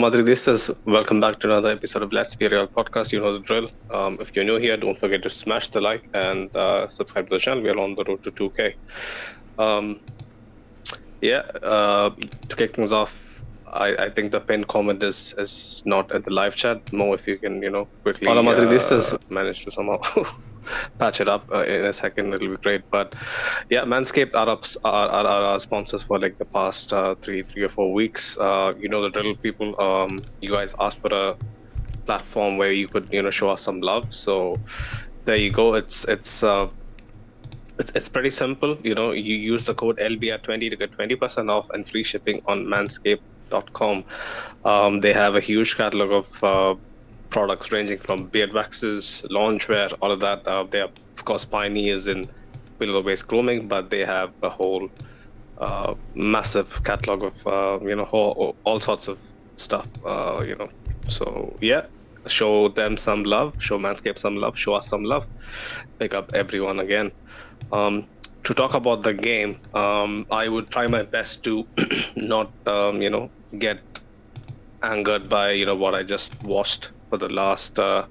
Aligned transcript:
Hola 0.00 0.16
is 0.16 0.70
welcome 0.86 1.20
back 1.20 1.38
to 1.40 1.46
another 1.46 1.68
episode 1.68 2.02
of 2.02 2.10
Let's 2.10 2.34
Be 2.34 2.48
Real 2.48 2.66
podcast. 2.66 3.12
You 3.12 3.20
know 3.20 3.34
the 3.34 3.40
drill. 3.40 3.70
Um, 3.90 4.16
if 4.18 4.34
you're 4.34 4.46
new 4.46 4.56
here, 4.56 4.78
don't 4.78 4.98
forget 4.98 5.22
to 5.24 5.28
smash 5.28 5.68
the 5.68 5.82
like 5.82 6.08
and 6.14 6.56
uh, 6.56 6.88
subscribe 6.88 7.28
to 7.28 7.36
the 7.36 7.38
channel. 7.38 7.62
We 7.62 7.68
are 7.68 7.78
on 7.78 7.96
the 7.96 8.04
road 8.04 8.22
to 8.22 8.30
2K. 8.30 8.76
Um, 9.58 10.00
yeah, 11.20 11.40
uh, 11.62 12.08
to 12.48 12.56
kick 12.56 12.74
things 12.74 12.92
off, 12.92 13.29
I, 13.72 14.06
I 14.06 14.10
think 14.10 14.32
the 14.32 14.40
pinned 14.40 14.66
comment 14.68 15.02
is 15.02 15.34
is 15.38 15.82
not 15.84 16.10
at 16.12 16.24
the 16.24 16.32
live 16.32 16.56
chat. 16.56 16.92
Mo, 16.92 17.12
if 17.12 17.26
you 17.26 17.38
can, 17.38 17.62
you 17.62 17.70
know, 17.70 17.86
quickly 18.02 18.26
Madridistas. 18.26 19.12
Uh, 19.12 19.18
manage 19.28 19.64
to 19.64 19.70
somehow 19.70 19.98
patch 20.98 21.20
it 21.20 21.28
up 21.28 21.50
uh, 21.52 21.62
in 21.62 21.86
a 21.86 21.92
second, 21.92 22.34
it'll 22.34 22.48
be 22.48 22.56
great. 22.56 22.82
But 22.90 23.14
yeah, 23.68 23.84
Manscaped 23.84 24.34
are, 24.34 24.48
ups, 24.48 24.76
are, 24.84 25.08
are, 25.08 25.26
are 25.26 25.42
our 25.52 25.60
sponsors 25.60 26.02
for 26.02 26.18
like 26.18 26.38
the 26.38 26.44
past 26.44 26.92
uh, 26.92 27.14
three 27.16 27.42
three 27.42 27.62
or 27.62 27.68
four 27.68 27.92
weeks. 27.92 28.36
Uh, 28.38 28.74
you 28.78 28.88
know 28.88 29.02
the 29.02 29.10
drill, 29.10 29.36
people. 29.36 29.80
Um, 29.80 30.18
you 30.40 30.50
guys 30.50 30.74
asked 30.80 30.98
for 30.98 31.14
a 31.14 31.36
platform 32.06 32.58
where 32.58 32.72
you 32.72 32.88
could 32.88 33.08
you 33.12 33.22
know 33.22 33.30
show 33.30 33.50
us 33.50 33.62
some 33.62 33.80
love. 33.80 34.12
So 34.12 34.58
there 35.24 35.36
you 35.36 35.50
go. 35.50 35.74
It's 35.74 36.04
it's. 36.04 36.42
Uh, 36.42 36.68
it's, 37.78 37.92
it's 37.94 38.08
pretty 38.10 38.28
simple. 38.28 38.76
You 38.82 38.94
know, 38.94 39.12
you 39.12 39.36
use 39.36 39.64
the 39.64 39.72
code 39.72 39.96
LBR20 39.96 40.68
to 40.68 40.76
get 40.76 40.90
20% 40.92 41.50
off 41.50 41.70
and 41.70 41.88
free 41.88 42.04
shipping 42.04 42.42
on 42.46 42.68
Um, 44.64 45.00
they 45.00 45.12
have 45.12 45.34
a 45.34 45.40
huge 45.40 45.76
catalog 45.76 46.12
of 46.12 46.44
uh, 46.44 46.74
products 47.30 47.72
ranging 47.72 47.98
from 47.98 48.26
beard 48.26 48.52
waxes, 48.52 49.24
loungewear, 49.30 49.92
all 50.00 50.12
of 50.12 50.20
that. 50.20 50.46
Uh, 50.46 50.64
they 50.64 50.80
are, 50.80 50.90
of 51.16 51.24
course, 51.24 51.44
pioneers 51.44 52.06
in 52.06 52.26
below 52.78 53.00
waist 53.00 53.28
grooming, 53.28 53.68
but 53.68 53.90
they 53.90 54.04
have 54.04 54.32
a 54.42 54.48
whole 54.48 54.90
uh, 55.58 55.94
massive 56.14 56.82
catalog 56.84 57.22
of 57.22 57.46
uh, 57.46 57.78
you 57.86 57.94
know 57.94 58.04
all, 58.04 58.56
all, 58.64 58.80
sorts 58.80 59.08
of 59.08 59.18
stuff. 59.56 59.86
Uh, 60.04 60.42
you 60.46 60.56
know, 60.56 60.68
so 61.08 61.56
yeah, 61.60 61.86
show 62.26 62.68
them 62.68 62.96
some 62.96 63.24
love, 63.24 63.54
show 63.58 63.78
Manscaped 63.78 64.18
some 64.18 64.36
love, 64.36 64.58
show 64.58 64.74
us 64.74 64.88
some 64.88 65.04
love. 65.04 65.26
Pick 65.98 66.14
up 66.14 66.32
everyone 66.34 66.80
again. 66.80 67.12
Um, 67.72 68.06
to 68.44 68.54
talk 68.54 68.74
about 68.74 69.02
the 69.02 69.12
game, 69.12 69.60
um, 69.74 70.26
I 70.30 70.48
would 70.48 70.70
try 70.70 70.86
my 70.86 71.02
best 71.02 71.44
to 71.44 71.66
not 72.16 72.50
um, 72.66 73.02
you 73.02 73.10
know 73.10 73.30
get 73.58 73.80
angered 74.82 75.28
by 75.28 75.52
you 75.52 75.66
know 75.66 75.76
what 75.76 75.94
I 75.94 76.02
just 76.02 76.42
watched 76.44 76.92
for 77.10 77.18
the 77.18 77.28
last, 77.28 77.78
uh, 77.78 78.06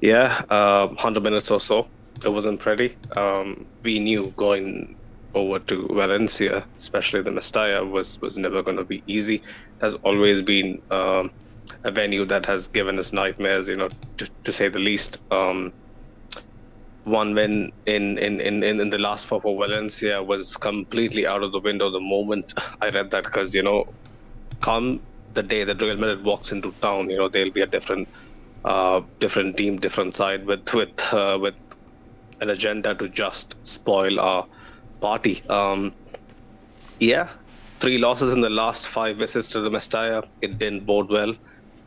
yeah, 0.00 0.42
uh, 0.48 0.86
100 0.86 1.22
minutes 1.22 1.50
or 1.50 1.60
so. 1.60 1.88
It 2.24 2.32
wasn't 2.32 2.60
pretty. 2.60 2.96
Um, 3.16 3.66
we 3.82 3.98
knew 3.98 4.32
going 4.36 4.96
over 5.34 5.58
to 5.58 5.86
Valencia, 5.88 6.64
especially 6.78 7.20
the 7.20 7.30
Mestalla, 7.30 7.88
was, 7.88 8.18
was 8.22 8.38
never 8.38 8.62
going 8.62 8.78
to 8.78 8.84
be 8.84 9.02
easy. 9.06 9.36
It 9.36 9.42
has 9.82 9.94
always 9.96 10.40
been 10.40 10.80
um, 10.90 11.30
a 11.84 11.90
venue 11.90 12.24
that 12.24 12.46
has 12.46 12.68
given 12.68 12.98
us 12.98 13.12
nightmares, 13.12 13.68
you 13.68 13.76
know, 13.76 13.88
to, 14.16 14.30
to 14.44 14.52
say 14.52 14.68
the 14.68 14.78
least. 14.78 15.18
Um, 15.30 15.72
one 17.04 17.34
win 17.34 17.70
in, 17.84 18.18
in, 18.18 18.40
in, 18.40 18.62
in 18.64 18.90
the 18.90 18.98
last 18.98 19.26
four 19.26 19.40
for 19.40 19.56
Valencia 19.64 20.20
was 20.20 20.56
completely 20.56 21.24
out 21.24 21.42
of 21.44 21.52
the 21.52 21.60
window 21.60 21.88
the 21.88 22.00
moment 22.00 22.52
I 22.80 22.88
read 22.88 23.10
that 23.12 23.24
because, 23.24 23.54
you 23.54 23.62
know, 23.62 23.84
come 24.60 25.00
the 25.34 25.42
day 25.42 25.64
that 25.64 25.80
Real 25.80 25.96
Madrid 25.96 26.24
walks 26.24 26.52
into 26.52 26.72
town, 26.80 27.10
you 27.10 27.18
know, 27.18 27.28
they'll 27.28 27.50
be 27.50 27.60
a 27.60 27.66
different, 27.66 28.08
uh, 28.64 29.02
different 29.20 29.56
team, 29.56 29.78
different 29.78 30.16
side 30.16 30.46
with 30.46 30.72
with 30.72 31.12
uh, 31.12 31.38
with 31.40 31.54
an 32.40 32.50
agenda 32.50 32.94
to 32.94 33.08
just 33.08 33.56
spoil 33.66 34.18
our 34.20 34.46
party. 35.00 35.42
Um, 35.48 35.92
yeah, 36.98 37.28
three 37.80 37.98
losses 37.98 38.32
in 38.32 38.40
the 38.40 38.50
last 38.50 38.88
five 38.88 39.16
visits 39.18 39.50
to 39.50 39.60
the 39.60 39.70
Mestalla. 39.70 40.26
It 40.40 40.58
didn't 40.58 40.86
bode 40.86 41.10
well. 41.10 41.34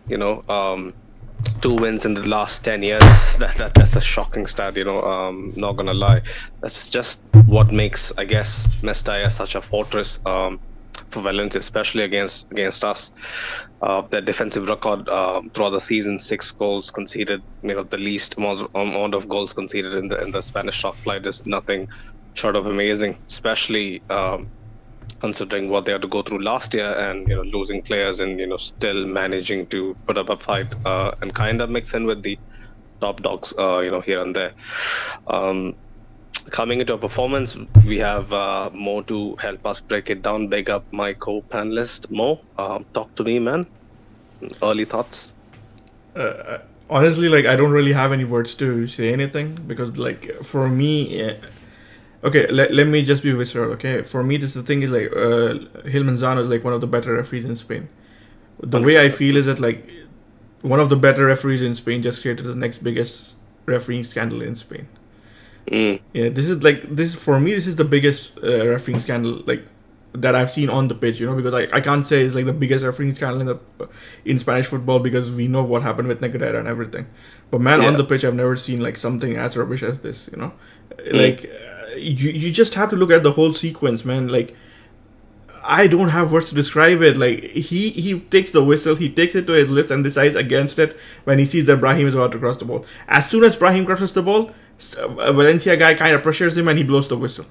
You 0.07 0.17
know, 0.17 0.43
um, 0.49 0.93
two 1.61 1.75
wins 1.75 2.05
in 2.05 2.13
the 2.13 2.27
last 2.27 2.63
10 2.63 2.83
years 2.83 3.37
that, 3.37 3.55
that 3.57 3.73
that's 3.73 3.95
a 3.95 4.01
shocking 4.01 4.45
stat 4.45 4.75
you 4.75 4.83
know 4.83 5.01
um 5.03 5.53
not 5.55 5.73
gonna 5.73 5.93
lie 5.93 6.21
that's 6.61 6.89
just 6.89 7.21
what 7.45 7.71
makes 7.71 8.11
i 8.17 8.25
guess 8.25 8.67
mestalla 8.81 9.31
such 9.31 9.55
a 9.55 9.61
fortress 9.61 10.19
um 10.25 10.59
for 11.09 11.21
Valencia, 11.21 11.59
especially 11.59 12.03
against 12.03 12.51
against 12.51 12.83
us. 12.83 13.11
Uh, 13.81 14.01
their 14.09 14.21
defensive 14.21 14.67
record 14.67 15.07
uh, 15.09 15.41
throughout 15.53 15.71
the 15.71 15.79
season: 15.79 16.19
six 16.19 16.51
goals 16.51 16.91
conceded. 16.91 17.41
You 17.63 17.75
know, 17.75 17.83
the 17.83 17.97
least 17.97 18.37
amount, 18.37 18.69
amount 18.75 19.13
of 19.13 19.27
goals 19.29 19.53
conceded 19.53 19.93
in 19.95 20.07
the 20.07 20.21
in 20.21 20.31
the 20.31 20.41
Spanish 20.41 20.81
top 20.81 20.95
flight 20.95 21.25
is 21.27 21.45
nothing 21.45 21.87
short 22.33 22.55
of 22.55 22.65
amazing, 22.65 23.17
especially. 23.27 24.01
Um, 24.09 24.49
considering 25.19 25.69
what 25.69 25.83
they 25.83 25.91
had 25.91 26.01
to 26.01 26.07
go 26.07 26.21
through 26.21 26.41
last 26.41 26.73
year 26.73 26.93
and 26.97 27.27
you 27.27 27.35
know 27.35 27.41
losing 27.41 27.81
players 27.81 28.21
and 28.21 28.39
you 28.39 28.47
know 28.47 28.55
still 28.55 29.05
managing 29.05 29.67
to 29.67 29.93
put 30.05 30.17
up 30.17 30.29
a 30.29 30.37
fight 30.37 30.73
uh, 30.85 31.11
and 31.21 31.35
kind 31.35 31.61
of 31.61 31.69
mix 31.69 31.93
in 31.93 32.05
with 32.05 32.23
the 32.23 32.39
top 33.01 33.21
dogs 33.21 33.53
uh, 33.59 33.79
you 33.79 33.91
know 33.91 33.99
here 33.99 34.21
and 34.21 34.33
there 34.33 34.53
um, 35.27 35.75
coming 36.49 36.79
into 36.79 36.93
a 36.93 36.97
performance, 36.97 37.57
we 37.85 37.97
have 37.97 38.31
uh, 38.33 38.69
Mo 38.73 39.01
to 39.03 39.35
help 39.37 39.65
us 39.65 39.79
break 39.79 40.09
it 40.09 40.21
down. 40.21 40.47
Big 40.47 40.69
up 40.69 40.91
my 40.91 41.13
co-panelist 41.13 42.09
Mo. 42.09 42.39
Um, 42.57 42.85
talk 42.93 43.13
to 43.15 43.23
me, 43.23 43.39
man. 43.39 43.65
Early 44.61 44.85
thoughts. 44.85 45.33
Uh, 46.15 46.19
uh, 46.19 46.61
honestly, 46.89 47.29
like 47.29 47.45
I 47.45 47.55
don't 47.55 47.71
really 47.71 47.93
have 47.93 48.11
any 48.11 48.25
words 48.25 48.55
to 48.55 48.87
say 48.87 49.11
anything 49.13 49.55
because, 49.67 49.97
like, 49.97 50.43
for 50.43 50.69
me, 50.69 51.23
uh, 51.23 51.35
okay, 52.23 52.47
let, 52.47 52.73
let 52.73 52.87
me 52.87 53.03
just 53.03 53.23
be 53.23 53.31
visceral. 53.31 53.71
Okay, 53.73 54.03
for 54.03 54.23
me, 54.23 54.37
this 54.37 54.53
the 54.53 54.63
thing 54.63 54.81
is 54.81 54.91
like 54.91 55.11
uh, 55.11 55.53
Gil 55.89 56.03
Manzano 56.03 56.41
is 56.41 56.47
like 56.47 56.63
one 56.63 56.73
of 56.73 56.81
the 56.81 56.87
better 56.87 57.13
referees 57.13 57.45
in 57.45 57.55
Spain. 57.55 57.89
The 58.61 58.79
100%. 58.79 58.85
way 58.85 58.99
I 58.99 59.09
feel 59.09 59.37
is 59.37 59.45
that 59.45 59.59
like 59.59 59.89
one 60.61 60.79
of 60.79 60.89
the 60.89 60.95
better 60.95 61.25
referees 61.25 61.61
in 61.61 61.75
Spain 61.75 62.01
just 62.01 62.21
created 62.21 62.45
the 62.45 62.55
next 62.55 62.79
biggest 62.83 63.35
refereeing 63.65 64.03
scandal 64.03 64.41
in 64.41 64.55
Spain. 64.55 64.87
Mm. 65.69 66.01
Yeah, 66.13 66.29
this 66.29 66.47
is 66.47 66.63
like 66.63 66.95
this 66.95 67.13
for 67.13 67.39
me. 67.39 67.53
This 67.53 67.67
is 67.67 67.75
the 67.75 67.83
biggest 67.83 68.37
uh, 68.43 68.67
refereeing 68.67 68.99
scandal 68.99 69.43
like 69.45 69.63
that 70.13 70.33
I've 70.33 70.49
seen 70.49 70.69
on 70.69 70.87
the 70.87 70.95
pitch. 70.95 71.19
You 71.19 71.27
know, 71.27 71.35
because 71.35 71.53
I, 71.53 71.77
I 71.77 71.81
can't 71.81 72.07
say 72.07 72.21
it's 72.23 72.33
like 72.33 72.45
the 72.45 72.53
biggest 72.53 72.83
refereeing 72.83 73.13
scandal 73.13 73.41
in 73.41 73.47
the 73.47 73.89
in 74.25 74.39
Spanish 74.39 74.65
football 74.65 74.99
because 74.99 75.29
we 75.29 75.47
know 75.47 75.61
what 75.61 75.83
happened 75.83 76.07
with 76.07 76.21
Negreira 76.21 76.57
and 76.57 76.67
everything. 76.67 77.05
But 77.51 77.61
man, 77.61 77.81
yeah. 77.81 77.87
on 77.87 77.97
the 77.97 78.03
pitch, 78.03 78.25
I've 78.25 78.33
never 78.33 78.55
seen 78.55 78.81
like 78.81 78.97
something 78.97 79.37
as 79.37 79.55
rubbish 79.55 79.83
as 79.83 79.99
this. 79.99 80.29
You 80.31 80.39
know, 80.39 80.53
mm. 80.97 81.13
like 81.13 81.45
uh, 81.45 81.95
you 81.95 82.31
you 82.31 82.51
just 82.51 82.73
have 82.73 82.89
to 82.89 82.95
look 82.95 83.11
at 83.11 83.21
the 83.21 83.33
whole 83.33 83.53
sequence, 83.53 84.03
man. 84.03 84.27
Like. 84.27 84.55
I 85.61 85.87
don't 85.87 86.09
have 86.09 86.31
words 86.31 86.47
to 86.49 86.55
describe 86.55 87.01
it. 87.01 87.17
Like 87.17 87.43
he 87.43 87.89
he 87.89 88.21
takes 88.21 88.51
the 88.51 88.63
whistle, 88.63 88.95
he 88.95 89.09
takes 89.09 89.35
it 89.35 89.45
to 89.47 89.53
his 89.53 89.69
lips 89.69 89.91
and 89.91 90.05
decides 90.05 90.33
against 90.33 90.79
it 90.79 90.97
when 91.25 91.37
he 91.37 91.45
sees 91.45 91.65
that 91.65 91.77
Brahim 91.81 92.07
is 92.07 92.15
about 92.15 92.31
to 92.31 92.39
cross 92.39 92.57
the 92.57 92.65
ball. 92.65 92.85
As 93.09 93.29
soon 93.29 93.43
as 93.43 93.57
Brahim 93.57 93.85
crosses 93.85 94.13
the 94.13 94.23
ball, 94.23 94.51
a 94.97 95.07
uh, 95.07 95.31
Valencia 95.33 95.75
guy 95.77 95.93
kind 95.93 96.15
of 96.15 96.23
pressures 96.23 96.57
him 96.57 96.67
and 96.67 96.77
he 96.77 96.83
blows 96.83 97.07
the 97.07 97.17
whistle. 97.17 97.45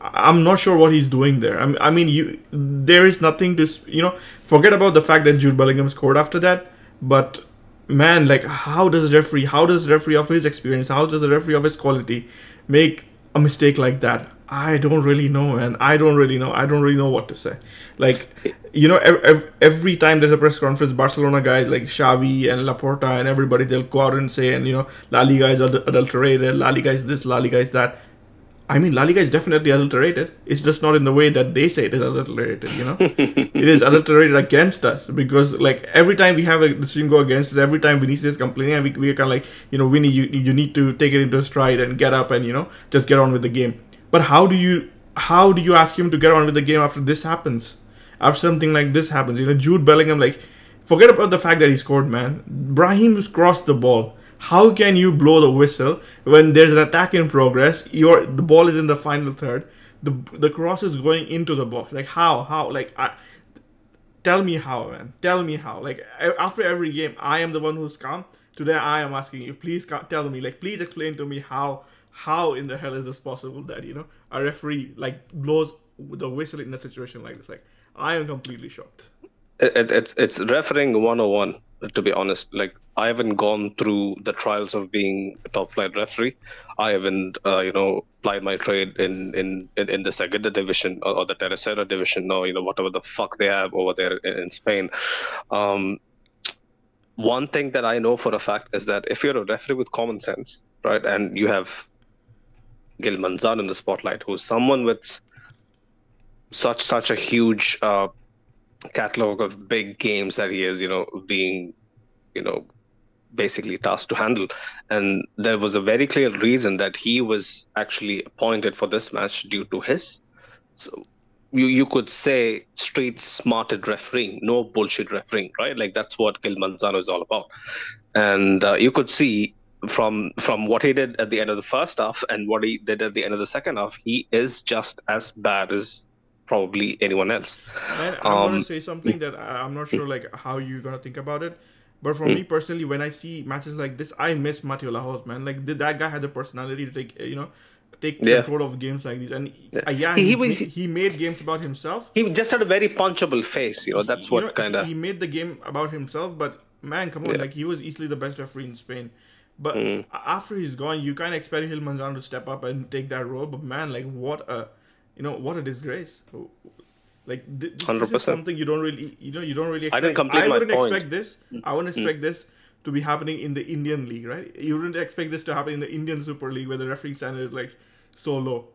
I'm 0.00 0.44
not 0.44 0.58
sure 0.58 0.76
what 0.76 0.92
he's 0.92 1.08
doing 1.08 1.40
there. 1.40 1.58
I 1.60 1.90
mean, 1.90 2.08
you 2.08 2.38
there 2.50 3.06
is 3.06 3.20
nothing 3.22 3.56
to 3.56 3.66
you 3.86 4.02
know. 4.02 4.16
Forget 4.42 4.74
about 4.74 4.92
the 4.92 5.00
fact 5.00 5.24
that 5.24 5.38
Jude 5.38 5.56
Bellingham 5.56 5.88
scored 5.88 6.18
after 6.18 6.38
that, 6.40 6.66
but 7.00 7.42
man, 7.88 8.26
like 8.26 8.44
how 8.44 8.88
does 8.90 9.14
referee, 9.14 9.46
how 9.46 9.64
does 9.64 9.88
referee 9.88 10.16
of 10.16 10.28
his 10.28 10.44
experience, 10.44 10.88
how 10.88 11.06
does 11.06 11.22
the 11.22 11.28
referee 11.28 11.54
of 11.54 11.64
his 11.64 11.76
quality 11.76 12.28
make 12.68 13.04
a 13.34 13.40
mistake 13.40 13.78
like 13.78 14.00
that? 14.00 14.28
I 14.48 14.76
don't 14.76 15.02
really 15.02 15.28
know, 15.28 15.56
and 15.56 15.76
I 15.80 15.96
don't 15.96 16.16
really 16.16 16.38
know. 16.38 16.52
I 16.52 16.66
don't 16.66 16.82
really 16.82 16.98
know 16.98 17.08
what 17.08 17.28
to 17.28 17.34
say. 17.34 17.56
Like, 17.96 18.28
you 18.74 18.88
know, 18.88 18.98
every, 18.98 19.50
every 19.62 19.96
time 19.96 20.20
there's 20.20 20.32
a 20.32 20.36
press 20.36 20.58
conference, 20.58 20.92
Barcelona 20.92 21.40
guys 21.40 21.68
like 21.68 21.84
Xavi 21.84 22.52
and 22.52 22.62
Laporta 22.68 23.18
and 23.18 23.26
everybody, 23.26 23.64
they'll 23.64 23.82
go 23.82 24.02
out 24.02 24.14
and 24.14 24.30
say, 24.30 24.52
and 24.52 24.66
you 24.66 24.74
know, 24.74 24.86
La 25.10 25.22
Liga 25.22 25.48
is 25.48 25.60
adulterated, 25.60 26.56
La 26.56 26.68
Liga 26.70 26.90
is 26.90 27.06
this, 27.06 27.24
La 27.24 27.38
Liga 27.38 27.58
is 27.58 27.70
that. 27.70 28.00
I 28.66 28.78
mean, 28.78 28.94
La 28.94 29.02
Liga 29.02 29.20
is 29.20 29.28
definitely 29.28 29.70
adulterated. 29.70 30.32
It's 30.46 30.62
just 30.62 30.80
not 30.80 30.94
in 30.94 31.04
the 31.04 31.12
way 31.12 31.28
that 31.28 31.52
they 31.52 31.68
say 31.68 31.84
it 31.84 31.92
is 31.92 32.00
adulterated. 32.00 32.70
You 32.72 32.84
know, 32.84 32.96
it 33.00 33.68
is 33.68 33.82
adulterated 33.82 34.36
against 34.36 34.86
us 34.86 35.06
because 35.06 35.52
like 35.60 35.82
every 35.92 36.16
time 36.16 36.34
we 36.34 36.44
have 36.44 36.62
a 36.62 36.70
decision 36.70 37.10
go 37.10 37.18
against 37.18 37.52
us, 37.52 37.58
every 37.58 37.78
time 37.78 38.00
Vinicius 38.00 38.32
is 38.32 38.36
complaining, 38.38 38.74
and 38.74 38.84
we 38.84 38.90
we 38.92 39.10
are 39.10 39.14
kind 39.14 39.26
of 39.26 39.36
like, 39.36 39.46
you 39.70 39.76
know, 39.76 39.88
Vinny, 39.88 40.08
you 40.08 40.22
you 40.24 40.54
need 40.54 40.74
to 40.76 40.94
take 40.94 41.12
it 41.12 41.20
into 41.20 41.42
stride 41.42 41.78
and 41.78 41.98
get 41.98 42.14
up 42.14 42.30
and 42.30 42.46
you 42.46 42.54
know 42.54 42.68
just 42.90 43.06
get 43.06 43.18
on 43.18 43.32
with 43.32 43.42
the 43.42 43.50
game. 43.50 43.78
But 44.14 44.22
how 44.26 44.46
do 44.46 44.54
you 44.54 44.90
how 45.16 45.52
do 45.52 45.60
you 45.60 45.74
ask 45.74 45.98
him 45.98 46.08
to 46.12 46.16
get 46.16 46.30
on 46.30 46.44
with 46.44 46.54
the 46.54 46.62
game 46.62 46.80
after 46.80 47.00
this 47.00 47.24
happens? 47.24 47.78
After 48.20 48.38
something 48.38 48.72
like 48.72 48.92
this 48.92 49.08
happens, 49.08 49.40
you 49.40 49.46
know, 49.46 49.54
Jude 49.54 49.84
Bellingham, 49.84 50.20
like, 50.20 50.38
forget 50.84 51.10
about 51.10 51.30
the 51.30 51.38
fact 51.44 51.58
that 51.58 51.68
he 51.68 51.76
scored, 51.76 52.06
man. 52.06 52.44
Brahim's 52.46 53.26
crossed 53.26 53.66
the 53.66 53.74
ball. 53.74 54.16
How 54.50 54.72
can 54.72 54.94
you 54.94 55.10
blow 55.10 55.40
the 55.40 55.50
whistle 55.50 56.00
when 56.22 56.52
there's 56.52 56.70
an 56.70 56.78
attack 56.78 57.12
in 57.12 57.28
progress? 57.28 57.92
Your 57.92 58.24
the 58.24 58.44
ball 58.52 58.68
is 58.68 58.76
in 58.76 58.86
the 58.86 58.94
final 58.94 59.32
third. 59.32 59.66
The 60.00 60.12
the 60.44 60.48
cross 60.48 60.84
is 60.84 60.94
going 60.94 61.26
into 61.26 61.56
the 61.56 61.66
box. 61.66 61.90
Like 61.90 62.06
how? 62.06 62.44
How? 62.44 62.70
Like 62.70 62.94
I, 62.96 63.14
tell 64.22 64.44
me 64.44 64.58
how, 64.58 64.90
man. 64.92 65.12
Tell 65.22 65.42
me 65.42 65.56
how. 65.56 65.80
Like 65.80 66.06
after 66.38 66.62
every 66.62 66.92
game, 66.92 67.16
I 67.18 67.40
am 67.40 67.52
the 67.52 67.58
one 67.58 67.74
who's 67.74 67.96
calm. 67.96 68.26
Today, 68.54 68.74
I 68.74 69.00
am 69.00 69.12
asking 69.12 69.42
you. 69.42 69.54
Please 69.54 69.84
tell 70.08 70.30
me. 70.30 70.40
Like 70.40 70.60
please 70.60 70.80
explain 70.80 71.16
to 71.16 71.26
me 71.26 71.40
how 71.40 71.82
how 72.14 72.54
in 72.54 72.68
the 72.68 72.78
hell 72.78 72.94
is 72.94 73.04
this 73.04 73.20
possible 73.20 73.62
that 73.64 73.84
you 73.84 73.94
know 73.94 74.06
a 74.30 74.42
referee 74.42 74.94
like 74.96 75.28
blows 75.32 75.72
the 75.98 76.28
whistle 76.28 76.60
in 76.60 76.72
a 76.72 76.78
situation 76.78 77.22
like 77.22 77.36
this? 77.36 77.48
Like 77.48 77.64
I 77.96 78.14
am 78.14 78.26
completely 78.26 78.68
shocked. 78.68 79.08
it, 79.60 79.90
it's 79.90 80.14
it's 80.16 80.40
refereeing 80.40 81.00
101 81.00 81.56
to 81.92 82.02
be 82.02 82.12
honest 82.12 82.48
like 82.52 82.74
i 82.96 83.06
haven't 83.06 83.34
gone 83.34 83.74
through 83.76 84.16
the 84.22 84.32
trials 84.32 84.74
of 84.74 84.90
being 84.90 85.36
a 85.44 85.48
top 85.50 85.72
flight 85.72 85.96
referee 85.96 86.34
i 86.78 86.90
haven't 86.90 87.38
uh, 87.44 87.60
you 87.60 87.72
know 87.72 88.04
applied 88.20 88.42
my 88.42 88.56
trade 88.56 88.96
in 88.96 89.34
in 89.34 89.68
in, 89.76 89.88
in 89.88 90.02
the 90.02 90.12
segunda 90.12 90.50
division 90.50 90.98
or, 91.02 91.12
or, 91.18 91.26
the 91.26 91.34
tercera 91.34 91.86
division 91.86 92.30
or 92.30 92.46
you 92.46 92.52
know 92.52 92.62
whatever 92.62 92.90
the 92.90 93.02
fuck 93.02 93.36
they 93.38 93.46
have 93.46 93.72
over 93.74 93.92
there 93.94 94.16
in, 94.18 94.38
in 94.44 94.50
spain 94.50 94.88
um, 95.50 95.98
one 97.16 97.46
thing 97.46 97.70
that 97.72 97.84
i 97.84 97.98
know 97.98 98.16
for 98.16 98.34
a 98.34 98.38
fact 98.38 98.74
is 98.74 98.86
that 98.86 99.04
if 99.08 99.22
you're 99.22 99.36
a 99.36 99.44
referee 99.44 99.76
with 99.76 99.90
common 99.92 100.18
sense 100.18 100.62
right 100.84 101.04
and 101.04 101.36
you 101.36 101.48
have 101.48 101.86
gil 103.04 103.16
manzano 103.24 103.60
in 103.60 103.70
the 103.72 103.78
spotlight 103.82 104.22
who's 104.26 104.42
someone 104.42 104.84
with 104.90 105.20
such 106.50 106.82
such 106.82 107.10
a 107.10 107.14
huge 107.14 107.78
uh, 107.82 108.08
catalog 108.92 109.40
of 109.40 109.68
big 109.68 109.98
games 109.98 110.36
that 110.36 110.50
he 110.50 110.64
is, 110.64 110.80
you 110.80 110.88
know, 110.88 111.06
being, 111.26 111.72
you 112.34 112.42
know, 112.42 112.66
basically 113.34 113.78
tasked 113.78 114.10
to 114.10 114.14
handle. 114.14 114.46
And 114.90 115.26
there 115.36 115.58
was 115.58 115.74
a 115.74 115.80
very 115.80 116.06
clear 116.06 116.30
reason 116.38 116.76
that 116.76 116.96
he 116.96 117.20
was 117.20 117.66
actually 117.76 118.22
appointed 118.24 118.76
for 118.76 118.86
this 118.86 119.12
match 119.12 119.42
due 119.44 119.64
to 119.66 119.80
his. 119.80 120.20
So 120.76 121.02
you, 121.52 121.66
you 121.66 121.86
could 121.86 122.08
say 122.08 122.66
street 122.74 123.20
smarted 123.20 123.88
refereeing, 123.88 124.38
no 124.42 124.64
bullshit 124.64 125.10
refereeing, 125.10 125.50
right? 125.58 125.76
Like 125.76 125.94
that's 125.94 126.18
what 126.18 126.42
Gil 126.42 126.56
Manzano 126.56 126.98
is 126.98 127.08
all 127.08 127.22
about. 127.22 127.46
And 128.14 128.62
uh, 128.62 128.74
you 128.74 128.92
could 128.92 129.10
see 129.10 129.53
from 129.88 130.32
from 130.38 130.66
what 130.66 130.82
he 130.82 130.92
did 130.92 131.18
at 131.20 131.30
the 131.30 131.40
end 131.40 131.50
of 131.50 131.56
the 131.56 131.62
first 131.62 131.98
half 131.98 132.24
and 132.28 132.48
what 132.48 132.64
he 132.64 132.78
did 132.78 133.02
at 133.02 133.14
the 133.14 133.24
end 133.24 133.32
of 133.32 133.40
the 133.40 133.46
second 133.46 133.76
half, 133.76 133.98
he 134.04 134.26
is 134.32 134.62
just 134.62 135.00
as 135.08 135.32
bad 135.32 135.72
as 135.72 136.06
probably 136.46 136.98
anyone 137.00 137.30
else. 137.30 137.58
And 137.98 138.16
I 138.22 138.44
um, 138.44 138.52
want 138.52 138.58
to 138.60 138.64
say 138.64 138.80
something 138.80 139.18
that 139.18 139.34
I'm 139.34 139.74
not 139.74 139.88
sure 139.88 140.06
like 140.06 140.34
how 140.34 140.58
you're 140.58 140.80
gonna 140.80 140.98
think 140.98 141.16
about 141.16 141.42
it, 141.42 141.58
but 142.02 142.16
for 142.16 142.26
mm. 142.26 142.34
me 142.34 142.42
personally, 142.44 142.84
when 142.84 143.00
I 143.00 143.08
see 143.08 143.42
matches 143.46 143.74
like 143.74 143.96
this, 143.96 144.12
I 144.18 144.34
miss 144.34 144.60
Mateu 144.60 144.92
Lahoz, 144.92 145.26
man. 145.26 145.44
Like 145.44 145.64
that 145.66 145.98
guy 145.98 146.08
had 146.08 146.22
the 146.22 146.28
personality 146.28 146.86
to 146.86 146.92
take 146.92 147.18
you 147.20 147.36
know 147.36 147.48
take 148.00 148.18
yeah. 148.20 148.42
control 148.42 148.62
of 148.62 148.78
games 148.78 149.04
like 149.04 149.18
these. 149.18 149.30
And 149.30 149.52
yeah, 149.70 149.80
uh, 149.86 149.90
yeah 149.90 150.14
he, 150.14 150.28
he, 150.28 150.36
was 150.36 150.58
he 150.58 150.86
made 150.86 151.18
games 151.18 151.40
about 151.40 151.62
himself. 151.62 152.10
He 152.14 152.28
just 152.30 152.50
had 152.50 152.62
a 152.62 152.64
very 152.64 152.88
punchable 152.88 153.44
face, 153.44 153.86
you 153.86 153.94
know. 153.94 154.02
That's 154.02 154.30
what 154.30 154.40
you 154.40 154.46
know, 154.48 154.52
kind 154.52 154.76
of 154.76 154.86
he 154.86 154.94
made 154.94 155.20
the 155.20 155.26
game 155.26 155.58
about 155.64 155.92
himself. 155.92 156.36
But 156.36 156.62
man, 156.82 157.10
come 157.10 157.24
on, 157.24 157.34
yeah. 157.34 157.40
like 157.40 157.54
he 157.54 157.64
was 157.64 157.80
easily 157.82 158.06
the 158.06 158.16
best 158.16 158.38
referee 158.38 158.66
in 158.66 158.76
Spain. 158.76 159.10
But 159.58 159.76
mm. 159.76 160.04
after 160.12 160.56
he's 160.56 160.74
gone, 160.74 161.00
you 161.00 161.14
kind 161.14 161.32
of 161.32 161.38
expect 161.38 161.68
Gil 161.68 161.78
Manzano 161.78 162.14
to 162.14 162.22
step 162.22 162.48
up 162.48 162.64
and 162.64 162.90
take 162.90 163.08
that 163.10 163.26
role. 163.26 163.46
But 163.46 163.62
man, 163.62 163.92
like 163.92 164.10
what 164.10 164.48
a 164.50 164.68
you 165.16 165.22
know 165.22 165.32
what 165.32 165.56
a 165.56 165.62
disgrace 165.62 166.22
like 167.26 167.44
th- 167.60 167.74
this 167.76 167.86
100%. 167.86 168.14
is 168.14 168.22
something 168.22 168.56
you 168.56 168.64
don't 168.64 168.80
really 168.80 169.16
you 169.20 169.32
know 169.32 169.40
you 169.40 169.54
don't 169.54 169.68
really 169.68 169.86
expect. 169.86 170.04
i 170.04 170.06
didn't 170.06 170.16
complete 170.16 170.44
I 170.44 170.48
wouldn't 170.48 170.72
point. 170.72 170.94
expect 170.94 171.10
this 171.10 171.36
i 171.64 171.72
wouldn't 171.72 171.94
mm. 171.94 171.98
expect 171.98 172.18
mm. 172.18 172.22
this 172.22 172.46
to 172.84 172.92
be 172.92 173.00
happening 173.00 173.40
in 173.40 173.54
the 173.54 173.64
indian 173.66 174.08
league 174.08 174.26
right 174.26 174.54
you 174.60 174.76
wouldn't 174.76 174.96
expect 174.96 175.30
this 175.30 175.44
to 175.44 175.54
happen 175.54 175.72
in 175.72 175.80
the 175.80 175.90
indian 175.90 176.22
super 176.22 176.52
league 176.52 176.68
where 176.68 176.78
the 176.78 176.86
referee 176.86 177.14
standard 177.14 177.42
is 177.42 177.52
like 177.52 177.74
so 178.16 178.36
low 178.36 178.68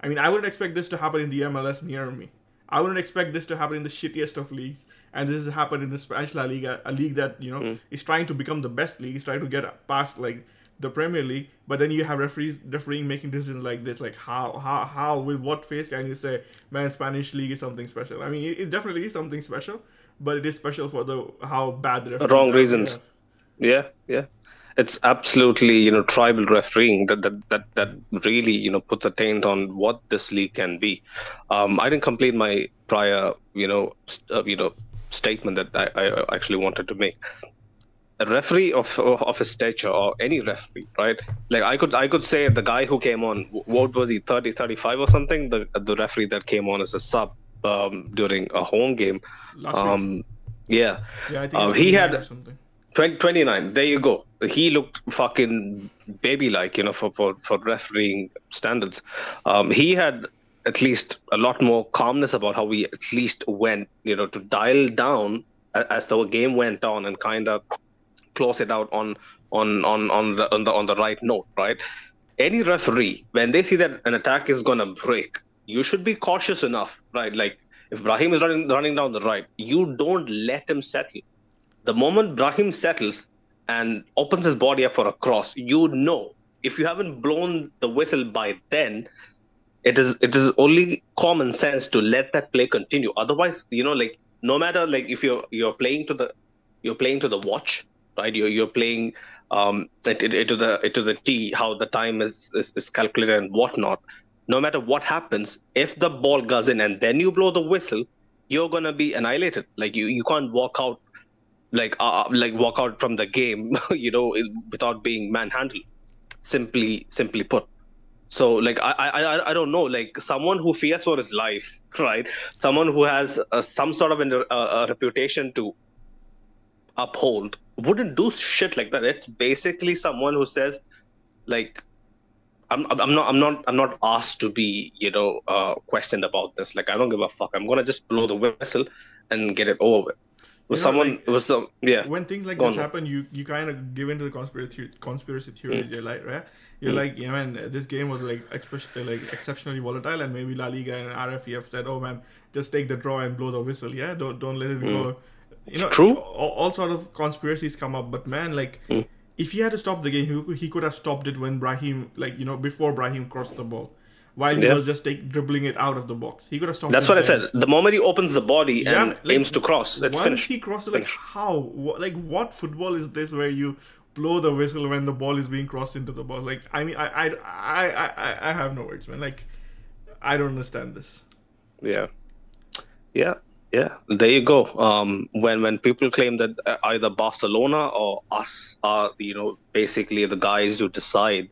i 0.00 0.08
mean 0.08 0.18
i 0.18 0.28
wouldn't 0.28 0.46
expect 0.46 0.74
this 0.74 0.88
to 0.88 0.96
happen 0.96 1.20
in 1.20 1.30
the 1.30 1.40
mls 1.42 1.82
near 1.82 2.10
me 2.10 2.30
I 2.70 2.80
wouldn't 2.80 2.98
expect 2.98 3.32
this 3.32 3.46
to 3.46 3.56
happen 3.56 3.76
in 3.76 3.82
the 3.82 3.88
shittiest 3.88 4.36
of 4.36 4.52
leagues, 4.52 4.86
and 5.12 5.28
this 5.28 5.44
has 5.44 5.54
happened 5.54 5.82
in 5.82 5.90
the 5.90 5.98
Spanish 5.98 6.34
La 6.34 6.44
Liga, 6.44 6.80
a 6.84 6.92
league 6.92 7.14
that 7.16 7.42
you 7.42 7.50
know 7.50 7.60
mm. 7.60 7.78
is 7.90 8.02
trying 8.02 8.26
to 8.26 8.34
become 8.34 8.62
the 8.62 8.68
best 8.68 9.00
league, 9.00 9.16
is 9.16 9.24
trying 9.24 9.40
to 9.40 9.46
get 9.46 9.86
past 9.88 10.18
like 10.18 10.46
the 10.80 10.88
Premier 10.88 11.22
League, 11.22 11.48
but 11.68 11.78
then 11.78 11.90
you 11.90 12.04
have 12.04 12.18
referees 12.18 12.56
refereeing 12.66 13.06
making 13.06 13.30
decisions 13.30 13.62
like 13.62 13.84
this. 13.84 14.00
Like 14.00 14.16
how 14.16 14.52
how 14.58 14.84
how 14.84 15.18
with 15.20 15.40
what 15.40 15.64
face 15.64 15.88
can 15.88 16.06
you 16.06 16.14
say, 16.14 16.42
man, 16.70 16.90
Spanish 16.90 17.34
league 17.34 17.50
is 17.50 17.60
something 17.60 17.86
special? 17.86 18.22
I 18.22 18.30
mean, 18.30 18.44
it, 18.44 18.60
it 18.60 18.70
definitely 18.70 19.04
is 19.04 19.12
something 19.12 19.42
special, 19.42 19.82
but 20.20 20.38
it 20.38 20.46
is 20.46 20.56
special 20.56 20.88
for 20.88 21.04
the 21.04 21.30
how 21.42 21.72
bad 21.72 22.06
the 22.06 22.26
wrong 22.28 22.52
reasons. 22.52 22.98
Yeah, 23.58 23.88
yeah. 24.08 24.24
It's 24.76 24.98
absolutely 25.02 25.78
you 25.78 25.90
know 25.90 26.02
tribal 26.02 26.46
refereeing 26.46 27.06
that, 27.06 27.22
that 27.22 27.48
that 27.50 27.64
that 27.74 27.88
really 28.24 28.52
you 28.52 28.70
know 28.70 28.80
puts 28.80 29.04
a 29.04 29.10
taint 29.10 29.44
on 29.44 29.76
what 29.76 30.00
this 30.08 30.32
league 30.32 30.54
can 30.54 30.78
be. 30.78 31.02
Um, 31.50 31.80
I 31.80 31.88
didn't 31.88 32.02
complete 32.02 32.34
my 32.34 32.68
prior 32.86 33.32
you 33.54 33.68
know 33.68 33.94
st- 34.06 34.30
uh, 34.30 34.44
you 34.44 34.56
know 34.56 34.72
statement 35.10 35.56
that 35.56 35.68
I, 35.74 36.08
I 36.08 36.34
actually 36.34 36.58
wanted 36.58 36.88
to 36.88 36.94
make. 36.94 37.16
A 38.20 38.26
referee 38.26 38.72
of 38.74 38.98
of 38.98 39.38
his 39.38 39.50
stature 39.50 39.88
or 39.88 40.14
any 40.20 40.40
referee 40.40 40.86
right? 40.98 41.18
Like 41.48 41.62
i 41.62 41.78
could 41.78 41.94
i 41.94 42.06
could 42.06 42.22
say 42.22 42.50
the 42.50 42.60
guy 42.60 42.84
who 42.84 42.98
came 42.98 43.24
on 43.24 43.44
what 43.50 43.94
was 43.94 44.10
he 44.10 44.18
30 44.18 44.52
35 44.52 45.00
or 45.00 45.06
something? 45.08 45.48
The 45.48 45.66
the 45.72 45.96
referee 45.96 46.26
that 46.26 46.44
came 46.44 46.68
on 46.68 46.82
as 46.82 46.92
a 46.92 47.00
sub 47.00 47.32
um, 47.64 48.10
during 48.14 48.48
a 48.54 48.62
home 48.62 48.94
game. 48.94 49.20
Um, 49.64 50.24
yeah. 50.68 51.00
Yeah 51.30 51.42
I 51.42 51.48
think 51.48 51.62
uh, 51.62 51.72
he 51.72 51.92
had 51.92 52.28
20, 52.94 53.16
29 53.16 53.74
there 53.74 53.84
you 53.84 54.00
go 54.00 54.24
he 54.48 54.70
looked 54.70 55.00
fucking 55.10 55.88
baby 56.22 56.50
like 56.50 56.76
you 56.76 56.84
know 56.84 56.92
for 56.92 57.12
for 57.12 57.34
for 57.40 57.58
refereeing 57.58 58.30
standards 58.50 59.02
um, 59.46 59.70
he 59.70 59.94
had 59.94 60.26
at 60.66 60.82
least 60.82 61.20
a 61.32 61.36
lot 61.36 61.60
more 61.62 61.84
calmness 61.86 62.34
about 62.34 62.54
how 62.54 62.64
we 62.64 62.84
at 62.86 63.12
least 63.12 63.44
went 63.46 63.88
you 64.04 64.16
know 64.16 64.26
to 64.26 64.40
dial 64.44 64.88
down 64.88 65.44
as 65.74 66.06
the 66.08 66.24
game 66.24 66.56
went 66.56 66.84
on 66.84 67.06
and 67.06 67.18
kind 67.20 67.48
of 67.48 67.62
close 68.34 68.60
it 68.60 68.70
out 68.70 68.88
on 68.92 69.16
on 69.52 69.84
on 69.84 70.10
on 70.10 70.36
the 70.36 70.52
on 70.54 70.64
the 70.64 70.72
on 70.72 70.86
the 70.86 70.96
right 70.96 71.22
note, 71.22 71.46
right? 71.56 71.78
Any 72.38 72.62
referee, 72.62 73.24
when 73.32 73.52
they 73.52 73.62
see 73.62 73.76
that 73.76 74.00
an 74.04 74.14
attack 74.14 74.48
is 74.48 74.62
gonna 74.62 74.86
break, 74.86 75.38
you 75.66 75.82
should 75.82 76.04
be 76.04 76.14
cautious 76.14 76.62
enough, 76.62 77.02
right? 77.12 77.34
Like 77.34 77.58
if 77.90 78.02
Brahim 78.02 78.32
is 78.32 78.42
running 78.42 78.68
running 78.68 78.94
down 78.94 79.12
the 79.12 79.20
right, 79.20 79.46
you 79.56 79.96
don't 79.96 80.28
let 80.28 80.68
him 80.68 80.82
settle. 80.82 81.20
The 81.84 81.94
moment 81.94 82.36
Brahim 82.36 82.72
settles 82.72 83.26
and 83.68 84.04
opens 84.16 84.44
his 84.44 84.56
body 84.56 84.84
up 84.84 84.94
for 84.94 85.06
a 85.06 85.12
cross, 85.12 85.54
you 85.56 85.88
know 85.88 86.34
if 86.62 86.78
you 86.78 86.86
haven't 86.86 87.20
blown 87.20 87.70
the 87.80 87.88
whistle 87.88 88.24
by 88.24 88.58
then, 88.70 89.08
it 89.82 89.98
is 89.98 90.18
it 90.20 90.34
is 90.36 90.52
only 90.58 91.02
common 91.16 91.52
sense 91.52 91.88
to 91.88 92.00
let 92.00 92.32
that 92.32 92.52
play 92.52 92.66
continue. 92.66 93.12
Otherwise, 93.16 93.66
you 93.70 93.82
know, 93.82 93.92
like 93.92 94.18
no 94.42 94.58
matter 94.58 94.86
like 94.86 95.08
if 95.08 95.24
you're 95.24 95.44
you're 95.50 95.72
playing 95.72 96.06
to 96.06 96.14
the 96.14 96.32
you're 96.82 96.94
playing 96.94 97.20
to 97.20 97.28
the 97.28 97.38
watch, 97.38 97.86
right? 98.18 98.34
You're 98.34 98.48
you're 98.48 98.66
playing 98.66 99.14
um, 99.50 99.88
it, 100.06 100.22
it, 100.22 100.48
to 100.48 100.56
the 100.56 100.80
it 100.82 100.94
to 100.94 101.02
the 101.02 101.14
T 101.14 101.52
how 101.52 101.74
the 101.74 101.86
time 101.86 102.20
is, 102.20 102.52
is, 102.54 102.72
is 102.76 102.90
calculated 102.90 103.42
and 103.42 103.52
whatnot. 103.52 104.02
No 104.48 104.60
matter 104.60 104.80
what 104.80 105.02
happens, 105.02 105.60
if 105.74 105.98
the 105.98 106.10
ball 106.10 106.42
goes 106.42 106.68
in 106.68 106.80
and 106.80 107.00
then 107.00 107.20
you 107.20 107.32
blow 107.32 107.50
the 107.50 107.62
whistle, 107.62 108.04
you're 108.48 108.68
gonna 108.68 108.92
be 108.92 109.14
annihilated. 109.14 109.64
Like 109.76 109.96
you 109.96 110.06
you 110.06 110.24
can't 110.24 110.52
walk 110.52 110.76
out 110.78 111.00
like 111.72 111.96
uh, 112.00 112.24
like 112.30 112.54
walk 112.54 112.78
out 112.78 113.00
from 113.00 113.16
the 113.16 113.26
game, 113.26 113.76
you 113.90 114.10
know, 114.10 114.36
without 114.70 115.02
being 115.02 115.30
manhandled. 115.32 115.82
Simply 116.42 117.06
simply 117.10 117.42
put. 117.42 117.66
So 118.28 118.54
like 118.54 118.78
I 118.80 118.92
I 118.92 119.50
I 119.50 119.54
don't 119.54 119.72
know 119.72 119.82
like 119.82 120.18
someone 120.18 120.58
who 120.58 120.72
fears 120.72 121.04
for 121.04 121.16
his 121.16 121.32
life, 121.32 121.80
right? 121.98 122.26
Someone 122.58 122.88
who 122.88 123.04
has 123.04 123.40
uh, 123.52 123.60
some 123.60 123.92
sort 123.92 124.12
of 124.12 124.20
a, 124.20 124.54
a 124.54 124.86
reputation 124.88 125.52
to 125.54 125.74
uphold 126.96 127.58
wouldn't 127.76 128.14
do 128.14 128.30
shit 128.30 128.76
like 128.76 128.90
that. 128.92 129.04
It's 129.04 129.26
basically 129.26 129.94
someone 129.94 130.34
who 130.34 130.46
says, 130.46 130.80
like, 131.46 131.82
I'm, 132.70 132.86
I'm 132.90 133.14
not 133.14 133.28
I'm 133.28 133.38
not 133.40 133.64
I'm 133.66 133.76
not 133.76 133.98
asked 134.02 134.40
to 134.40 134.50
be 134.50 134.92
you 134.96 135.10
know 135.10 135.40
uh, 135.48 135.74
questioned 135.86 136.24
about 136.24 136.54
this. 136.56 136.74
Like 136.76 136.88
I 136.88 136.96
don't 136.96 137.08
give 137.08 137.20
a 137.20 137.28
fuck. 137.28 137.50
I'm 137.54 137.66
gonna 137.66 137.84
just 137.84 138.06
blow 138.06 138.28
the 138.28 138.36
whistle 138.36 138.84
and 139.30 139.56
get 139.56 139.68
it 139.68 139.76
over 139.80 140.06
with. 140.06 140.16
With 140.70 140.78
you 140.78 140.84
know, 140.84 140.88
someone, 140.88 141.10
like, 141.10 141.26
was 141.26 141.44
some 141.44 141.66
yeah. 141.82 142.06
When 142.06 142.24
things 142.24 142.46
like 142.46 142.58
this 142.58 142.68
on. 142.68 142.74
happen, 142.74 143.04
you 143.04 143.26
you 143.32 143.44
kind 143.44 143.68
of 143.68 143.92
give 143.92 144.08
into 144.08 144.24
the 144.24 144.30
conspiracy 144.30 144.90
conspiracy 145.00 145.50
theories. 145.50 145.86
Mm. 145.86 145.94
You're 145.94 146.02
like, 146.02 146.24
right? 146.24 146.44
You're 146.78 146.92
mm. 146.92 147.02
like, 147.02 147.18
yeah, 147.18 147.32
man, 147.32 147.70
this 147.72 147.86
game 147.86 148.08
was 148.08 148.22
like 148.22 148.42
like 148.52 149.32
exceptionally 149.32 149.80
volatile, 149.80 150.22
and 150.22 150.32
maybe 150.32 150.54
La 150.54 150.68
Liga 150.68 150.94
and 150.96 151.10
RFEF 151.10 151.68
said, 151.68 151.86
oh 151.86 152.00
man, 152.00 152.22
just 152.54 152.72
take 152.72 152.88
the 152.88 152.96
draw 152.96 153.18
and 153.18 153.36
blow 153.36 153.50
the 153.50 153.60
whistle. 153.60 153.94
Yeah, 153.94 154.14
don't 154.14 154.38
don't 154.38 154.58
let 154.60 154.70
it 154.70 154.80
mm. 154.80 154.88
go 154.88 155.16
you 155.66 155.78
know, 155.80 155.88
true. 155.88 156.16
All, 156.16 156.50
all, 156.50 156.72
sort 156.72 156.90
of 156.90 157.12
conspiracies 157.14 157.76
come 157.76 157.94
up, 157.94 158.10
but 158.10 158.26
man, 158.26 158.54
like, 158.54 158.80
mm. 158.88 159.06
if 159.36 159.52
he 159.52 159.60
had 159.60 159.72
to 159.72 159.78
stop 159.78 160.02
the 160.02 160.10
game, 160.10 160.26
he, 160.26 160.54
he 160.54 160.68
could 160.68 160.82
have 160.82 160.94
stopped 160.94 161.26
it 161.26 161.38
when 161.38 161.58
Brahim, 161.58 162.10
like, 162.16 162.38
you 162.38 162.44
know, 162.44 162.56
before 162.56 162.92
Brahim 162.92 163.28
crossed 163.28 163.56
the 163.56 163.64
ball. 163.64 163.92
While 164.34 164.56
he 164.56 164.62
yeah. 164.62 164.74
was 164.74 164.86
just 164.86 165.04
take, 165.04 165.28
dribbling 165.28 165.64
it 165.64 165.76
out 165.76 165.96
of 165.96 166.06
the 166.06 166.14
box, 166.14 166.46
he 166.48 166.58
could 166.58 166.68
have 166.68 166.76
stopped. 166.76 166.92
That's 166.92 167.08
what 167.08 167.18
I 167.18 167.22
said. 167.22 167.50
The 167.52 167.66
moment 167.66 167.94
he 167.94 168.00
opens 168.00 168.32
the 168.32 168.40
body 168.40 168.82
yeah, 168.84 169.02
and 169.02 169.10
like, 169.22 169.36
aims 169.36 169.50
to 169.52 169.60
cross, 169.60 170.00
it's 170.00 170.14
once 170.14 170.24
finished. 170.24 170.48
he 170.48 170.58
crosses, 170.58 170.94
like 170.94 171.04
how, 171.06 171.58
what, 171.58 172.00
like 172.00 172.14
what 172.14 172.54
football 172.54 172.94
is 172.94 173.08
this 173.10 173.32
where 173.32 173.48
you 173.48 173.76
blow 174.14 174.40
the 174.40 174.54
whistle 174.54 174.88
when 174.88 175.04
the 175.04 175.12
ball 175.12 175.36
is 175.36 175.48
being 175.48 175.66
crossed 175.66 175.96
into 175.96 176.12
the 176.12 176.24
box? 176.24 176.44
Like, 176.44 176.62
I 176.72 176.84
mean, 176.84 176.96
I, 176.96 177.08
I, 177.08 177.26
I, 177.44 178.06
I, 178.06 178.50
I 178.50 178.52
have 178.52 178.74
no 178.74 178.82
words, 178.82 179.08
man. 179.08 179.20
Like, 179.20 179.44
I 180.22 180.36
don't 180.36 180.48
understand 180.48 180.94
this. 180.94 181.22
Yeah, 181.82 182.06
yeah. 183.12 183.34
Yeah, 183.72 183.94
there 184.08 184.28
you 184.28 184.42
go. 184.42 184.64
Um, 184.76 185.28
when 185.30 185.62
when 185.62 185.78
people 185.78 186.10
claim 186.10 186.38
that 186.38 186.58
uh, 186.66 186.78
either 186.82 187.08
Barcelona 187.08 187.86
or 187.86 188.24
us 188.32 188.76
are 188.82 189.10
you 189.18 189.32
know 189.32 189.58
basically 189.72 190.26
the 190.26 190.34
guys 190.36 190.80
who 190.80 190.88
decide 190.88 191.48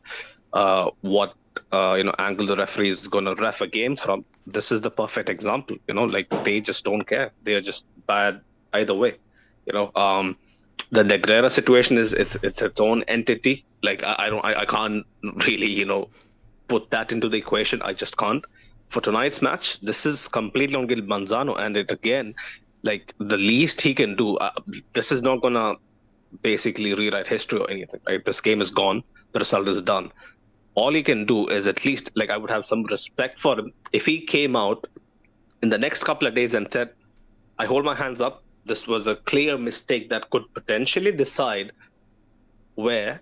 uh, 0.52 0.90
what 1.00 1.35
uh, 1.73 1.95
you 1.99 2.05
know 2.05 2.15
angle 2.19 2.47
the 2.47 2.57
referee 2.57 2.91
is 2.91 3.07
going 3.09 3.25
to 3.25 3.35
ref 3.35 3.61
a 3.61 3.67
game 3.67 3.97
from, 3.97 4.25
this 4.47 4.73
is 4.73 4.81
the 4.81 4.91
perfect 4.91 5.29
example. 5.29 5.77
You 5.87 5.95
know, 5.95 6.05
like 6.05 6.29
they 6.45 6.61
just 6.61 6.85
don't 6.85 7.05
care. 7.05 7.31
They 7.43 7.55
are 7.55 7.61
just 7.61 7.85
bad 8.07 8.41
either 8.73 8.95
way. 8.95 9.17
You 9.67 9.73
know, 9.73 9.93
um, 9.95 10.37
the 10.91 11.03
Negreira 11.03 11.50
situation 11.50 11.99
is 11.99 12.12
it's 12.12 12.37
it's 12.37 12.62
its 12.62 12.81
own 12.81 13.03
entity. 13.05 13.65
Like 13.83 14.03
I, 14.03 14.17
I 14.19 14.31
don't 14.31 14.45
I, 14.45 14.61
I 14.62 14.65
can't 14.67 15.05
really 15.47 15.67
you 15.67 15.85
know 15.85 16.09
put 16.69 16.91
that 16.91 17.12
into 17.12 17.29
the 17.29 17.38
equation. 17.38 17.83
I 17.83 17.93
just 17.93 18.17
can't. 18.17 18.45
For 18.88 19.03
tonight's 19.03 19.43
match, 19.43 19.81
this 19.81 20.07
is 20.07 20.29
completely 20.29 20.77
on 20.77 20.87
Gil 20.87 21.03
Manzano, 21.03 21.59
and 21.59 21.77
it 21.77 21.93
again, 21.93 22.35
like 22.83 23.15
the 23.19 23.37
least 23.37 23.83
he 23.83 23.93
can 23.95 24.17
do. 24.17 24.37
Uh, 24.38 24.50
this 24.95 25.12
is 25.12 25.23
not 25.23 25.43
gonna 25.43 25.75
basically 26.43 26.95
rewrite 26.95 27.29
history 27.29 27.59
or 27.59 27.71
anything. 27.71 28.00
Right? 28.07 28.25
This 28.25 28.41
game 28.41 28.61
is 28.61 28.71
gone. 28.71 29.03
The 29.33 29.41
result 29.41 29.69
is 29.69 29.83
done. 29.83 30.11
All 30.80 30.92
he 30.99 31.02
can 31.02 31.25
do 31.30 31.38
is 31.58 31.66
at 31.73 31.85
least 31.85 32.11
like 32.20 32.30
I 32.30 32.37
would 32.37 32.50
have 32.56 32.64
some 32.73 32.82
respect 32.85 33.40
for 33.44 33.58
him. 33.58 33.73
If 34.00 34.06
he 34.06 34.16
came 34.35 34.54
out 34.64 34.87
in 35.62 35.70
the 35.75 35.78
next 35.87 36.04
couple 36.04 36.28
of 36.28 36.35
days 36.40 36.54
and 36.58 36.73
said, 36.76 36.90
"I 37.58 37.66
hold 37.73 37.85
my 37.92 37.97
hands 38.02 38.20
up 38.28 38.42
this 38.68 38.87
was 38.87 39.06
a 39.06 39.16
clear 39.30 39.56
mistake 39.58 40.11
that 40.11 40.28
could 40.30 40.44
potentially 40.54 41.11
decide 41.11 41.73
where 42.75 43.20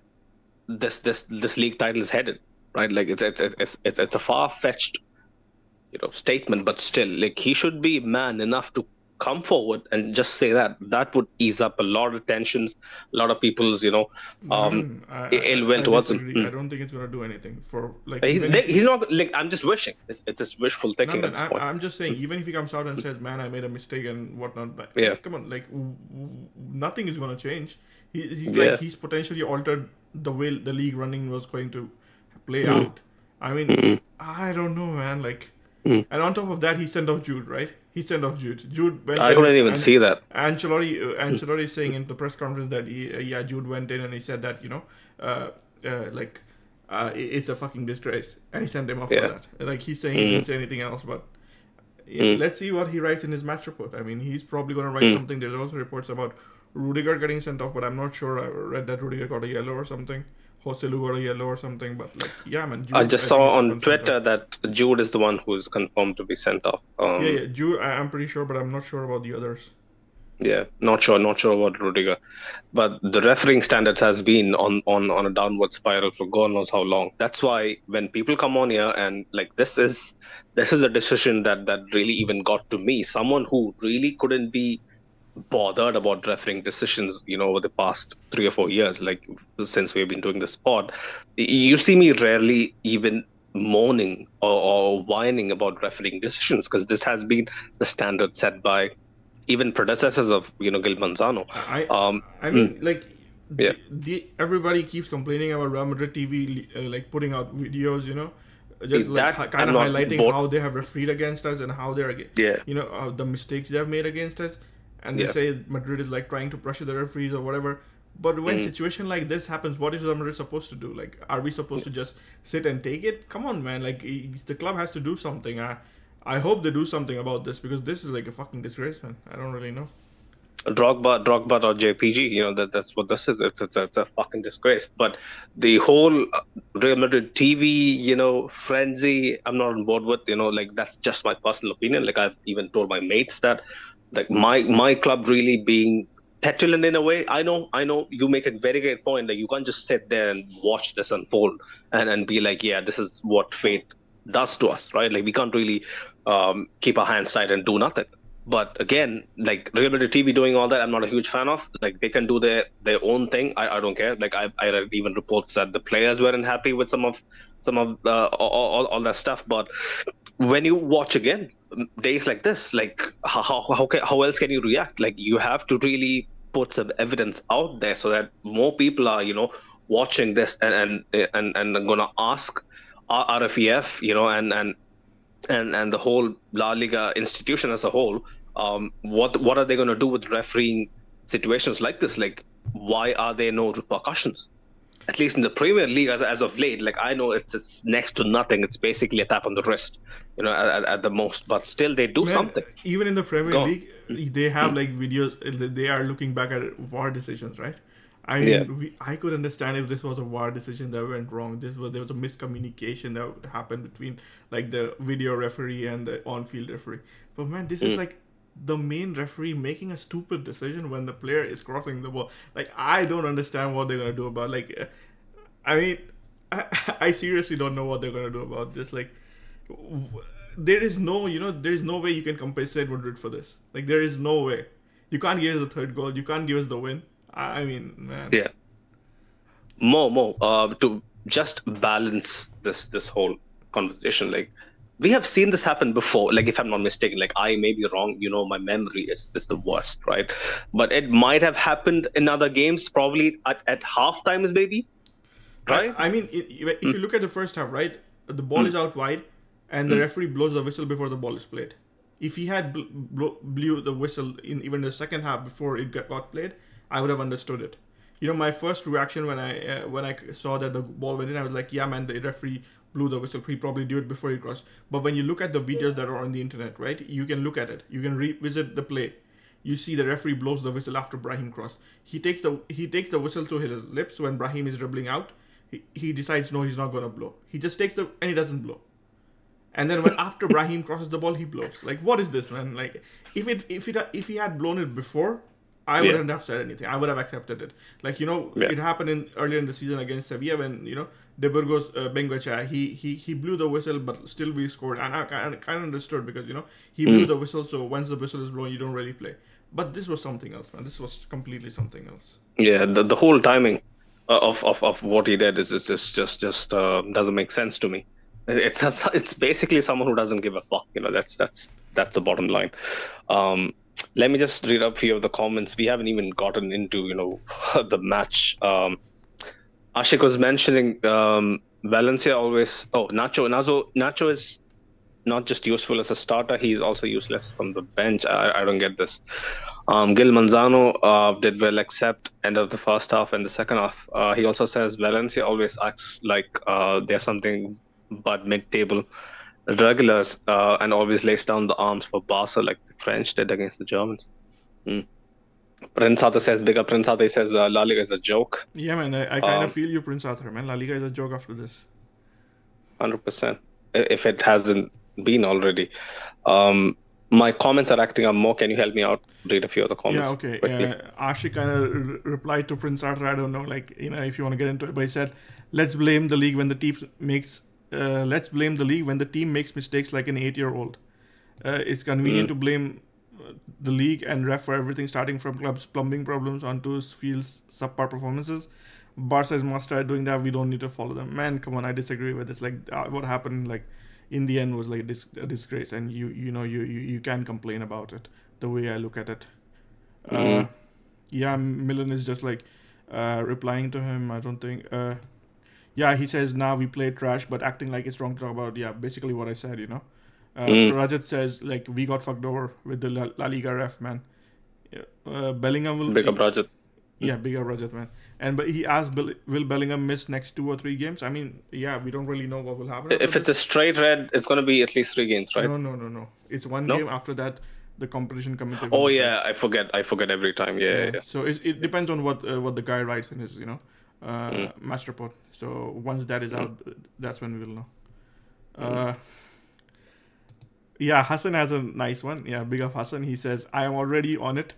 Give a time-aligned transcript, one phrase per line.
[0.69, 2.41] this this this league title is headed
[2.77, 2.93] right?
[2.93, 4.99] Like it's it's it's it's, it's a far-fetched
[5.93, 8.87] you know statement but still like he should be man enough to
[9.19, 12.75] come forward and just say that that would ease up a lot of tensions
[13.15, 14.09] a lot of people's you know
[14.51, 18.23] um I, ill will towards him I don't think it's gonna do anything for like.
[18.25, 21.43] he's, if- he's not like i'm just wishing it's, it's just wishful thinking at this
[21.43, 23.65] I, point I'm just saying, even if he comes out and says, "Man, I made
[23.65, 25.15] a mistake" and whatnot, but Yeah.
[25.17, 25.65] come on, like
[26.87, 27.79] nothing is gonna change.
[28.13, 28.65] He, he's Yeah.
[28.73, 31.91] like he's potentially altered the way the league running was going to
[32.47, 32.87] play Mm-hmm.
[32.87, 33.01] out.
[33.41, 35.23] I mean, I don't know, man.
[35.23, 35.51] Like,
[35.85, 37.73] and on top of that, he sent off Jude, right?
[37.97, 38.71] He sent off Jude.
[38.71, 39.21] Jude went.
[39.21, 42.69] i couldn't even and- see that Ancelotti, uh, Ancelotti is saying in the press conference
[42.71, 44.83] that he, uh, yeah, Jude went in and he said that you know,
[45.19, 45.49] uh,
[45.83, 46.43] uh, like,
[46.91, 49.21] uh, it's a fucking disgrace, and he sent him off Yeah.
[49.21, 49.67] for that.
[49.67, 51.25] Like he's saying he didn't say anything else, but
[52.07, 53.95] yeah, let's see what he writes in his match report.
[53.95, 55.41] I mean, he's probably going to write something.
[55.41, 56.37] There's also reports about
[56.75, 58.39] Rudiger getting sent off, but I'm not sure.
[58.39, 60.27] I read that Rudiger got a yellow or something.
[60.67, 62.85] Joselu got a yellow or something, but like, yeah, man.
[62.85, 66.25] Jude, i just think, saw on twitter that jude is the one who's confirmed to
[66.25, 67.81] be sent off um, Yeah, yeah, Jude.
[67.81, 69.71] I, I'm pretty sure, but I'm not sure about the others.
[70.39, 72.19] Yeah, not sure, not sure about Rudiger,
[72.75, 76.69] but the refereeing standards has been on on on a downward spiral for God knows
[76.69, 77.13] how long.
[77.17, 80.15] That's why when people come on here and like this is
[80.55, 83.03] this is a decision that that really even got to me.
[83.03, 84.83] Someone who really couldn't be
[85.51, 89.29] bothered about refereeing decisions, you know, over the past three or four years, like
[89.65, 90.93] since we've been doing this pod,
[91.37, 93.25] you see me rarely even
[93.55, 97.47] moaning or, or whining about refereeing decisions because this has been
[97.79, 98.91] the standard set by
[99.49, 101.47] even predecessors of you know Gil Manzano.
[101.69, 103.05] I Um, I mean, like,
[103.59, 103.73] Yeah.
[103.73, 108.15] the, the everybody keeps complaining about Real Madrid TV, uh, like putting out videos, you
[108.15, 108.33] know,
[108.89, 111.71] just like That hi- I'm kind of highlighting how they have refereed against us and
[111.71, 112.57] how they're, Yeah.
[112.67, 114.59] you know, uh, the mistakes they have made against us,
[115.03, 115.31] and they Yeah.
[115.31, 117.81] say Madrid is like trying to pressure the referees or whatever.
[118.19, 118.65] But when Mm.
[118.65, 120.93] situation like this happens, what is Madrid supposed to do?
[120.95, 123.29] Like, are we supposed to just sit and take it?
[123.29, 123.83] Come on, man!
[123.83, 124.01] Like,
[124.47, 125.61] the club has to do something.
[125.61, 125.77] I,
[126.25, 129.17] I hope they do something about this because this is like a fucking disgrace, man.
[129.31, 129.89] I don't really know.
[130.65, 133.41] Drogba, Drogba or JPG, you know that that's what this is.
[133.41, 134.89] It's, it's, it's a fucking disgrace.
[134.97, 135.17] But
[135.57, 136.41] the whole uh,
[136.75, 140.21] Real Madrid TV, you know, frenzy, I'm not on board with.
[140.27, 142.05] You know, like that's just my personal opinion.
[142.05, 143.61] Like I've even told my mates that,
[144.13, 146.07] like my my club really being
[146.41, 147.25] petulant in a way.
[147.29, 148.07] I know, I know.
[148.11, 149.29] You make a very great point.
[149.29, 151.61] Like you can't just sit there and watch this unfold
[151.93, 153.95] and and be like, yeah, this is what fate
[154.31, 155.13] does to us, right?
[155.13, 155.85] Like we can't really
[156.27, 158.07] um, keep our hands tight and do nothing.
[158.49, 161.69] But again, like Madrid TV doing all that, I'm not a huge fan of.
[161.83, 163.53] Like they can do their their own thing.
[163.57, 164.15] I, I don't care.
[164.15, 167.23] Like I, I read even reports that the players weren't happy with some of
[167.63, 169.43] some of uh, all, all, all that stuff.
[169.49, 169.69] But
[170.37, 171.51] when you watch again
[172.01, 175.01] days like this, like how how how, can, how else can you react?
[175.01, 179.23] Like you have to really put some evidence out there so that more people are
[179.23, 179.51] you know
[179.89, 182.65] watching this and and and, and gonna ask
[183.11, 184.75] RFEF, you know, and and
[185.49, 188.25] and and the whole La Liga institution as a whole,
[188.57, 190.89] um, what what are they to do with refereeing
[191.27, 192.19] situations like this?
[192.19, 194.49] Like, why are there no repercussions?
[195.09, 197.85] At least in the Premier League, as, as of late, like I know it's it's
[197.85, 198.65] next to nothing.
[198.65, 199.99] It's basically a tap on the wrist,
[200.37, 201.47] you know, at, at the most.
[201.47, 202.65] But still, they do Man, something.
[202.85, 203.65] Even in the Premier Go.
[203.65, 203.87] League,
[204.33, 205.37] they have like videos.
[205.77, 207.77] They are looking back at VAR decisions, right?
[208.29, 208.63] I mean, Yeah.
[208.65, 211.61] we, I could understand if this was a VAR decision that went wrong.
[211.61, 214.19] This was there was a miscommunication that happened between
[214.51, 216.99] like the video referee and the on-field referee.
[217.37, 217.91] But man, this Mm.
[217.91, 218.17] is like
[218.65, 222.31] the main referee making a stupid decision when the player is crossing the ball.
[222.55, 224.51] Like I don't understand what they're gonna do about.
[224.51, 224.85] Like, uh,
[225.65, 225.99] I mean,
[226.51, 228.93] I, I seriously don't know what they're gonna do about this.
[228.93, 229.11] Like,
[229.69, 230.23] w-
[230.57, 233.57] there is no, you know, there is no way you can compensate Madrid for this.
[233.75, 234.67] Like, there is no way.
[235.11, 236.17] You can't give us the third goal.
[236.17, 237.03] You can't give us the win.
[237.33, 238.31] I mean, man.
[238.33, 238.49] Yeah.
[239.79, 240.37] More, more.
[240.41, 243.37] Uh, to just balance this this whole
[243.73, 244.51] conversation, like
[244.99, 246.33] we have seen this happen before.
[246.33, 248.17] Like if I'm not mistaken, like I may be wrong.
[248.19, 250.31] You know, my memory is is the worst, right?
[250.73, 254.87] But it might have happened in other games, probably at at half times, maybe.
[255.69, 255.95] Right?
[255.99, 256.99] I, I mean, i- i- if you hmm.
[256.99, 258.69] look at the first half, right, the ball hmm.
[258.69, 259.25] is out wide,
[259.69, 260.03] and the hmm.
[260.03, 261.75] referee blows the whistle before the ball is played.
[262.21, 265.91] If he had bl- bl- blew the whistle in even the second half before it
[265.91, 266.55] got, got played,
[266.91, 267.77] I would have understood it.
[268.21, 271.31] You know, my first reaction when I uh, when I saw that the ball went
[271.31, 272.63] in, I was like, yeah, man, the referee
[272.97, 273.43] blew the whistle.
[273.47, 274.65] He probably did it before he crossed.
[274.91, 277.45] But when you look at the videos that are on the internet, right, you can
[277.45, 277.83] look at it.
[277.89, 279.15] You can revisit the play.
[279.63, 281.77] You see the referee blows the whistle after Brahim crossed.
[282.05, 285.33] He takes the he takes the whistle to his lips when Brahim is dribbling out.
[285.71, 287.35] He, he decides no, he's not gonna blow.
[287.49, 288.81] He just takes the and he doesn't blow.
[289.75, 291.75] And then when after Brahim crosses the ball, he blows.
[291.83, 292.75] Like what is this, man?
[292.83, 293.03] Like
[293.35, 295.41] if it if it if he had blown it before,
[295.89, 296.87] I wouldn't have said anything.
[296.87, 297.73] I would have accepted it.
[298.03, 298.71] Like you know, Yeah.
[298.71, 302.09] it happened in earlier in the season against Sevilla when you know De Burgos uh,
[302.15, 305.61] Bengoetxea he he he blew the whistle, but still we scored, and I kind of,
[305.61, 306.65] kind of understood because you know
[306.95, 307.29] he blew Mm.
[307.29, 309.35] the whistle, so once the whistle is blown, you don't really play.
[309.73, 310.85] But this was something else, man.
[310.85, 312.39] This was completely something else.
[312.57, 313.83] Yeah, the, the whole timing
[314.29, 317.51] uh, of, of, of what he did is, is just just just uh, doesn't make
[317.51, 318.07] sense to me.
[318.49, 320.87] It's it's basically someone who doesn't give a fuck.
[320.95, 322.71] You know, that's that's that's the bottom line.
[323.29, 323.75] Um,
[324.15, 325.77] let me just read up a few of the comments.
[325.77, 327.41] We haven't even gotten into you know
[327.91, 328.57] the match.
[328.63, 328.99] Um,
[329.97, 332.87] Ashik was mentioning um, Valencia always.
[332.93, 334.61] Oh, Nacho Nazo Nacho is
[335.25, 338.27] not just useful as a starter; he's also useless from the bench.
[338.27, 339.23] I, I don't get this.
[339.89, 343.79] Um, Gil Manzano uh, did well, except end of the first half and the second
[343.79, 344.09] half.
[344.13, 347.79] Uh, he also says Valencia always acts like uh, they're something
[348.11, 349.03] but mid-table
[349.79, 353.79] regulars uh, and always lays down the arms for Barca like the French did against
[353.79, 354.29] the Germans.
[354.87, 355.07] Mm.
[355.95, 358.67] Prince Arthur says, bigger Prince Arthur says uh, La Liga is a joke.
[358.75, 359.15] Yeah, man.
[359.15, 360.67] I, I kind Um, of feel you, Prince Arthur, man.
[360.67, 361.85] La Liga is a joke after this.
[363.01, 363.59] 100%.
[363.95, 364.93] If it hasn't
[365.23, 365.91] been already.
[366.45, 366.97] Um,
[367.31, 368.55] my comments are acting up more.
[368.55, 369.23] Can you help me out?
[369.51, 370.29] Read a few of the comments.
[370.29, 370.59] Yeah, okay.
[370.59, 370.87] quickly.
[370.87, 373.27] Uh, Ashik kind of re- replied to Prince Arthur.
[373.27, 375.09] I don't know, like you know, if you want to get into it, but he
[375.09, 375.33] said,
[375.73, 377.63] "Let's blame the league when the team makes.
[377.93, 380.99] Uh, let's blame the league when the team makes mistakes like an eight-year-old.
[381.65, 382.49] Uh, it's convenient Mm.
[382.49, 383.01] to blame
[383.81, 388.69] the league and ref for everything, starting from clubs' plumbing problems onto fields' subpar performances.
[389.17, 390.43] Barca is master at doing that.
[390.43, 391.35] We don't need to follow them.
[391.35, 392.61] Man, come on, I disagree with this.
[392.61, 393.87] Like uh, what happened, like
[394.31, 397.21] in the end, was like dis- a disgrace, and you you know you you, you
[397.21, 398.29] can complain about it.
[398.61, 399.47] The way I look at it.
[400.31, 400.69] Uh, Mhm.
[401.31, 402.65] yeah, Milan is just like
[403.11, 404.31] uh, replying to him.
[404.31, 404.87] I don't think.
[404.93, 405.15] Uh,
[405.95, 408.77] yeah, he says now we play trash, but acting like it's wrong to talk about.
[408.77, 409.79] Yeah, basically what I said.
[409.79, 410.03] You know,
[410.57, 410.93] uh, Mm.
[410.93, 414.23] Rajat says like we got fucked over with the La, La Liga ref man.
[415.27, 416.71] Uh, Bellingham will Bigger project.
[417.19, 418.09] yeah, bigger Rajat man.
[418.39, 419.15] And but he asked,
[419.47, 421.23] will Bellingham miss next two or three games?
[421.23, 423.13] I mean, yeah, we don't really know what will happen.
[423.13, 425.65] If it's a straight red, it's going to be at least three games, right?
[425.69, 426.29] no, no, no, no.
[426.49, 426.99] It's one No?
[426.99, 427.09] game.
[427.09, 427.59] After that,
[427.99, 428.89] the competition committee.
[428.93, 429.91] Oh yeah, I forget.
[429.95, 430.79] I forget every time.
[430.79, 431.11] Yeah, yeah.
[431.15, 431.21] yeah.
[431.25, 433.79] So it, it depends on what uh, what the guy writes in his you know
[434.23, 434.81] uh, Mm.
[434.83, 435.33] match report.
[435.61, 436.73] So once that is out,
[437.19, 437.87] that's when we will know.
[438.79, 439.15] Uh,
[440.99, 442.45] yeah, Hassan has a nice one.
[442.47, 443.23] Yeah, big up Hassan.
[443.23, 444.75] He says, "I am already on it.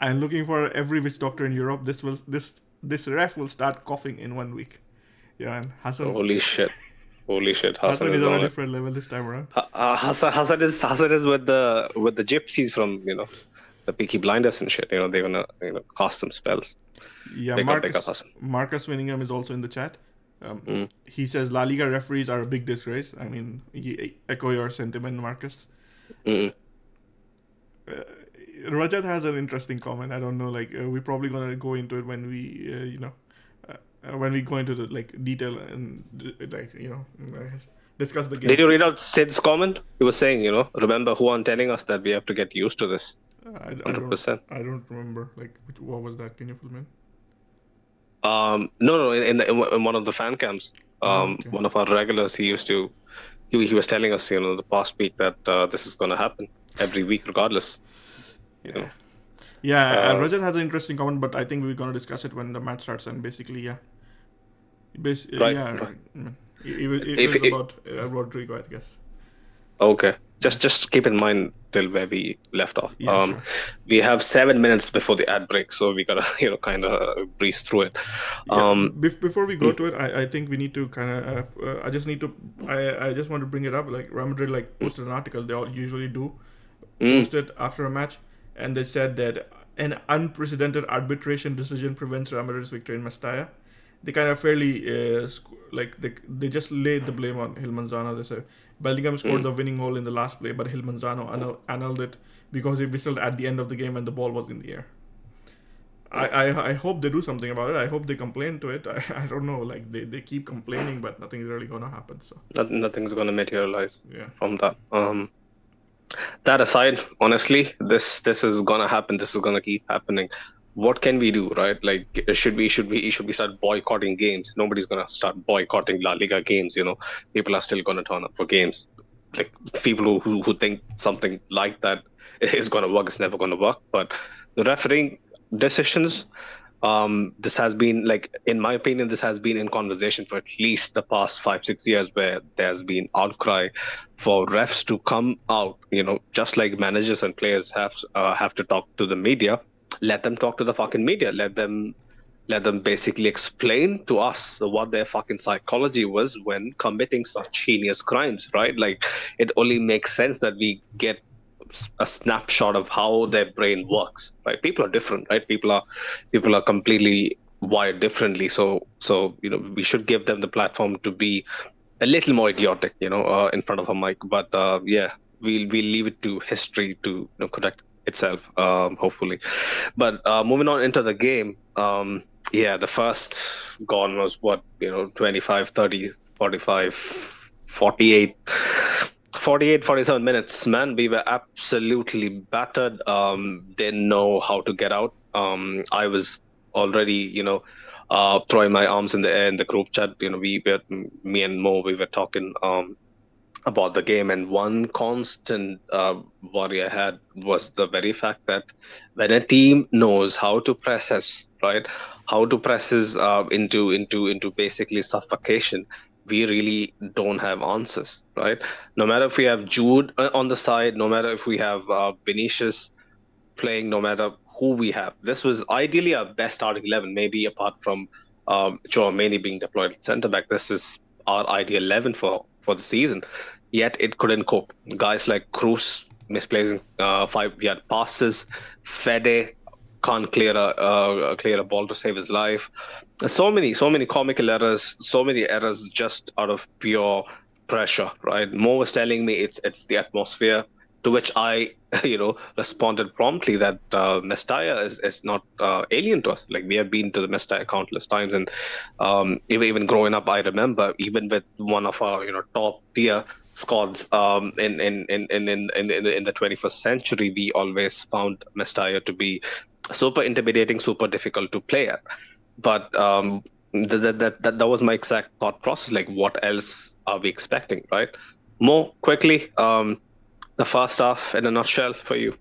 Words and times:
I 0.00 0.10
am 0.10 0.20
looking 0.20 0.44
for 0.46 0.70
every 0.70 1.00
witch 1.00 1.18
doctor 1.18 1.46
in 1.46 1.52
Europe. 1.52 1.84
This 1.84 2.02
will 2.02 2.18
this 2.28 2.54
this 2.82 3.08
ref 3.08 3.36
will 3.36 3.48
start 3.48 3.84
coughing 3.84 4.18
in 4.18 4.36
one 4.36 4.54
week." 4.54 4.80
Yeah, 5.38 5.56
and 5.56 5.72
Hassan 5.82 6.12
Holy 6.12 6.38
shit! 6.38 6.70
Holy 7.26 7.52
shit! 7.52 7.76
Hassan 7.80 8.08
Hassan, 8.08 8.14
is 8.14 8.22
is 8.22 8.26
on 8.26 8.32
a 8.32 8.34
on 8.36 8.40
it. 8.40 8.42
different 8.44 8.72
level 8.72 8.90
this 8.90 9.06
time 9.06 9.26
around. 9.26 9.48
Uh, 9.54 9.96
Hassan, 9.96 10.32
Hassan 10.32 10.62
is 10.62 10.80
Hassan 10.80 11.12
is 11.12 11.24
with 11.24 11.46
the 11.46 11.90
with 11.96 12.16
the 12.16 12.24
gypsies 12.24 12.70
from 12.70 13.02
you 13.04 13.14
know 13.14 13.26
the 13.86 13.92
Peaky 13.92 14.18
Blinders 14.18 14.60
and 14.60 14.70
shit. 14.70 14.90
You 14.92 14.98
know 14.98 15.08
they're 15.08 15.22
gonna 15.22 15.46
you 15.62 15.72
know 15.72 15.84
cast 15.96 16.18
some 16.18 16.30
spells. 16.30 16.74
Yeah, 17.36 17.54
up, 17.54 17.82
big 17.82 17.96
up, 17.96 18.04
Hassan. 18.04 18.30
Marcus 18.40 18.86
Winningham 18.86 19.22
is 19.22 19.30
also 19.30 19.52
in 19.52 19.60
the 19.60 19.68
chat. 19.68 19.96
Um, 20.42 20.60
Mm. 20.66 20.88
He 21.06 21.26
says 21.26 21.52
La 21.52 21.62
Liga 21.62 21.88
referees 21.88 22.28
are 22.28 22.40
a 22.40 22.46
big 22.46 22.66
disgrace. 22.66 23.14
I 23.18 23.28
mean, 23.28 23.62
echo 24.28 24.50
your 24.50 24.70
sentiment, 24.70 25.18
Marcus. 25.18 25.66
Mm-mm. 26.24 26.52
Uh, 27.88 27.92
Rajat 28.68 29.04
has 29.04 29.24
an 29.24 29.36
interesting 29.36 29.78
comment. 29.78 30.12
I 30.12 30.20
don't 30.20 30.38
know, 30.38 30.48
like 30.48 30.72
uh, 30.74 30.88
we're 30.88 31.02
probably 31.02 31.28
gonna 31.28 31.56
go 31.56 31.74
into 31.74 31.98
it 31.98 32.06
when 32.06 32.28
we, 32.28 32.70
uh, 32.72 32.84
you 32.84 32.98
know, 32.98 33.12
uh, 33.68 33.74
uh, 34.04 34.16
when 34.16 34.32
we 34.32 34.42
go 34.42 34.56
into 34.56 34.74
the 34.74 34.86
like 34.86 35.12
detail 35.24 35.58
and 35.58 36.04
uh, 36.40 36.46
like 36.50 36.74
you 36.74 36.88
know 36.88 37.04
discuss 37.98 38.28
the 38.28 38.36
game. 38.36 38.48
Did 38.48 38.60
you 38.60 38.68
read 38.68 38.82
out 38.82 38.98
Sid's 39.00 39.40
comment? 39.40 39.78
He 39.98 40.04
was 40.04 40.16
saying, 40.16 40.42
you 40.42 40.52
know, 40.52 40.68
remember 40.74 41.14
Juan 41.14 41.44
telling 41.44 41.70
us 41.70 41.84
that 41.84 42.02
we 42.02 42.10
have 42.10 42.26
to 42.26 42.34
get 42.34 42.54
used 42.54 42.78
to 42.80 42.86
this. 42.86 43.18
I, 43.46 43.70
I 43.70 43.92
don't. 43.92 44.28
I 44.50 44.58
don't 44.58 44.84
remember. 44.88 45.30
Like, 45.36 45.54
what 45.78 46.02
was 46.02 46.16
that? 46.18 46.36
Can 46.36 46.48
you 46.48 46.58
fill 46.60 46.70
me 46.70 46.78
in? 46.80 46.86
Um, 48.28 48.58
no, 48.86 48.92
no, 49.02 49.06
in, 49.30 49.36
the, 49.40 49.46
in 49.50 49.84
one- 49.88 49.94
of 50.00 50.04
the 50.08 50.12
fan 50.20 50.34
camps, 50.42 50.72
um, 51.02 51.10
Oh, 51.10 51.32
okay. 51.40 51.50
one 51.56 51.66
of 51.66 51.74
our 51.76 51.86
regulars, 52.00 52.34
he 52.40 52.44
used 52.54 52.66
to, 52.72 52.78
he, 53.50 53.56
he 53.70 53.74
was 53.80 53.86
telling 53.86 54.12
us, 54.16 54.30
you 54.30 54.40
know, 54.40 54.56
the 54.56 54.68
past 54.74 54.94
week 54.98 55.14
that 55.18 55.36
uh, 55.54 55.66
this 55.72 55.86
is 55.86 55.94
going 56.00 56.10
to 56.10 56.16
happen 56.24 56.48
every 56.86 57.02
week, 57.10 57.26
regardless. 57.32 57.68
You 58.64 58.72
know, 58.72 58.88
Yeah, 59.62 59.86
uh, 60.10 60.12
Uh, 60.12 60.14
Rajat 60.22 60.40
has 60.40 60.56
an 60.56 60.62
interesting 60.62 60.96
comment, 60.96 61.20
but 61.20 61.34
I 61.34 61.44
think 61.44 61.64
we're 61.64 61.74
gonna 61.82 61.92
discuss 61.92 62.24
it 62.24 62.32
when 62.34 62.52
the 62.52 62.60
match 62.60 62.82
starts. 62.82 63.06
And 63.06 63.22
basically, 63.22 63.60
yeah, 63.60 63.76
Bas- 64.98 65.26
Right, 65.38 65.56
yeah, 65.56 65.70
right. 65.72 65.96
It, 66.64 66.90
it, 66.90 67.20
it 67.20 67.20
If 67.20 67.32
was 67.34 67.42
about 67.42 67.74
uh, 67.86 68.08
Rodrygo, 68.08 68.58
I 68.64 68.68
guess. 68.68 68.96
okay, 69.80 70.16
just 70.40 70.60
just 70.60 70.90
keep 70.90 71.06
in 71.06 71.16
mind 71.16 71.52
till 71.72 71.88
where 71.90 72.06
we 72.06 72.38
left 72.52 72.78
off. 72.78 72.94
Yeah, 72.98 73.10
um, 73.16 73.30
sure. 73.32 73.42
we 73.86 73.98
have 73.98 74.22
seven 74.22 74.60
minutes 74.60 74.90
before 74.90 75.16
the 75.16 75.28
ad 75.28 75.48
break, 75.48 75.72
so 75.72 75.92
we 75.92 76.04
gotta, 76.04 76.26
you 76.40 76.50
know, 76.50 76.56
kind 76.56 76.84
of 76.84 77.38
breeze 77.38 77.62
through 77.62 77.82
it. 77.82 77.96
Yeah, 78.46 78.70
Um, 78.70 78.92
bef- 79.00 79.20
before 79.20 79.46
we 79.46 79.56
go 79.56 79.72
to 79.72 79.86
it, 79.86 79.94
I, 79.94 80.22
I 80.22 80.26
think 80.26 80.50
we 80.50 80.56
need 80.56 80.74
to 80.74 80.88
kind 80.88 81.10
of. 81.10 81.24
Uh, 81.26 81.66
uh, 81.66 81.80
I 81.84 81.90
just 81.90 82.06
need 82.06 82.20
to. 82.20 82.34
I, 82.68 83.08
I 83.08 83.12
just 83.12 83.30
want 83.30 83.40
to 83.42 83.46
bring 83.46 83.64
it 83.64 83.74
up. 83.74 83.90
Like 83.90 84.08
Real 84.12 84.28
Madrid, 84.28 84.50
like 84.50 84.78
posted 84.78 85.06
an 85.06 85.12
article. 85.12 85.42
They 85.42 85.54
all 85.54 85.68
usually 85.68 86.08
do 86.08 86.32
mm, 87.00 87.18
post 87.20 87.34
it 87.34 87.50
after 87.58 87.84
a 87.86 87.90
match, 87.90 88.18
and 88.54 88.76
they 88.76 88.84
said 88.84 89.16
that 89.16 89.48
an 89.78 90.00
unprecedented 90.08 90.84
arbitration 90.86 91.56
decision 91.56 91.94
prevents 91.94 92.32
Real 92.32 92.42
Madrid's 92.42 92.70
victory 92.70 92.96
in 92.96 93.02
Mestalla. 93.02 93.48
They 94.02 94.12
kind 94.12 94.28
of 94.28 94.38
fairly 94.38 94.72
uh, 95.24 95.28
like 95.72 95.96
they, 96.00 96.14
they 96.28 96.48
just 96.48 96.70
laid 96.70 97.06
the 97.06 97.12
blame 97.12 97.38
on 97.38 97.56
Hill 97.56 97.70
Manzano. 97.70 98.16
They 98.16 98.22
said 98.22 98.44
Bellingham 98.80 99.16
scored 99.18 99.40
Mm. 99.40 99.44
the 99.44 99.52
winning 99.52 99.78
goal 99.78 99.96
in 99.96 100.04
the 100.04 100.10
last 100.10 100.38
play, 100.40 100.52
but 100.52 100.68
Hill 100.68 100.82
Manzano 100.82 101.58
annulled 101.68 102.00
it 102.00 102.16
because 102.52 102.78
he 102.78 102.86
whistled 102.86 103.18
at 103.18 103.36
the 103.38 103.46
end 103.46 103.58
of 103.60 103.68
the 103.68 103.76
game 103.76 103.94
when 103.94 104.04
the 104.04 104.12
ball 104.12 104.30
was 104.30 104.50
in 104.50 104.60
the 104.60 104.72
air. 104.72 104.86
I, 106.12 106.28
I, 106.28 106.68
I 106.70 106.72
hope 106.74 107.02
they 107.02 107.08
do 107.10 107.20
something 107.20 107.50
about 107.50 107.70
it. 107.70 107.76
I 107.76 107.86
hope 107.86 108.06
they 108.06 108.14
complain 108.14 108.60
to 108.60 108.70
it. 108.70 108.86
I, 108.86 109.24
I 109.24 109.26
don't 109.26 109.44
know. 109.46 109.60
Like 109.60 109.90
they, 109.90 110.04
they 110.04 110.20
keep 110.20 110.46
complaining, 110.46 111.00
but 111.00 111.18
nothing's 111.20 111.48
really 111.48 111.66
gonna 111.66 111.90
happen. 111.90 112.20
So 112.20 112.36
nothing, 112.56 112.80
nothing's 112.80 113.12
gonna 113.12 113.32
materialize 113.32 114.00
yeah. 114.10 114.28
from 114.38 114.56
that. 114.58 114.76
Um, 114.92 115.30
that 116.44 116.60
aside, 116.60 117.00
honestly, 117.20 117.72
this 117.80 118.20
this 118.20 118.44
is 118.44 118.62
gonna 118.62 118.88
happen. 118.88 119.16
This 119.16 119.34
is 119.34 119.40
gonna 119.40 119.60
keep 119.60 119.84
happening. 119.88 120.30
What 120.76 121.00
can 121.00 121.18
we 121.18 121.30
do, 121.30 121.48
right? 121.56 121.82
Like, 121.82 122.24
should 122.32 122.54
we 122.54 122.68
should 122.68 122.88
we 122.90 123.10
should 123.10 123.26
we 123.26 123.32
start 123.32 123.60
boycotting 123.60 124.16
games? 124.16 124.54
Nobody's 124.56 124.86
gonna 124.86 125.08
start 125.08 125.44
boycotting 125.46 126.02
La 126.02 126.12
Liga 126.12 126.42
games. 126.42 126.76
You 126.76 126.84
know, 126.84 126.98
people 127.34 127.56
are 127.56 127.62
still 127.68 127.82
gonna 127.82 128.04
turn 128.04 128.24
up 128.24 128.36
for 128.36 128.46
games. 128.46 128.88
Like 129.36 129.50
people 129.82 130.20
who 130.20 130.42
who, 130.42 130.54
think 130.54 130.82
something 130.96 131.40
like 131.50 131.80
that 131.80 132.02
is 132.58 132.68
gonna 132.68 132.88
work 132.88 133.08
is 133.08 133.18
never 133.18 133.38
gonna 133.38 133.56
work. 133.56 133.78
But 133.90 134.12
the 134.54 134.64
refereeing 134.64 135.18
decisions 135.56 136.26
um, 136.82 137.34
this 137.38 137.56
has 137.56 137.74
been 137.74 138.04
like 138.04 138.34
in 138.46 138.60
my 138.60 138.74
opinion 138.74 139.08
this 139.08 139.20
has 139.20 139.40
been 139.40 139.56
in 139.56 139.68
conversation 139.68 140.26
for 140.26 140.36
at 140.36 140.44
least 140.60 140.94
the 140.94 141.02
past 141.02 141.40
five 141.40 141.64
six 141.64 141.86
years 141.86 142.10
where 142.14 142.40
there's 142.56 142.82
been 142.82 143.08
outcry 143.14 143.68
for 144.14 144.46
refs 144.46 144.84
to 144.84 144.98
come 145.00 145.38
out 145.48 145.78
you 145.90 146.02
know 146.02 146.18
just 146.32 146.56
like 146.56 146.78
managers 146.78 147.22
and 147.22 147.36
players 147.36 147.70
have 147.70 147.94
uh, 148.14 148.34
have 148.34 148.54
to 148.54 148.64
talk 148.64 148.94
to 148.96 149.06
the 149.06 149.16
media 149.16 149.60
let 150.00 150.22
them 150.22 150.36
talk 150.36 150.56
to 150.58 150.64
the 150.64 150.74
fucking 150.74 151.04
media. 151.04 151.32
Let 151.32 151.56
them 151.56 151.94
let 152.48 152.62
them 152.62 152.80
basically 152.80 153.26
explain 153.26 154.04
to 154.04 154.18
us 154.18 154.60
what 154.60 154.92
their 154.92 155.04
fucking 155.04 155.38
psychology 155.38 156.04
was 156.04 156.38
when 156.44 156.72
committing 156.78 157.24
such 157.24 157.64
heinous 157.64 158.02
crimes 158.02 158.48
right? 158.54 158.76
Like 158.78 159.04
it 159.38 159.50
only 159.56 159.78
makes 159.78 160.14
sense 160.14 160.38
that 160.40 160.54
we 160.56 160.80
get 160.96 161.20
a 161.98 162.06
snapshot 162.06 162.76
of 162.76 162.88
how 162.88 163.26
their 163.26 163.50
brain 163.50 163.86
works 163.88 164.32
right? 164.44 164.60
People 164.62 164.84
are 164.84 164.88
different 164.88 165.26
right? 165.28 165.46
People 165.46 165.72
are 165.72 165.82
people 166.30 166.54
are 166.54 166.62
completely 166.62 167.36
wired 167.60 168.00
differently. 168.00 168.48
So 168.48 168.86
so 169.00 169.36
you 169.42 169.50
know 169.50 169.58
we 169.74 169.82
should 169.82 170.06
give 170.06 170.26
them 170.26 170.40
the 170.40 170.48
platform 170.48 170.98
to 171.00 171.10
be 171.10 171.44
a 172.00 172.06
little 172.06 172.34
more 172.34 172.50
idiotic 172.50 172.94
you 173.00 173.10
know 173.10 173.24
uh, 173.24 173.50
in 173.52 173.62
front 173.62 173.80
of 173.80 173.88
a 173.88 173.94
mic. 173.94 174.18
But 174.24 174.54
uh, 174.54 174.80
yeah 174.84 175.12
we'll 175.40 175.68
we'll 175.68 175.90
leave 175.96 176.06
it 176.06 176.22
to 176.22 176.40
history 176.40 176.96
to 177.02 177.10
you 177.10 177.28
know, 177.40 177.48
correct 177.48 177.82
itself 178.06 178.50
um, 178.58 178.96
hopefully. 178.96 179.40
But 179.96 180.20
uh, 180.26 180.44
moving 180.44 180.68
on 180.68 180.82
into 180.82 181.02
the 181.02 181.14
game 181.14 181.56
um, 181.76 182.22
yeah 182.52 182.76
the 182.76 182.86
first 182.86 183.38
gone 183.86 184.16
was 184.16 184.40
what 184.42 184.62
you 184.80 184.90
know 184.90 185.06
25 185.14 185.70
30 185.70 186.10
45 186.36 186.94
48 187.66 188.36
48 189.36 189.84
47 189.84 190.24
minutes. 190.24 190.66
Man 190.66 190.96
we 190.96 191.08
were 191.08 191.22
absolutely 191.26 192.28
battered. 192.28 193.00
Um 193.06 193.64
didn't 193.76 194.08
know 194.08 194.40
how 194.40 194.60
to 194.62 194.72
get 194.72 194.92
out. 194.92 195.14
Um 195.34 195.84
i 195.92 196.06
was 196.06 196.40
already 196.74 197.14
you 197.38 197.42
know 197.42 197.62
uh 198.10 198.40
throwing 198.48 198.72
my 198.72 198.86
arms 198.86 199.14
in 199.14 199.22
the 199.22 199.30
air 199.30 199.48
in 199.48 199.56
the 199.56 199.64
group 199.64 199.90
chat. 199.92 200.10
You 200.20 200.30
know 200.30 200.38
we 200.38 200.62
were 200.64 200.80
me 201.22 201.42
and 201.42 201.60
mo 201.60 201.82
we 201.82 201.94
were 201.94 202.06
talking 202.06 202.54
um 202.62 202.96
about 203.66 203.94
the 203.94 204.02
game 204.02 204.30
and 204.30 204.48
one 204.48 204.86
constant 204.86 205.80
uh, 205.92 206.14
worry 206.54 206.82
i 206.82 206.88
had 206.88 207.18
was 207.34 207.70
the 207.70 207.86
very 207.86 208.12
fact 208.12 208.40
that 208.46 208.64
when 209.14 209.32
a 209.32 209.40
team 209.40 209.88
knows 209.92 210.36
how 210.36 210.60
to 210.60 210.74
press 210.74 211.10
us 211.10 211.48
right 211.62 211.86
how 212.28 212.44
to 212.44 212.58
press 212.58 212.92
us 212.92 213.16
uh, 213.16 213.44
into 213.50 213.90
into 213.90 214.28
into 214.28 214.50
basically 214.50 215.02
suffocation 215.02 215.84
we 216.26 216.44
really 216.44 216.94
don't 217.14 217.38
have 217.38 217.62
answers, 217.62 218.22
right? 218.36 218.60
No 218.96 219.06
matter 219.06 219.26
if 219.26 219.36
we 219.36 219.44
have 219.44 219.64
Jude 219.64 220.12
uh, 220.18 220.30
on 220.34 220.48
the 220.48 220.56
side, 220.56 220.96
no 220.96 221.08
matter 221.08 221.28
if 221.28 221.46
we 221.46 221.56
have 221.58 221.88
uh, 221.88 222.12
Vinicius 222.24 222.90
playing, 223.56 223.88
no 223.88 224.00
matter 224.00 224.30
who 224.58 224.72
we 224.72 224.90
have. 224.90 225.14
This 225.22 225.44
was 225.44 225.64
ideally 225.70 226.14
our 226.14 226.26
best 226.26 226.56
starting 226.56 226.84
11, 226.86 227.14
maybe 227.14 227.44
apart 227.44 227.80
from 227.80 228.08
um, 228.48 228.80
Tchouameni 228.88 229.42
being 229.42 229.58
deployed 229.58 229.92
at 229.92 230.04
centre 230.04 230.28
back. 230.28 230.48
This 230.48 230.70
is 230.70 230.98
our 231.26 231.48
ideal 231.48 231.82
11 231.82 232.14
for, 232.14 232.44
for 232.60 232.74
the 232.74 232.82
season. 232.82 233.22
Yet 233.70 233.96
it 234.00 234.18
couldn't 234.18 234.44
cope. 234.44 234.72
Guys 234.96 235.28
like 235.28 235.50
Kroos 235.52 236.06
misplacing 236.28 236.80
uh, 236.98 237.26
five 237.26 237.60
yard 237.62 237.82
passes, 237.88 238.46
Fede 238.82 239.54
can't 240.02 240.30
clear 240.30 240.56
a 240.56 240.66
uh, 240.90 241.36
clear 241.36 241.60
a 241.60 241.64
ball 241.64 241.86
to 241.88 241.94
save 241.94 242.16
his 242.16 242.30
life. 242.30 242.70
So 243.26 243.50
many, 243.50 243.74
so 243.74 243.90
many 243.90 244.06
comical 244.06 244.50
errors, 244.50 244.96
so 245.00 245.24
many 245.24 245.48
errors 245.48 245.88
just 245.88 246.32
out 246.38 246.50
of 246.50 246.68
pure 246.78 247.24
pressure. 247.66 248.10
Right? 248.22 248.52
Mo 248.52 248.76
was 248.76 248.92
telling 248.92 249.24
me 249.24 249.34
it's 249.34 249.60
it's 249.64 249.86
the 249.86 249.98
atmosphere. 249.98 250.64
To 251.04 251.12
which 251.12 251.30
I, 251.36 251.70
you 252.04 252.18
know, 252.18 252.36
responded 252.58 253.14
promptly 253.14 253.56
that 253.56 253.78
uh, 253.92 254.20
Mestalla 254.20 254.84
is, 254.84 254.98
is 254.98 255.22
not 255.22 255.44
uh, 255.60 255.84
alien 255.92 256.20
to 256.22 256.32
us. 256.32 256.46
Like 256.50 256.64
we 256.66 256.74
have 256.74 256.90
been 256.90 257.12
to 257.12 257.20
the 257.20 257.28
Mestalla 257.28 257.64
countless 257.64 258.08
times, 258.08 258.34
and 258.34 258.50
um, 258.98 259.38
even 259.48 259.68
even 259.68 259.86
growing 259.86 260.14
up, 260.14 260.28
I 260.28 260.40
remember 260.40 260.94
even 260.98 261.28
with 261.28 261.44
one 261.58 261.86
of 261.86 262.02
our 262.02 262.24
you 262.24 262.32
know 262.32 262.42
top 262.54 262.82
tier 262.94 263.24
squads 263.56 264.08
um, 264.12 264.52
in, 264.58 264.80
in, 264.80 265.06
in, 265.08 265.26
in, 265.30 265.48
in, 265.48 265.70
in, 265.74 266.06
in 266.06 266.24
the 266.24 266.32
21st 266.32 266.70
century, 266.70 267.32
we 267.34 267.50
always 267.52 268.04
found 268.04 268.44
Mestalla 268.54 269.04
to 269.04 269.12
be 269.12 269.42
super 269.92 270.22
intimidating, 270.22 270.78
super 270.78 271.08
difficult 271.08 271.50
to 271.52 271.60
play 271.60 271.88
at. 271.88 272.02
But 272.58 272.94
um, 272.94 273.42
that, 273.72 274.18
that, 274.18 274.42
that, 274.42 274.58
that 274.58 274.66
was 274.68 274.82
my 274.82 274.92
exact 274.92 275.30
thought 275.40 275.62
process. 275.62 275.92
Like, 275.92 276.08
what 276.08 276.38
else 276.44 276.94
are 277.06 277.18
we 277.18 277.28
expecting, 277.28 277.84
right? 277.90 278.10
More 278.60 278.92
quickly, 279.00 279.50
um, 279.56 280.00
the 280.56 280.64
first 280.64 280.98
half 280.98 281.34
in 281.34 281.46
a 281.46 281.50
nutshell 281.50 281.94
for 281.94 282.16
you. 282.16 282.36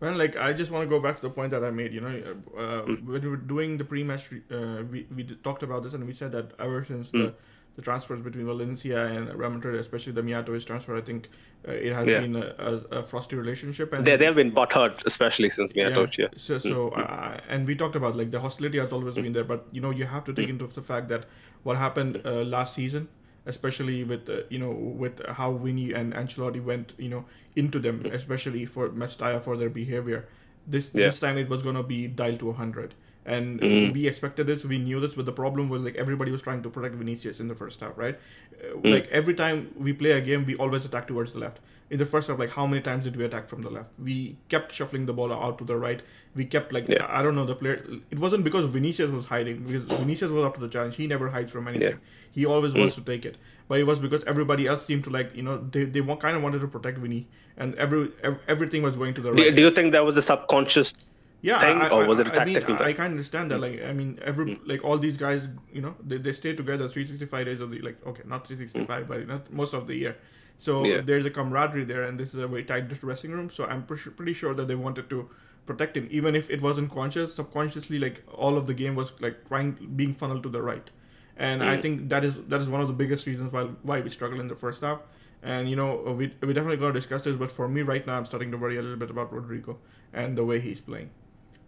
Well, 0.00 0.16
like 0.16 0.36
I 0.36 0.54
just 0.54 0.70
want 0.70 0.88
to 0.88 0.88
go 0.88 0.98
back 0.98 1.16
to 1.16 1.22
the 1.22 1.30
point 1.30 1.50
that 1.50 1.62
I 1.62 1.70
made. 1.70 1.92
You 1.92 2.00
know, 2.00 2.08
uh, 2.56 2.60
mm. 2.88 3.04
when 3.04 3.20
we 3.20 3.28
were 3.28 3.36
doing 3.36 3.76
the 3.76 3.84
pre-match, 3.84 4.30
uh, 4.50 4.82
we 4.90 5.06
we 5.14 5.24
talked 5.44 5.62
about 5.62 5.82
this 5.82 5.92
and 5.92 6.06
we 6.06 6.14
said 6.14 6.32
that 6.32 6.52
ever 6.58 6.86
since 6.86 7.10
mm. 7.10 7.26
the 7.26 7.34
the 7.80 7.84
transfers 7.84 8.20
between 8.20 8.46
Valencia 8.46 9.06
and 9.06 9.34
Real 9.34 9.50
Madrid, 9.50 9.74
especially 9.80 10.12
the 10.12 10.22
Mijatovic 10.22 10.64
transfer, 10.66 10.96
I 10.96 11.00
think 11.00 11.28
uh, 11.66 11.72
it 11.72 11.92
has 11.92 12.06
yeah. 12.06 12.20
been 12.20 12.36
a, 12.36 12.54
a, 12.58 12.98
a, 12.98 13.02
frosty 13.02 13.36
relationship. 13.36 13.92
And 13.92 14.06
they, 14.06 14.16
they 14.16 14.26
have 14.26 14.34
been 14.34 14.52
butthurt, 14.52 15.04
especially 15.06 15.48
since 15.48 15.72
Mijatovic. 15.72 16.18
Yeah. 16.18 16.28
yeah. 16.32 16.38
So, 16.38 16.58
so 16.58 16.90
mm-hmm. 16.90 17.00
uh, 17.00 17.38
and 17.48 17.66
we 17.66 17.74
talked 17.74 17.96
about 17.96 18.16
like 18.16 18.30
the 18.30 18.40
hostility 18.40 18.78
has 18.78 18.92
always 18.92 19.14
mm-hmm. 19.14 19.22
been 19.24 19.32
there, 19.32 19.44
but 19.44 19.66
you 19.72 19.80
know 19.80 19.90
you 19.90 20.04
have 20.04 20.24
to 20.24 20.32
take 20.32 20.46
mm-hmm. 20.46 20.64
into 20.64 20.74
the 20.74 20.82
fact 20.82 21.08
that 21.08 21.24
what 21.62 21.76
happened 21.76 22.20
uh, 22.24 22.42
last 22.56 22.74
season, 22.74 23.08
especially 23.46 24.04
with 24.04 24.28
uh, 24.28 24.40
you 24.50 24.58
know 24.58 24.70
with 24.70 25.24
how 25.40 25.52
Vinny 25.52 25.92
and 25.92 26.12
Ancelotti 26.12 26.62
went 26.62 26.92
you 26.98 27.08
know 27.08 27.24
into 27.56 27.78
them, 27.78 28.04
especially 28.12 28.66
for 28.66 28.90
Mestalla 28.90 29.42
for 29.42 29.56
their 29.56 29.70
behavior. 29.70 30.28
This 30.66 30.90
yeah. 30.92 31.06
this 31.06 31.20
time 31.20 31.38
it 31.38 31.48
was 31.48 31.62
gonna 31.62 31.82
be 31.82 32.06
dialed 32.06 32.40
to 32.40 32.52
hundred 32.52 32.94
and 33.26 33.60
mm-hmm. 33.60 33.92
we 33.92 34.06
expected 34.06 34.46
this 34.46 34.64
we 34.64 34.78
knew 34.78 35.00
this 35.00 35.14
but 35.14 35.26
the 35.26 35.32
problem 35.32 35.68
was 35.68 35.82
like 35.82 35.94
everybody 35.96 36.30
was 36.30 36.42
trying 36.42 36.62
to 36.62 36.70
protect 36.70 36.94
vinicius 36.94 37.38
in 37.38 37.48
the 37.48 37.54
first 37.54 37.80
half 37.80 37.96
right 37.96 38.18
mm-hmm. 38.62 38.88
like 38.88 39.08
every 39.08 39.34
time 39.34 39.72
we 39.76 39.92
play 39.92 40.12
a 40.12 40.20
game 40.20 40.44
we 40.44 40.56
always 40.56 40.84
attack 40.84 41.06
towards 41.06 41.32
the 41.32 41.38
left 41.38 41.60
in 41.90 41.98
the 41.98 42.06
first 42.06 42.28
half 42.28 42.38
like 42.38 42.50
how 42.50 42.66
many 42.66 42.80
times 42.80 43.04
did 43.04 43.16
we 43.16 43.24
attack 43.24 43.48
from 43.48 43.62
the 43.62 43.70
left 43.70 43.90
we 43.98 44.36
kept 44.48 44.72
shuffling 44.72 45.04
the 45.06 45.12
ball 45.12 45.32
out 45.32 45.58
to 45.58 45.64
the 45.64 45.76
right 45.76 46.02
we 46.34 46.44
kept 46.44 46.72
like 46.72 46.88
yeah. 46.88 47.06
i 47.10 47.20
don't 47.20 47.34
know 47.34 47.44
the 47.44 47.54
player 47.54 47.84
it 48.10 48.18
wasn't 48.18 48.42
because 48.42 48.64
vinicius 48.70 49.10
was 49.10 49.26
hiding 49.26 49.62
because 49.64 49.98
vinicius 49.98 50.30
was 50.30 50.44
up 50.44 50.54
to 50.54 50.60
the 50.60 50.68
challenge 50.68 50.96
he 50.96 51.06
never 51.06 51.28
hides 51.28 51.52
from 51.52 51.68
anything 51.68 51.90
yeah. 51.90 51.96
he 52.32 52.46
always 52.46 52.72
mm-hmm. 52.72 52.80
wants 52.80 52.94
to 52.94 53.02
take 53.02 53.26
it 53.26 53.36
but 53.68 53.78
it 53.78 53.84
was 53.84 53.98
because 53.98 54.24
everybody 54.24 54.66
else 54.66 54.84
seemed 54.84 55.04
to 55.04 55.10
like 55.10 55.34
you 55.34 55.42
know 55.42 55.58
they, 55.70 55.84
they 55.84 56.00
kind 56.16 56.36
of 56.36 56.42
wanted 56.42 56.60
to 56.60 56.66
protect 56.66 56.98
Vinny 56.98 57.28
and 57.56 57.74
every, 57.74 58.10
every 58.22 58.40
everything 58.48 58.82
was 58.82 58.96
going 58.96 59.14
to 59.14 59.20
the 59.20 59.30
right 59.30 59.36
do, 59.36 59.52
do 59.52 59.62
you 59.62 59.70
think 59.70 59.92
that 59.92 60.04
was 60.04 60.16
a 60.16 60.22
subconscious 60.22 60.94
yeah, 61.42 61.58
thing, 61.60 61.78
I, 61.78 61.88
or 61.88 62.06
was 62.06 62.20
it 62.20 62.28
a 62.28 62.30
tactical? 62.30 62.74
I, 62.74 62.78
mean, 62.78 62.86
I, 62.86 62.90
I 62.90 62.92
can 62.92 63.04
understand 63.06 63.50
that. 63.50 63.56
Hmm. 63.56 63.62
Like, 63.62 63.82
I 63.82 63.92
mean, 63.92 64.18
every 64.22 64.56
mm. 64.56 64.60
like 64.66 64.84
all 64.84 64.98
these 64.98 65.16
guys, 65.16 65.48
you 65.72 65.80
know, 65.80 65.94
they, 66.06 66.18
they 66.18 66.32
stay 66.32 66.54
together 66.54 66.88
365 66.88 67.46
days 67.46 67.60
of 67.60 67.70
the 67.70 67.80
like. 67.80 68.04
Okay, 68.06 68.22
not 68.26 68.46
365, 68.46 69.04
mm. 69.04 69.08
but 69.08 69.26
not 69.26 69.52
most 69.52 69.74
of 69.74 69.86
the 69.86 69.94
year. 69.94 70.16
So 70.58 70.84
yeah. 70.84 71.00
there's 71.00 71.24
a 71.24 71.30
camaraderie 71.30 71.84
there, 71.84 72.02
and 72.02 72.20
this 72.20 72.34
is 72.34 72.40
a 72.40 72.46
very 72.46 72.64
tight 72.64 72.88
dressing 72.88 73.30
room. 73.30 73.48
So 73.48 73.64
I'm 73.64 73.84
pretty 73.84 74.34
sure 74.34 74.52
that 74.54 74.68
they 74.68 74.74
wanted 74.74 75.08
to 75.08 75.30
protect 75.64 75.96
him, 75.96 76.08
even 76.10 76.34
if 76.34 76.50
it 76.50 76.60
wasn't 76.60 76.90
conscious. 76.90 77.34
Subconsciously, 77.34 77.98
like 77.98 78.22
all 78.34 78.58
of 78.58 78.66
the 78.66 78.74
game 78.74 78.94
was 78.94 79.12
like 79.20 79.46
trying 79.48 79.72
being 79.96 80.12
funneled 80.12 80.42
to 80.42 80.50
the 80.50 80.60
right, 80.60 80.90
and 81.38 81.62
mm. 81.62 81.66
I 81.66 81.76
hmm. 81.76 81.82
think 81.82 82.08
that 82.10 82.24
is 82.24 82.34
that 82.48 82.60
is 82.60 82.68
one 82.68 82.82
of 82.82 82.88
the 82.88 82.92
biggest 82.92 83.26
reasons 83.26 83.50
why 83.50 83.64
why 83.82 84.00
we 84.00 84.10
struggle 84.10 84.40
in 84.40 84.48
the 84.48 84.56
first 84.56 84.82
half. 84.82 85.00
And 85.42 85.70
you 85.70 85.76
know, 85.76 86.14
we 86.18 86.34
we 86.42 86.52
definitely 86.52 86.76
gonna 86.76 86.92
discuss 86.92 87.24
this, 87.24 87.36
but 87.36 87.50
for 87.50 87.66
me 87.66 87.80
right 87.80 88.06
now, 88.06 88.18
I'm 88.18 88.26
starting 88.26 88.50
to 88.50 88.58
worry 88.58 88.76
a 88.76 88.82
little 88.82 88.98
bit 88.98 89.08
about 89.08 89.32
Rodrygo 89.32 89.78
and 90.12 90.36
the 90.36 90.44
way 90.44 90.60
he's 90.60 90.80
playing. 90.80 91.08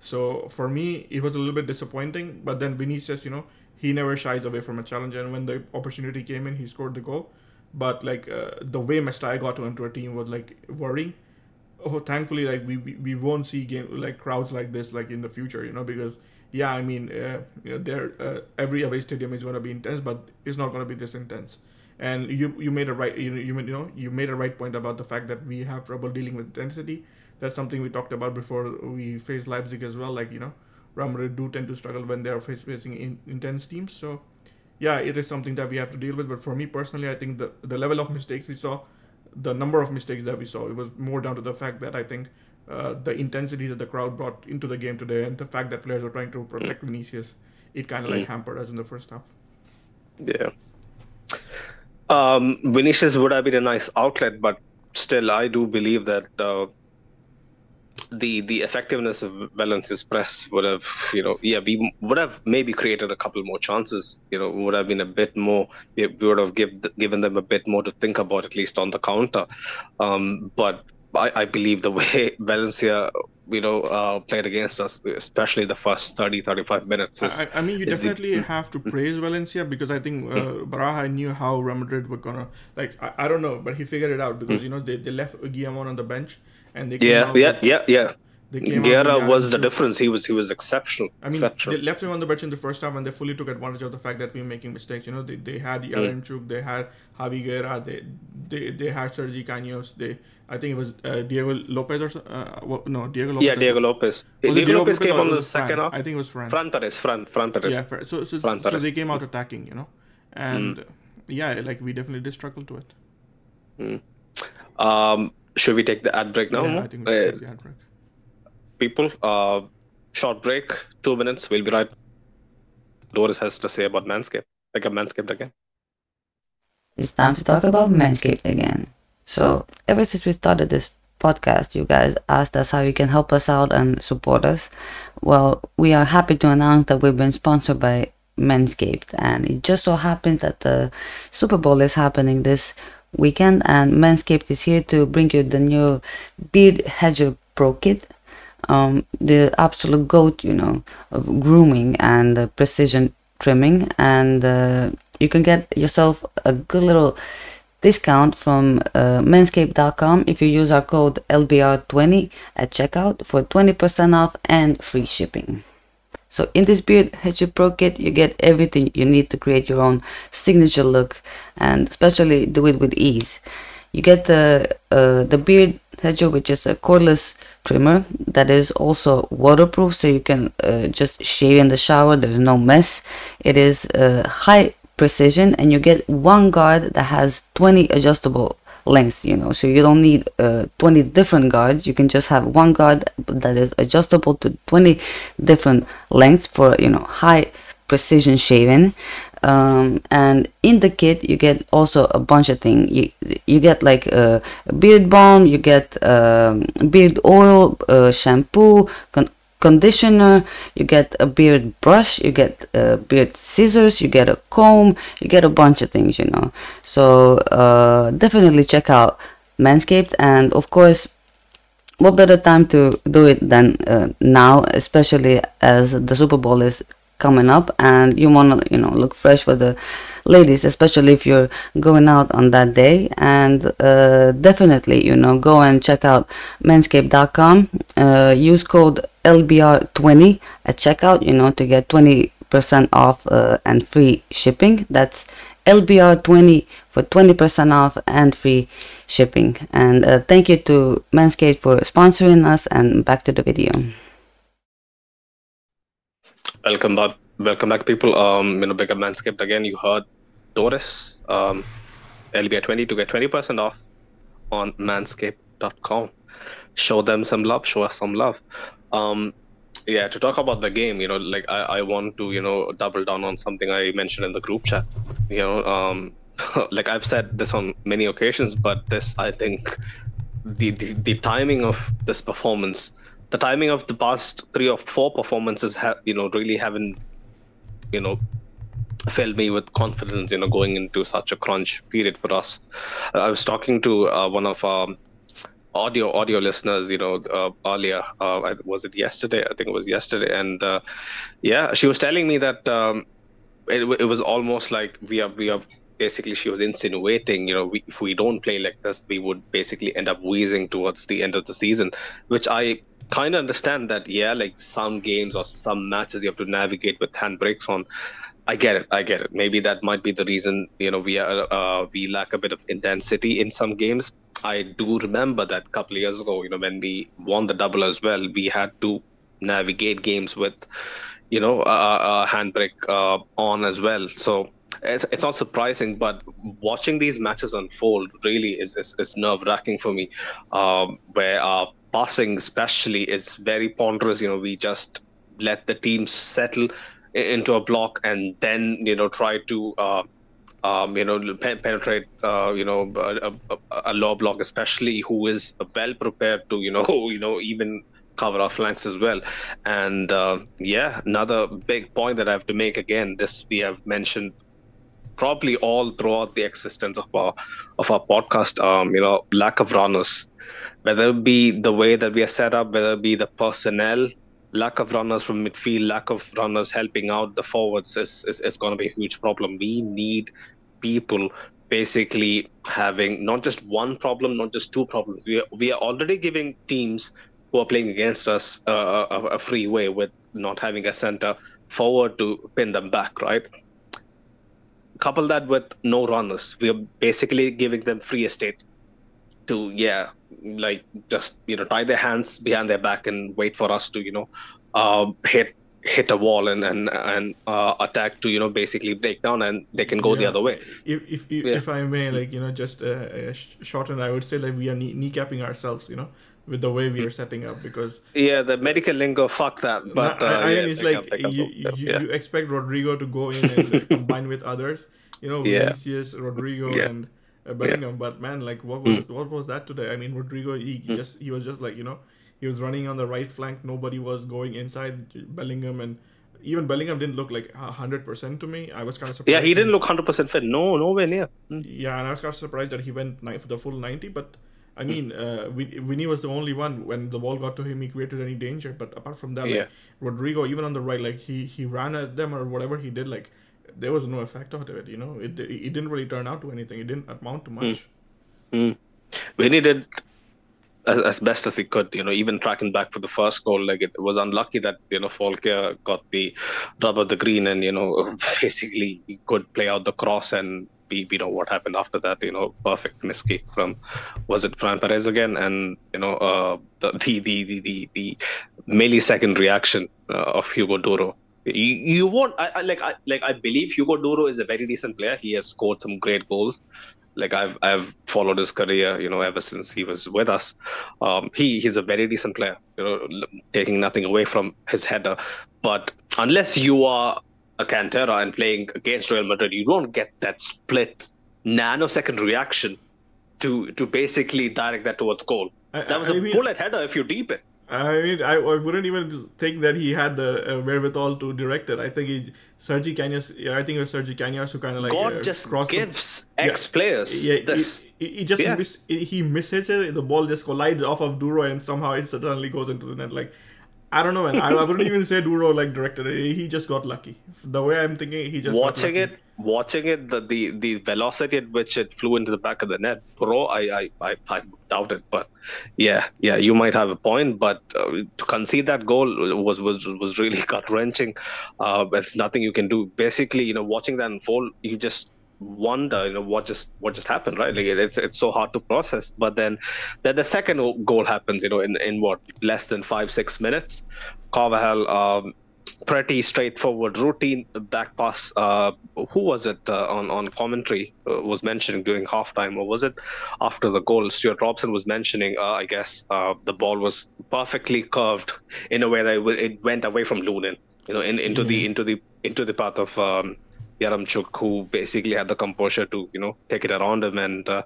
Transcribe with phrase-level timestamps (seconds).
[0.03, 2.43] So for me, it was a little bit disappointing.
[2.45, 3.45] But then Vinicius, you know,
[3.77, 6.95] he never shies away from a challenge, and when the opportunity came in, he scored
[6.95, 7.31] the goal.
[7.73, 11.15] But like uh, the way Mestalla got into a team was like worrying.
[11.85, 15.23] Oh, thankfully, like we, we, we won't see game like crowds like this like in
[15.23, 16.15] the future, you know, because
[16.53, 19.71] yeah, I mean, uh, you know, there uh, every away stadium is going to be
[19.71, 21.59] intense, but it's not going to be this intense.
[21.99, 24.75] And you you made a right you you, you know you made a right point
[24.77, 27.05] about the fact that we have trouble dealing with intensity
[27.42, 28.64] that's something we talked about before
[28.96, 30.12] we faced Leipzig as well.
[30.12, 30.52] Like you know,
[30.94, 33.92] Real Madrid do tend to struggle when they are facing in, intense teams.
[33.92, 34.20] So
[34.78, 36.28] yeah, it is something that we have to deal with.
[36.28, 38.81] But for me personally, I think the the level of mistakes we saw
[39.35, 40.66] the number of mistakes that we saw.
[40.68, 42.28] It was more down to the fact that I think
[42.68, 45.83] uh, the intensity that the crowd brought into the game today and the fact that
[45.83, 47.35] players were trying to protect Vinicius,
[47.74, 49.22] it kind of like hampered us in the first half.
[50.18, 50.50] Yeah.
[52.09, 54.59] Um, Vinicius would have been a nice outlet, but
[54.92, 56.66] still, I do believe that uh,
[58.12, 62.72] the the effectiveness of Valencia's press would have, you know, yeah, we would have maybe
[62.72, 64.18] created a couple more chances.
[64.31, 65.68] You know, would have been a bit more.
[65.96, 68.90] We would have give, given them a bit more to think about, at least on
[68.90, 69.46] the counter.
[70.01, 73.11] Um, but I, I believe the way Valencia,
[73.48, 77.22] you know, uh, played against us, especially the first 30, 35 minutes.
[77.22, 80.35] Is, I, I mean, you definitely the, have to praise Valencia because I think uh,
[80.35, 80.70] mm.
[80.70, 82.96] Baraja knew how Real Madrid were gonna like.
[83.03, 84.64] I, I don't know, but he figured it out because mm.
[84.64, 86.38] you know they, they left Guillamon on the bench
[86.74, 88.12] and they yeah yeah with, yeah yeah
[88.61, 89.96] Guerra was the difference.
[89.98, 91.08] He was he was exceptional.
[91.22, 91.76] I mean, exceptional.
[91.76, 93.82] they left him on the bench in the first half, and they fully took advantage
[93.82, 95.06] of the fact that we were making mistakes.
[95.06, 96.48] You know, they, they had Yaremchuk, mm.
[96.48, 98.04] they had Javi Guerra, they
[98.48, 99.92] they they had Sergi Canos.
[99.96, 103.46] They I think it was uh, Diego Lopez or uh, well, no Diego Lopez.
[103.46, 104.24] Yeah, Diego Lopez.
[104.42, 105.94] Diego, Diego, Lopez, came on the second half.
[105.94, 106.50] I think it was Fran.
[106.50, 106.98] Fran Perez.
[106.98, 107.72] Fran Fran Perez.
[107.72, 109.66] Yeah, so so, Fran so they came out attacking.
[109.66, 109.87] You know,
[110.35, 110.85] and mm.
[111.26, 112.92] yeah, like we definitely did struggle to it.
[113.80, 114.00] Mm.
[114.78, 116.65] Um, should we take the ad break now?
[116.65, 117.75] Yeah, I think we should uh, take the ad break
[118.83, 119.11] people.
[119.23, 119.61] Uh,
[120.12, 121.49] short break, two minutes.
[121.51, 121.91] We'll be right.
[123.15, 124.49] Doris has to say about Manscaped.
[124.75, 125.53] Like a Manscaped again.
[126.97, 128.88] It's time to talk about Manscaped again.
[129.25, 133.33] So, ever since we started this podcast, you guys asked us how you can help
[133.33, 134.71] us out and support us.
[135.21, 139.85] Well, we are happy to announce that we've been sponsored by Manscaped, and it just
[139.85, 140.91] so happens that the
[141.31, 142.75] Super Bowl is happening this
[143.16, 146.01] weekend, and Manscaped is here to bring you the new
[146.53, 148.07] Beard Hedger Pro Kit
[148.68, 155.29] um, the absolute goat, you know, of grooming and uh, precision trimming, and uh, you
[155.29, 157.16] can get yourself a good little
[157.81, 164.37] discount from uh, manscaped.com if you use our code LBR20 at checkout for 20% off
[164.44, 165.64] and free shipping.
[166.33, 169.83] So in this Beard Hedger Pro Kit, you get everything you need to create your
[169.83, 171.21] own signature look
[171.59, 173.42] and especially do it with ease.
[173.92, 179.29] You get the uh, the beard hedger, which is a cordless trimmer that is also
[179.31, 182.16] waterproof, so you can uh, just shave in the shower.
[182.16, 183.03] There's no mess.
[183.40, 189.25] It is uh, high precision, and you get one guard that has 20 adjustable lengths.
[189.25, 191.87] You know, so you don't need uh, 20 different guards.
[191.87, 194.99] You can just have one guard that is adjustable to 20
[195.42, 197.51] different lengths for you know high
[197.88, 198.95] precision shaving
[199.42, 203.11] um, and in the kit you get also a bunch of things you,
[203.47, 204.40] you get like a,
[204.79, 208.88] beard balm you get um, beard oil uh, shampoo
[209.66, 210.44] conditioner
[210.75, 215.29] you get a beard brush you get uh, beard scissors you get a comb you
[215.29, 216.53] get a bunch of things you know.
[216.83, 219.18] So uh, definitely check out
[219.59, 221.01] manscaped and of course
[221.98, 226.83] what better time to do it than uh, now especially as the super bowl is
[227.18, 229.77] coming up and you want to you know look fresh for the
[230.25, 231.48] ladies especially if you're
[231.79, 233.09] going out on that day.
[233.16, 236.29] And uh, definitely you know go and check out
[236.64, 243.87] manscaped.com uh, use code lbr20 at checkout you know to get 20% off uh, and
[243.87, 245.26] free shipping that's
[245.66, 248.68] lbr20 for 20% off and free
[249.06, 253.70] shipping and uh, thank you to manscaped for sponsoring us and back to the video
[256.64, 258.16] Welcome back, welcome back, people.
[258.16, 259.64] Um, you know, big up Manscaped again.
[259.64, 260.04] You heard
[260.54, 261.64] Doris, um,
[262.35, 263.82] LBR20 to get 20% off
[264.52, 266.11] on manscaped.com.
[266.74, 268.40] Show them some love, show us some love.
[268.92, 269.35] Um,
[269.87, 272.72] yeah, to talk about the game, you know, like I, I want to, you know,
[272.72, 274.85] double down on something I mentioned in the group chat.
[275.28, 276.12] You know, um,
[276.70, 279.76] like I've said this on many occasions, but this, I think,
[280.44, 282.90] the, the, the timing of this performance
[283.33, 286.98] the timing of the past three or four performances have you know really haven't
[287.90, 288.20] you know
[289.09, 292.61] filled me with confidence you know going into such a crunch period for us
[293.14, 294.87] i was talking to uh, one of our
[295.74, 299.42] audio audio listeners you know uh, earlier uh, was it yesterday?
[299.44, 300.38] I think it was yesterday.
[300.38, 300.80] And uh,
[301.42, 303.06] yeah she was telling me that um,
[303.68, 305.61] it, it was almost like we are we are
[305.98, 309.40] basically she was insinuating you know we, if we don't play like this we would
[309.52, 311.90] basically end up wheezing towards the end of the season
[312.28, 312.80] which i
[313.11, 316.98] kind of understand that yeah like some games or some matches you have to navigate
[316.98, 317.85] with handbrakes on
[318.46, 321.18] i get it i get it maybe that might be the reason you know we
[321.18, 324.12] are uh, we lack a bit of intensity in some games
[324.44, 327.85] i do remember that a couple years ago you know when we won the double
[327.85, 329.02] as well we had to
[329.40, 330.55] navigate games with
[331.31, 334.50] you know a, a handbrake uh, on as well so
[334.83, 336.22] it's, it's not surprising, but
[336.61, 340.11] watching these matches unfold really is is, is nerve wracking for me.
[340.50, 344.20] Um, where our passing, especially, is very ponderous.
[344.20, 345.00] You know, we just
[345.38, 346.68] let the teams settle
[347.14, 349.75] into a block and then you know try to.
[349.77, 350.03] Uh,
[350.64, 355.27] um, you know, pe- penetrate, uh, you know, a, a, a, low block, especially who
[355.27, 357.83] is well prepared to, you know, you know, even
[358.16, 359.20] cover our flanks as well.
[359.64, 363.16] And uh, yeah, another big point that I have to make again.
[363.18, 364.33] This we have mentioned
[365.16, 367.35] probably all throughout the existence of our
[367.79, 368.62] of our podcast.
[368.62, 370.27] Um, you know, lack of runners,
[370.83, 374.09] whether it be the way that we are set up, whether it be the personnel.
[374.53, 378.57] Lack of runners from midfield, lack of runners helping out the forwards is, is, is
[378.57, 379.57] going to be a huge problem.
[379.59, 380.31] We need
[380.81, 381.31] people
[381.69, 385.25] basically having not just one problem, not just two problems.
[385.25, 387.12] We are, we are already giving teams
[387.51, 391.35] who are playing against us uh, a, a free way with not having a center
[391.69, 393.43] forward to pin them back, right?
[394.99, 396.57] Couple that with no runners.
[396.61, 398.65] We are basically giving them free estate
[399.47, 400.11] to, yeah,
[400.42, 404.01] like just, you know, tie their hands behind their back and wait for us to,
[404.01, 404.29] you know,
[404.75, 409.21] uh, hit hit a wall and and and uh, attack to you know basically break
[409.23, 410.18] down and they can go yeah.
[410.21, 411.57] the other way if if if, yeah.
[411.57, 414.68] if i may like you know just uh, uh, shorten i would say like we
[414.68, 416.09] are knee- kneecapping ourselves you know
[416.47, 420.23] with the way we are setting up because yeah the medical lingo fuck that but
[420.23, 422.01] uh, I, I, yeah, it's like up, you, you, yeah.
[422.01, 424.87] you, expect rodrygo to go in and combine with others
[425.21, 427.09] you know Vinicius, rodrygo and
[427.44, 429.09] bellingham but man like what was mm.
[429.09, 430.96] what was that today i mean rodrygo he mm.
[430.96, 431.98] just he was just like you know
[432.40, 435.98] he was running on the right flank nobody was going inside bellingham and
[436.44, 438.70] even Bellingham didn't look like hundred percent to me.
[438.72, 439.33] I was kind of surprised.
[439.33, 440.42] Yeah, he didn't look hundred percent fit.
[440.42, 441.28] No, nowhere near.
[441.50, 441.64] Mm.
[441.66, 444.09] Yeah, and I was kind of surprised that he went for the full ninety.
[444.09, 444.37] But
[444.76, 447.88] I mean, uh, Vinny was the only one when the ball got to him, he
[447.88, 448.74] created any danger.
[448.76, 449.68] But apart from that, like.
[450.02, 453.09] Rodrygo, even on the right, like he he ran at them or whatever he did,
[453.09, 453.31] like
[453.76, 454.88] there was no effect out of it.
[454.88, 456.80] You know, it it didn't really turn out to anything.
[456.80, 457.56] It didn't amount to hmm.
[457.56, 457.88] much.
[458.52, 458.76] Mm.
[459.38, 459.87] Vinny did
[460.87, 461.88] as, as best as he could.
[461.92, 465.00] You know, even tracking back for the first goal, like it was unlucky that you
[465.00, 466.35] know Foulquier got the
[466.82, 470.68] rub of the green, and you know basically he could play out the cross and
[470.92, 472.22] we, we know what happened after that.
[472.22, 473.76] You know, perfect miskick from
[474.26, 478.18] was it Fran Perez again, and you know uh, the, the the the the,
[478.68, 481.16] millisecond reaction uh, of Hugo Duro.
[481.44, 484.66] You, you won't I, I, like I like I believe Hugo Duro is a very
[484.66, 485.16] decent player.
[485.16, 486.61] He has scored some great goals.
[487.14, 490.55] Like I've I've followed his career, you know, ever since he was with us.
[491.00, 492.57] Um, he he's a very decent player.
[492.78, 493.09] You know,
[493.52, 495.16] taking nothing away from his header,
[495.62, 497.20] but unless you are
[497.59, 501.09] a Cantera and playing against Real Madrid, you don't get that split
[501.44, 502.78] nanosecond reaction
[503.40, 505.50] to to basically direct that towards goal.
[505.74, 507.42] I, that was I a mean, bullet header if you deep it.
[507.72, 511.70] I mean, I, I wouldn't even think that he had the uh, wherewithal to direct
[511.70, 511.78] it.
[511.78, 514.92] I think he, Sergi Canós, I think it was Sergi Canós who kind of like
[514.92, 517.85] God uh, just gives the, ex players yeah, this.
[517.98, 518.56] He, he just yeah.
[518.56, 519.94] miss, he misses it.
[519.94, 523.11] The ball just collides off of Duro and somehow it suddenly goes into the net.
[523.11, 523.32] Like
[523.92, 524.40] I don't know, man.
[524.40, 526.35] I, I wouldn't even say Duro like directed it.
[526.35, 527.16] He just got lucky.
[527.44, 531.50] The way I'm thinking, he just watching it, watching it, the, the the velocity at
[531.50, 533.44] which it flew into the back of the net, bro.
[533.46, 535.28] I I I, I doubt it, but
[535.76, 537.38] yeah, yeah, you might have a point.
[537.38, 539.08] But uh, to concede that goal
[539.48, 541.14] was was was really gut wrenching.
[541.61, 542.87] Uh, there's nothing you can do.
[543.06, 545.11] Basically, you know, watching that unfold, you just
[545.42, 548.61] wonder you know what just what just happened right like it's it's so hard to
[548.61, 549.58] process but then
[550.02, 553.85] then the second goal happens you know in in what less than five six minutes
[554.30, 555.35] Carvajal um,
[555.87, 558.72] pretty straightforward routine back pass uh,
[559.11, 562.94] who was it uh, on on commentary uh, was mentioning during halftime or was it
[563.40, 567.83] after the goal Stuart Robson was mentioning uh, I guess uh, the ball was perfectly
[567.83, 568.33] curved
[568.70, 570.57] in a way that it went away from Lunin
[570.88, 571.48] you know in, into mm-hmm.
[571.48, 573.37] the into the into the path of um,
[573.83, 577.63] Yaremchuk, who basically had the composure to, you know, take it around him and uh,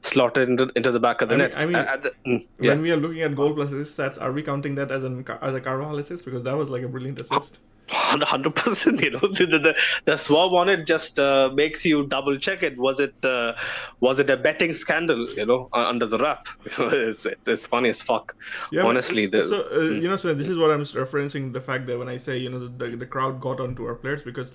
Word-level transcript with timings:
slot 0.00 0.36
it 0.38 0.48
into, 0.48 0.70
into 0.76 0.92
the 0.92 1.00
back 1.00 1.22
of 1.22 1.28
the 1.28 1.34
I 1.34 1.38
net. 1.38 1.50
Mean, 1.52 1.62
I 1.62 1.66
mean, 1.66 1.76
uh, 1.76 1.96
the, 1.96 2.10
mm, 2.26 2.46
yeah. 2.60 2.70
when 2.72 2.82
we 2.82 2.90
are 2.90 2.96
looking 2.96 3.22
at 3.22 3.34
goal 3.34 3.54
plus 3.54 3.72
assist 3.72 3.98
stats, 3.98 4.20
are 4.20 4.32
we 4.32 4.42
counting 4.42 4.74
that 4.76 4.90
as 4.90 5.04
an 5.04 5.24
as 5.42 5.54
a 5.54 5.60
Carvajal 5.60 5.98
assist? 5.98 6.24
Because 6.24 6.42
that 6.44 6.56
was 6.56 6.68
like 6.68 6.82
a 6.82 6.88
brilliant 6.88 7.20
assist. 7.20 7.60
Hundred 7.88 8.56
percent, 8.56 9.00
you 9.06 9.10
know, 9.12 9.20
the 9.20 9.46
the, 9.46 9.76
the 10.06 10.16
swab 10.16 10.52
on 10.54 10.68
it 10.68 10.86
just 10.86 11.20
uh, 11.20 11.50
makes 11.54 11.84
you 11.84 12.06
double 12.06 12.36
check 12.36 12.64
it. 12.64 12.76
Was 12.76 12.98
it 12.98 13.14
uh, 13.24 13.54
was 14.00 14.18
it 14.18 14.28
a 14.28 14.36
betting 14.36 14.72
scandal? 14.72 15.28
You 15.30 15.46
know, 15.46 15.68
under 15.72 16.06
the 16.06 16.18
wrap. 16.18 16.48
it's, 16.78 17.26
it's 17.26 17.46
it's 17.46 17.66
funny 17.66 17.90
as 17.90 18.02
fuck. 18.02 18.36
Yeah, 18.72 18.82
honestly. 18.82 19.26
The, 19.26 19.46
so 19.46 19.62
uh, 19.62 19.74
mm. 19.74 20.02
you 20.02 20.08
know, 20.08 20.16
so 20.16 20.34
this 20.34 20.48
is 20.48 20.58
what 20.58 20.72
I'm 20.72 20.82
referencing 20.82 21.52
the 21.52 21.60
fact 21.60 21.86
that 21.86 21.96
when 21.96 22.08
I 22.08 22.16
say 22.16 22.36
you 22.36 22.50
know 22.50 22.66
the, 22.66 22.86
the, 22.86 22.96
the 22.96 23.06
crowd 23.06 23.40
got 23.40 23.60
onto 23.60 23.84
our 23.86 23.94
players 23.94 24.22
because 24.24 24.48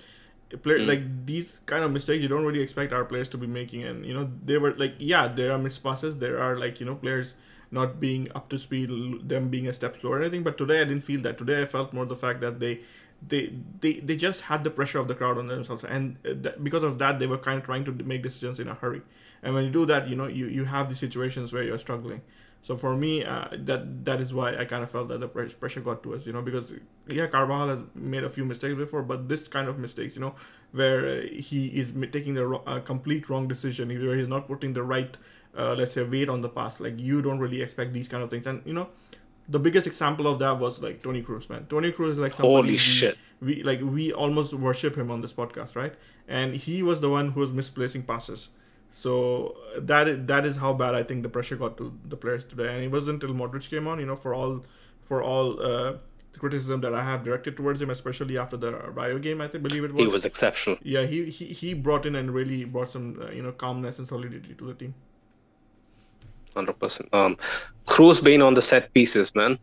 player 0.58 0.78
mm. 0.78 0.86
like 0.86 1.26
these 1.26 1.60
kind 1.66 1.84
of 1.84 1.90
mistakes 1.90 2.22
you 2.22 2.28
don't 2.28 2.44
really 2.44 2.60
expect 2.60 2.92
our 2.92 3.04
players 3.04 3.28
to 3.28 3.38
be 3.38 3.46
making 3.46 3.82
and 3.82 4.04
you 4.04 4.14
know 4.14 4.30
they 4.44 4.58
were 4.58 4.74
like 4.74 4.94
yeah 4.98 5.28
there 5.28 5.52
are 5.52 5.58
missed 5.58 5.82
passes 5.82 6.18
there 6.18 6.40
are 6.40 6.58
like 6.58 6.80
you 6.80 6.86
know 6.86 6.94
players 6.94 7.34
not 7.70 7.98
being 7.98 8.28
up 8.34 8.50
to 8.50 8.58
speed 8.58 8.90
them 9.28 9.48
being 9.48 9.66
a 9.66 9.72
step 9.72 9.98
slow 10.00 10.12
or 10.12 10.20
anything 10.20 10.42
but 10.42 10.58
today 10.58 10.80
i 10.80 10.84
didn't 10.84 11.02
feel 11.02 11.20
that 11.20 11.38
today 11.38 11.62
i 11.62 11.64
felt 11.64 11.92
more 11.92 12.04
the 12.04 12.16
fact 12.16 12.40
that 12.40 12.60
they 12.60 12.80
they 13.28 13.52
they 13.80 13.94
they 14.00 14.16
just 14.16 14.42
had 14.42 14.64
the 14.64 14.70
pressure 14.70 14.98
of 14.98 15.08
the 15.08 15.14
crowd 15.14 15.38
on 15.38 15.46
themselves, 15.46 15.84
and 15.84 16.16
uh, 16.26 16.30
that, 16.42 16.62
because 16.62 16.82
of 16.82 16.98
that, 16.98 17.18
they 17.18 17.26
were 17.26 17.38
kind 17.38 17.58
of 17.58 17.64
trying 17.64 17.84
to 17.84 17.92
make 17.92 18.22
decisions 18.22 18.58
in 18.58 18.68
a 18.68 18.74
hurry. 18.74 19.02
And 19.42 19.54
when 19.54 19.64
you 19.64 19.70
do 19.70 19.86
that, 19.86 20.08
you 20.08 20.16
know, 20.16 20.26
you 20.26 20.46
you 20.46 20.64
have 20.64 20.88
these 20.88 20.98
situations 20.98 21.52
where 21.52 21.62
you're 21.62 21.78
struggling. 21.78 22.22
So 22.62 22.76
for 22.76 22.96
me, 22.96 23.24
uh, 23.24 23.48
that 23.52 24.04
that 24.04 24.20
is 24.20 24.32
why 24.32 24.56
I 24.56 24.64
kind 24.64 24.84
of 24.84 24.90
felt 24.90 25.08
that 25.08 25.18
the 25.18 25.26
pressure 25.26 25.80
got 25.80 26.04
to 26.04 26.14
us, 26.14 26.26
you 26.26 26.32
know, 26.32 26.42
because 26.42 26.72
yeah, 27.08 27.26
Carvajal 27.26 27.68
has 27.68 27.78
made 27.96 28.22
a 28.22 28.28
few 28.28 28.44
mistakes 28.44 28.76
before, 28.76 29.02
but 29.02 29.28
this 29.28 29.48
kind 29.48 29.68
of 29.68 29.80
mistakes, 29.80 30.14
you 30.14 30.20
know, 30.20 30.36
where 30.70 31.00
uh, 31.08 31.22
he 31.22 31.66
is 31.66 31.88
taking 32.12 32.34
the 32.34 32.48
uh, 32.48 32.78
complete 32.80 33.28
wrong 33.28 33.48
decision, 33.48 33.88
where 33.88 34.16
he's 34.16 34.28
not 34.28 34.46
putting 34.46 34.72
the 34.72 34.82
right, 34.84 35.16
uh, 35.58 35.74
let's 35.74 35.94
say, 35.94 36.04
weight 36.04 36.28
on 36.28 36.40
the 36.40 36.48
pass. 36.48 36.78
Like 36.78 37.00
you 37.00 37.20
don't 37.20 37.40
really 37.40 37.60
expect 37.60 37.92
these 37.92 38.06
kind 38.06 38.22
of 38.22 38.30
things, 38.30 38.46
and 38.46 38.62
you 38.64 38.74
know, 38.74 38.90
the 39.48 39.58
biggest 39.58 39.88
example 39.88 40.28
of 40.28 40.38
that 40.38 40.60
was 40.60 40.78
like 40.80 41.02
Toni 41.02 41.20
Kroos, 41.20 41.50
man. 41.50 41.66
Toni 41.68 41.90
Kroos 41.90 42.12
is 42.12 42.18
like 42.20 42.32
holy 42.34 42.70
we, 42.70 42.76
shit. 42.76 43.18
We 43.40 43.64
like 43.64 43.80
we 43.80 44.12
almost 44.12 44.54
worship 44.54 44.96
him 44.96 45.10
on 45.10 45.20
this 45.20 45.32
podcast, 45.32 45.74
right? 45.74 45.94
And 46.28 46.54
he 46.54 46.84
was 46.84 47.00
the 47.00 47.10
one 47.10 47.32
who 47.32 47.40
was 47.40 47.50
misplacing 47.50 48.04
passes 48.04 48.50
so 48.92 49.56
that 49.78 50.06
is, 50.06 50.26
that 50.26 50.44
is 50.44 50.56
how 50.56 50.72
bad 50.74 50.94
I 50.94 51.02
think 51.02 51.22
the 51.22 51.28
pressure 51.28 51.56
got 51.56 51.76
to 51.78 51.92
the 52.08 52.16
players 52.16 52.44
today, 52.44 52.74
and 52.74 52.84
it 52.84 52.90
wasn't 52.90 53.22
until 53.22 53.34
Modric 53.34 53.68
came 53.68 53.88
on, 53.88 53.98
you 53.98 54.06
know, 54.06 54.16
for 54.16 54.34
all 54.34 54.64
for 55.02 55.22
all 55.22 55.60
uh, 55.60 55.94
the 56.32 56.38
criticism 56.38 56.80
that 56.82 56.94
I 56.94 57.02
have 57.02 57.24
directed 57.24 57.56
towards 57.56 57.80
him, 57.80 57.90
especially 57.90 58.36
after 58.38 58.56
the 58.56 58.72
Rayo 58.72 59.18
game, 59.18 59.40
I 59.40 59.48
think, 59.48 59.64
believe 59.64 59.84
it 59.84 59.92
was. 59.92 60.02
He 60.02 60.06
was 60.06 60.24
exceptional. 60.24 60.78
Yeah, 60.82 61.06
he 61.06 61.30
he, 61.30 61.46
he 61.46 61.74
brought 61.74 62.04
in 62.04 62.14
and 62.16 62.30
really 62.32 62.64
brought 62.64 62.92
some 62.92 63.18
uh, 63.20 63.30
you 63.30 63.42
know 63.42 63.52
calmness 63.52 63.98
and 63.98 64.06
solidity 64.06 64.54
to 64.54 64.66
the 64.66 64.74
team. 64.74 64.94
Hundred 66.54 66.78
percent. 66.78 67.08
Um, 67.14 67.38
Kroos 67.86 68.22
being 68.22 68.42
on 68.42 68.54
the 68.54 68.62
set 68.62 68.92
pieces, 68.92 69.34
man. 69.34 69.58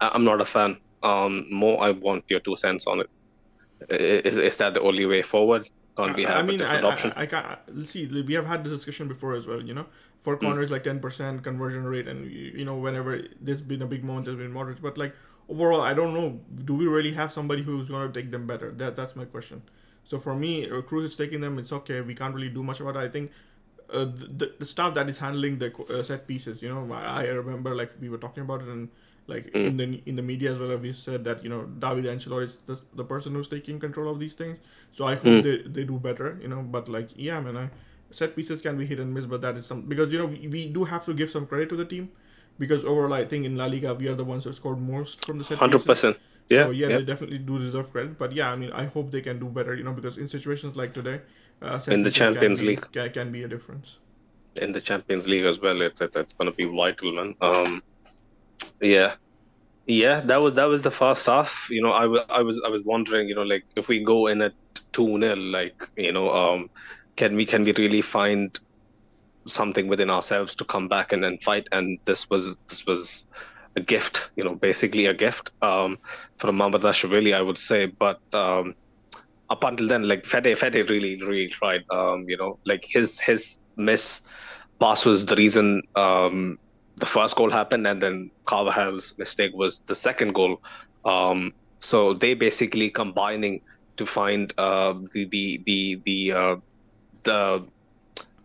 I- 0.00 0.14
am 0.14 0.24
not 0.24 0.40
a 0.42 0.44
fan. 0.44 0.76
Um, 1.02 1.46
more 1.50 1.82
I 1.82 1.92
want 1.92 2.24
your 2.28 2.40
two 2.40 2.56
cents 2.56 2.86
on 2.86 3.00
it. 3.00 3.10
Is, 3.88 4.36
is 4.36 4.56
that 4.58 4.74
the 4.74 4.82
only 4.82 5.06
way 5.06 5.22
forward? 5.22 5.70
Can't 6.04 6.16
we 6.16 6.24
have 6.24 6.36
I 6.36 6.42
mean, 6.42 6.56
a 6.56 6.64
different 6.64 6.84
I, 6.84 6.88
option? 6.88 7.12
I, 7.16 7.22
I, 7.22 7.26
can't, 7.26 7.88
see, 7.88 8.06
we 8.06 8.34
have 8.34 8.46
had 8.46 8.64
this 8.64 8.72
discussion 8.72 9.08
before 9.08 9.34
as 9.34 9.46
well. 9.46 9.62
You 9.62 9.74
know, 9.74 9.86
for 10.20 10.36
hmm. 10.36 10.46
corners 10.46 10.68
mm. 10.68 10.72
like 10.72 10.84
ten 10.84 11.00
percent 11.00 11.42
conversion 11.42 11.84
rate, 11.84 12.08
and 12.08 12.30
you 12.30 12.64
know, 12.64 12.76
whenever 12.76 13.22
there's 13.40 13.60
been 13.62 13.82
a 13.82 13.86
big 13.86 14.04
moment, 14.04 14.26
there's 14.26 14.38
been 14.38 14.52
moderate. 14.52 14.80
But 14.80 14.96
like 14.96 15.14
overall, 15.48 15.80
I 15.80 15.94
don't 15.94 16.14
know. 16.14 16.40
Do 16.64 16.74
we 16.74 16.86
really 16.86 17.12
have 17.12 17.32
somebody 17.32 17.62
who's 17.62 17.88
going 17.88 18.10
to 18.10 18.20
take 18.20 18.30
them 18.30 18.46
better? 18.46 18.70
That 18.72 18.96
that's 18.96 19.16
my 19.16 19.24
question. 19.24 19.62
So 20.04 20.18
for 20.18 20.34
me, 20.34 20.64
uh, 20.64 20.80
Kroos 20.82 21.04
is 21.04 21.16
taking 21.16 21.40
them. 21.40 21.58
It's 21.58 21.72
okay. 21.72 22.00
We 22.00 22.14
can't 22.14 22.34
really 22.34 22.48
do 22.48 22.62
much 22.62 22.80
about 22.80 22.96
it. 22.96 23.00
I 23.00 23.08
think 23.08 23.30
uh, 23.92 24.04
the, 24.04 24.54
the 24.58 24.64
staff 24.64 24.94
that 24.94 25.08
is 25.08 25.18
handling 25.18 25.58
the 25.58 25.74
uh, 25.90 26.02
set 26.02 26.26
pieces. 26.26 26.62
You 26.62 26.68
know, 26.74 26.92
I, 26.92 27.22
I 27.22 27.24
remember 27.24 27.74
like 27.74 27.92
we 28.00 28.08
were 28.08 28.18
talking 28.18 28.42
about 28.42 28.62
it 28.62 28.68
and 28.68 28.88
like 29.28 29.52
mm. 29.52 29.66
in 29.66 29.76
the 29.76 30.02
in 30.06 30.16
the 30.16 30.22
media 30.22 30.52
as 30.52 30.58
well 30.58 30.76
we 30.76 30.92
said 30.92 31.22
that 31.24 31.44
you 31.44 31.50
know 31.50 31.64
David 31.78 32.06
Ancelotti 32.06 32.44
is 32.44 32.58
the, 32.66 32.80
the 32.94 33.04
person 33.04 33.34
who's 33.34 33.48
taking 33.48 33.78
control 33.78 34.10
of 34.10 34.18
these 34.18 34.34
things 34.34 34.58
so 34.92 35.04
I 35.04 35.14
hope 35.14 35.24
mm. 35.24 35.42
they, 35.42 35.68
they 35.68 35.84
do 35.84 35.98
better 35.98 36.38
you 36.40 36.48
know 36.48 36.62
but 36.62 36.88
like 36.88 37.10
yeah 37.14 37.40
man 37.40 37.56
I, 37.56 37.70
set 38.10 38.34
pieces 38.34 38.62
can 38.62 38.78
be 38.78 38.86
hit 38.86 38.98
and 38.98 39.12
miss 39.12 39.26
but 39.26 39.40
that 39.42 39.56
is 39.56 39.66
some 39.66 39.82
because 39.82 40.12
you 40.12 40.18
know 40.18 40.26
we, 40.26 40.48
we 40.48 40.68
do 40.68 40.84
have 40.84 41.04
to 41.04 41.14
give 41.14 41.30
some 41.30 41.46
credit 41.46 41.68
to 41.68 41.76
the 41.76 41.84
team 41.84 42.10
because 42.58 42.84
overall 42.84 43.12
I 43.12 43.24
think 43.26 43.44
in 43.44 43.56
La 43.56 43.66
Liga 43.66 43.94
we 43.94 44.08
are 44.08 44.14
the 44.14 44.24
ones 44.24 44.44
who 44.44 44.52
scored 44.52 44.80
most 44.80 45.24
from 45.24 45.38
the 45.38 45.44
set 45.44 45.58
100%. 45.58 45.86
pieces. 45.86 46.14
Yeah, 46.48 46.64
so 46.64 46.70
yeah, 46.70 46.88
yeah, 46.88 46.96
they 46.96 47.04
definitely 47.04 47.38
do 47.38 47.58
deserve 47.58 47.92
credit. 47.92 48.18
But 48.18 48.32
yeah, 48.32 48.50
I 48.50 48.56
mean, 48.56 48.72
I 48.72 48.86
hope 48.86 49.10
they 49.10 49.20
can 49.20 49.38
do 49.38 49.46
better. 49.46 49.74
You 49.74 49.84
know, 49.84 49.92
because 49.92 50.16
in 50.16 50.28
situations 50.28 50.76
like 50.76 50.94
today, 50.94 51.20
uh, 51.60 51.78
in 51.88 52.02
the 52.02 52.10
Champions 52.10 52.60
can 52.60 52.68
League, 52.68 52.80
be, 52.80 53.00
can, 53.00 53.12
can, 53.12 53.32
be 53.32 53.42
a 53.42 53.48
difference. 53.48 53.98
In 54.56 54.72
the 54.72 54.80
Champions 54.80 55.28
League 55.28 55.44
as 55.44 55.60
well, 55.60 55.82
it's 55.82 56.00
it's, 56.00 56.16
it's 56.16 56.32
going 56.32 56.50
to 56.50 56.56
be 56.56 56.64
vital, 56.64 57.12
man. 57.12 57.34
Um, 57.42 57.82
yeah, 58.80 59.14
yeah, 59.86 60.20
that 60.20 60.40
was 60.42 60.54
that 60.54 60.66
was 60.66 60.82
the 60.82 60.90
first 60.90 61.26
half. 61.26 61.68
You 61.70 61.82
know, 61.82 61.90
I 61.90 62.06
was 62.06 62.20
I 62.28 62.42
was 62.42 62.60
I 62.64 62.68
was 62.68 62.82
wondering, 62.84 63.28
you 63.28 63.34
know, 63.34 63.42
like 63.42 63.64
if 63.74 63.88
we 63.88 64.04
go 64.04 64.26
in 64.26 64.42
at 64.42 64.52
two 64.92 65.18
0 65.20 65.36
like 65.36 65.88
you 65.96 66.12
know, 66.12 66.30
um, 66.30 66.70
can 67.16 67.34
we 67.36 67.46
can 67.46 67.64
we 67.64 67.72
really 67.72 68.02
find 68.02 68.58
something 69.46 69.88
within 69.88 70.10
ourselves 70.10 70.54
to 70.56 70.64
come 70.64 70.88
back 70.88 71.12
and, 71.12 71.24
and 71.24 71.42
fight? 71.42 71.68
And 71.72 71.98
this 72.04 72.28
was 72.28 72.58
this 72.68 72.84
was 72.86 73.26
a 73.76 73.80
gift, 73.80 74.30
you 74.36 74.44
know, 74.44 74.54
basically 74.54 75.06
a 75.06 75.14
gift 75.14 75.50
um, 75.62 75.98
from 76.36 76.58
Mamardashvili, 76.58 77.34
I 77.34 77.40
would 77.40 77.58
say. 77.58 77.86
But 77.86 78.20
um, 78.34 78.74
up 79.48 79.64
until 79.64 79.88
then, 79.88 80.06
like 80.06 80.26
Fede, 80.26 80.58
Fede 80.58 80.90
really 80.90 81.20
really 81.22 81.48
tried. 81.48 81.84
Um, 81.90 82.28
you 82.28 82.36
know, 82.36 82.58
like 82.66 82.84
his 82.84 83.18
his 83.20 83.60
miss 83.76 84.22
pass 84.80 85.06
was 85.06 85.24
the 85.26 85.36
reason 85.36 85.82
um, 85.96 86.58
the 86.98 87.06
first 87.06 87.36
goal 87.36 87.50
happened, 87.50 87.86
and 87.86 88.02
then 88.02 88.30
Carvajal's 88.46 89.16
mistake 89.18 89.52
was 89.54 89.80
the 89.86 89.94
second 89.94 90.34
goal. 90.34 90.60
Um, 91.04 91.52
so 91.78 92.14
they 92.14 92.34
basically 92.34 92.90
combining 92.90 93.60
to 93.96 94.06
find 94.06 94.52
uh, 94.58 94.94
the 95.12 95.24
the 95.26 95.62
the 95.64 96.00
the 96.04 96.32
uh, 96.32 96.56
the 97.24 97.64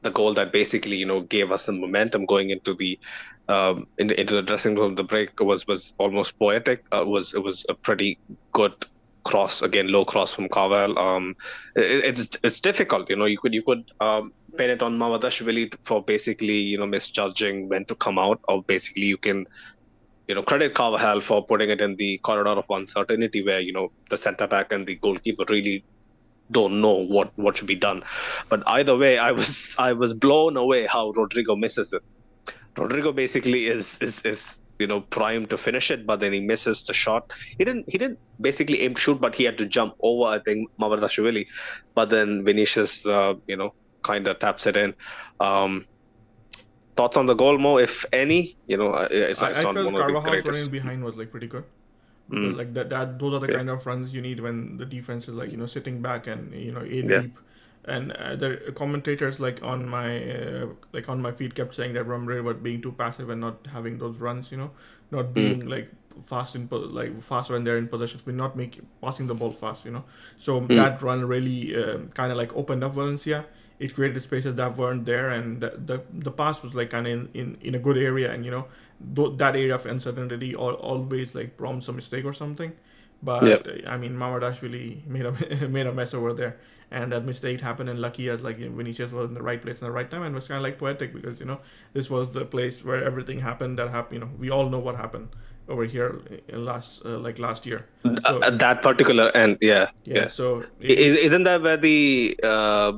the 0.01 0.12
goal 0.12 0.34
that 0.34 0.51
basically 0.51 0.97
you 0.97 1.06
know 1.06 1.22
gave 1.22 1.51
us 1.51 1.64
some 1.64 1.80
momentum 1.80 2.26
going 2.26 2.49
into 2.49 2.74
the 2.74 2.99
um, 3.47 3.88
in, 3.97 4.12
into 4.12 4.36
the 4.36 4.41
dressing 4.41 4.76
room. 4.76 4.95
The 4.95 5.04
break 5.04 5.39
was 5.39 5.68
was 5.68 5.93
almost 5.97 6.38
poetic. 6.38 6.86
Uh, 6.91 7.06
was 7.06 7.34
it 7.34 7.43
was 7.43 7.66
a 7.70 7.74
pretty 7.74 8.18
good 8.51 8.74
cross 9.24 9.62
again, 9.62 9.88
low 9.88 10.06
cross 10.06 10.34
from 10.34 10.49
Carvajal. 10.49 10.99
Um, 10.99 11.36
it, 11.76 12.18
it's 12.18 12.38
it's 12.43 12.60
difficult, 12.60 13.10
you 13.10 13.16
know. 13.16 13.26
You 13.26 13.38
could 13.38 13.54
you 13.54 13.64
could 13.64 13.91
um, 13.99 14.34
it 14.60 14.84
on 14.84 14.97
Mamardashvili 14.97 15.74
for 15.84 16.04
basically 16.04 16.58
you 16.58 16.78
know 16.78 16.86
misjudging 16.86 17.70
when 17.70 17.86
to 17.86 17.95
come 17.95 18.20
out, 18.20 18.39
or 18.47 18.64
basically 18.64 19.06
you 19.06 19.18
can 19.18 19.45
you 20.28 20.36
know 20.36 20.43
credit 20.43 20.74
Carvajal 20.74 21.22
for 21.22 21.45
putting 21.45 21.70
it 21.70 21.82
in 21.82 21.95
the 21.95 22.18
corridor 22.20 22.51
of 22.51 22.66
uncertainty, 22.70 23.43
where 23.43 23.60
you 23.60 23.74
know 23.74 23.91
the 24.10 24.18
centre 24.18 24.47
back 24.47 24.72
and 24.72 24.88
the 24.88 24.95
goalkeeper 24.95 25.45
really 25.49 25.84
don't 26.51 26.82
know 26.82 26.93
what 26.93 27.32
what 27.38 27.58
should 27.58 27.68
be 27.68 27.76
done. 27.76 28.04
But 28.49 28.64
either 28.68 28.97
way, 28.97 29.18
I 29.18 29.32
was 29.32 29.76
I 29.80 29.93
was 29.93 30.14
blown 30.14 30.58
away 30.58 30.86
how 30.86 31.12
Rodrygo 31.14 31.58
misses 31.58 31.93
it. 31.93 32.04
Rodrygo 32.76 33.16
basically 33.16 33.68
is 33.68 33.99
is 34.01 34.22
is 34.24 34.62
you 34.80 34.88
know 34.88 35.01
primed 35.01 35.49
to 35.49 35.58
finish 35.58 35.91
it, 35.91 36.06
but 36.06 36.20
then 36.20 36.34
he 36.34 36.39
misses 36.39 36.84
the 36.84 36.93
shot. 36.93 37.32
He 37.58 37.64
didn't 37.64 37.89
he 37.89 37.97
didn't 37.97 38.20
basically 38.41 38.82
aim 38.82 38.95
to 38.95 39.01
shoot, 39.01 39.22
but 39.22 39.36
he 39.36 39.43
had 39.43 39.58
to 39.58 39.66
jump 39.66 39.95
over 40.01 40.26
I 40.30 40.39
think 40.39 40.70
Mamardashvili. 40.80 41.47
But 41.95 42.10
then 42.10 42.43
Vinicius, 42.43 43.06
uh, 43.06 43.36
you 43.47 43.58
know, 43.58 43.74
kind 44.04 44.28
of 44.28 44.39
taps 44.39 44.68
it 44.68 44.78
in. 44.78 44.93
Um, 45.39 45.86
thoughts 46.95 47.18
on 47.18 47.26
the 47.26 47.34
goal, 47.34 47.58
Mo, 47.58 47.78
if 47.78 48.06
any? 48.14 48.56
You 48.68 48.78
know, 48.78 48.93
it's, 49.10 49.41
I, 49.41 49.49
it's 49.49 49.60
I 49.60 49.64
felt 49.64 49.76
Carvajal's 49.76 50.47
running 50.47 50.72
behind 50.72 51.04
was 51.04 51.16
like 51.16 51.32
pretty 51.32 51.47
good. 51.47 51.64
Mm. 52.30 52.56
Like 52.56 52.74
that, 52.74 52.89
that 52.89 53.20
those 53.20 53.34
are 53.34 53.39
the 53.39 53.51
yeah. 53.51 53.58
kind 53.58 53.70
of 53.70 53.86
runs 53.86 54.14
you 54.14 54.22
need 54.22 54.39
when 54.39 54.78
the 54.78 54.86
defense 54.86 55.28
is 55.28 55.36
like 55.36 55.51
you 55.51 55.58
know 55.58 55.66
sitting 55.66 56.01
back 56.01 56.28
and 56.28 56.54
you 56.54 56.72
know 56.72 56.82
eight 56.82 57.04
yeah. 57.04 57.22
deep 57.22 57.38
and 57.86 58.12
uh, 58.14 58.36
the 58.36 58.74
commentators 58.76 59.39
like 59.39 59.62
on 59.62 59.88
my 59.88 60.24
uh, 60.32 60.68
like 60.93 61.10
on 61.10 61.22
my 61.22 61.32
feed 61.32 61.54
kept 61.54 61.76
saying 61.76 61.93
that 61.93 62.06
Romero 62.06 62.41
was 62.41 62.58
being 62.58 62.82
too 62.82 62.93
passive 62.93 63.30
and 63.30 63.41
not 63.41 63.68
having 63.72 63.97
those 63.97 64.18
runs, 64.18 64.51
you 64.51 64.58
know, 64.58 64.72
not 65.12 65.26
hmm. 65.26 65.34
being 65.34 65.62
mm. 65.64 65.70
like 65.70 65.89
fast 66.24 66.56
in 66.56 66.68
like 66.72 67.20
fast 67.22 67.49
when 67.49 67.64
they're 67.64 67.78
in 67.78 67.88
possession, 67.88 68.22
but 68.24 68.36
not 68.36 68.56
making 68.56 68.88
passing 69.01 69.28
the 69.28 69.36
ball 69.36 69.51
fast, 69.51 69.84
you 69.84 69.91
know. 69.91 70.04
So 70.38 70.62
mm. 70.62 70.76
that 70.76 71.01
run 71.01 71.26
really 71.26 71.76
uh, 71.76 71.97
kind 72.14 72.32
of 72.32 72.38
like 72.38 72.56
opened 72.56 72.84
up 72.84 72.93
Valencia. 72.93 73.45
It 73.80 73.93
created 73.93 74.21
spaces 74.21 74.55
that 74.55 74.78
weren't 74.78 75.05
there, 75.05 75.32
and 75.32 75.59
the 75.59 75.71
the, 75.86 76.01
the 76.13 76.32
pass 76.32 76.61
was 76.61 76.74
like 76.74 76.91
kind 76.91 77.07
of 77.07 77.13
in, 77.13 77.30
in 77.34 77.57
in 77.61 77.76
a 77.76 77.80
good 77.80 77.97
area, 77.97 78.32
and 78.32 78.45
you 78.45 78.51
know, 78.51 78.65
th- 79.15 79.38
that 79.38 79.55
area 79.55 79.76
of 79.76 79.86
uncertainty 79.86 80.55
all, 80.55 80.74
always 80.74 81.36
like 81.36 81.57
prompts 81.57 81.88
a 81.88 81.93
mistake 81.93 82.26
or 82.26 82.34
something. 82.34 82.74
But 83.24 83.45
yep. 83.45 83.67
I 83.88 83.97
mean, 83.97 84.13
Mamardashvili 84.13 85.07
made 85.07 85.26
a 85.26 85.67
made 85.67 85.88
a 85.88 85.93
mess 85.93 86.13
over 86.13 86.34
there, 86.34 86.57
and 86.91 87.11
that 87.11 87.26
mistake 87.26 87.61
happened. 87.61 87.89
And 87.89 87.99
lucky 87.99 88.30
as 88.30 88.43
like 88.43 88.57
Vinicius 88.57 89.11
was 89.11 89.30
in 89.30 89.34
the 89.34 89.41
right 89.41 89.61
place 89.61 89.80
in 89.80 89.86
the 89.86 89.91
right 89.91 90.09
time, 90.09 90.24
and 90.24 90.36
was 90.36 90.47
kind 90.47 90.57
of 90.57 90.63
like 90.63 90.78
poetic 90.78 91.13
because 91.13 91.39
you 91.39 91.45
know 91.45 91.59
this 91.93 92.09
was 92.09 92.34
the 92.34 92.45
place 92.45 92.84
where 92.84 93.03
everything 93.03 93.39
happened 93.39 93.80
that 93.80 93.89
happened. 93.89 94.13
You 94.13 94.19
know, 94.26 94.32
we 94.38 94.49
all 94.49 94.69
know 94.69 94.80
what 94.80 94.95
happened 94.95 95.30
over 95.69 95.86
here 95.86 96.21
in 96.49 96.65
last 96.65 97.01
uh, 97.05 97.17
like 97.17 97.39
last 97.39 97.65
year. 97.65 97.86
So, 98.03 98.39
uh, 98.39 98.49
that 98.49 98.82
particular 98.82 99.36
end, 99.36 99.57
yeah, 99.61 99.89
yeah. 100.03 100.15
yeah. 100.15 100.28
So 100.28 100.65
it, 100.82 100.99
isn't 100.99 101.43
that 101.43 101.61
where 101.61 101.78
the 101.78 102.38
uh, 102.43 102.93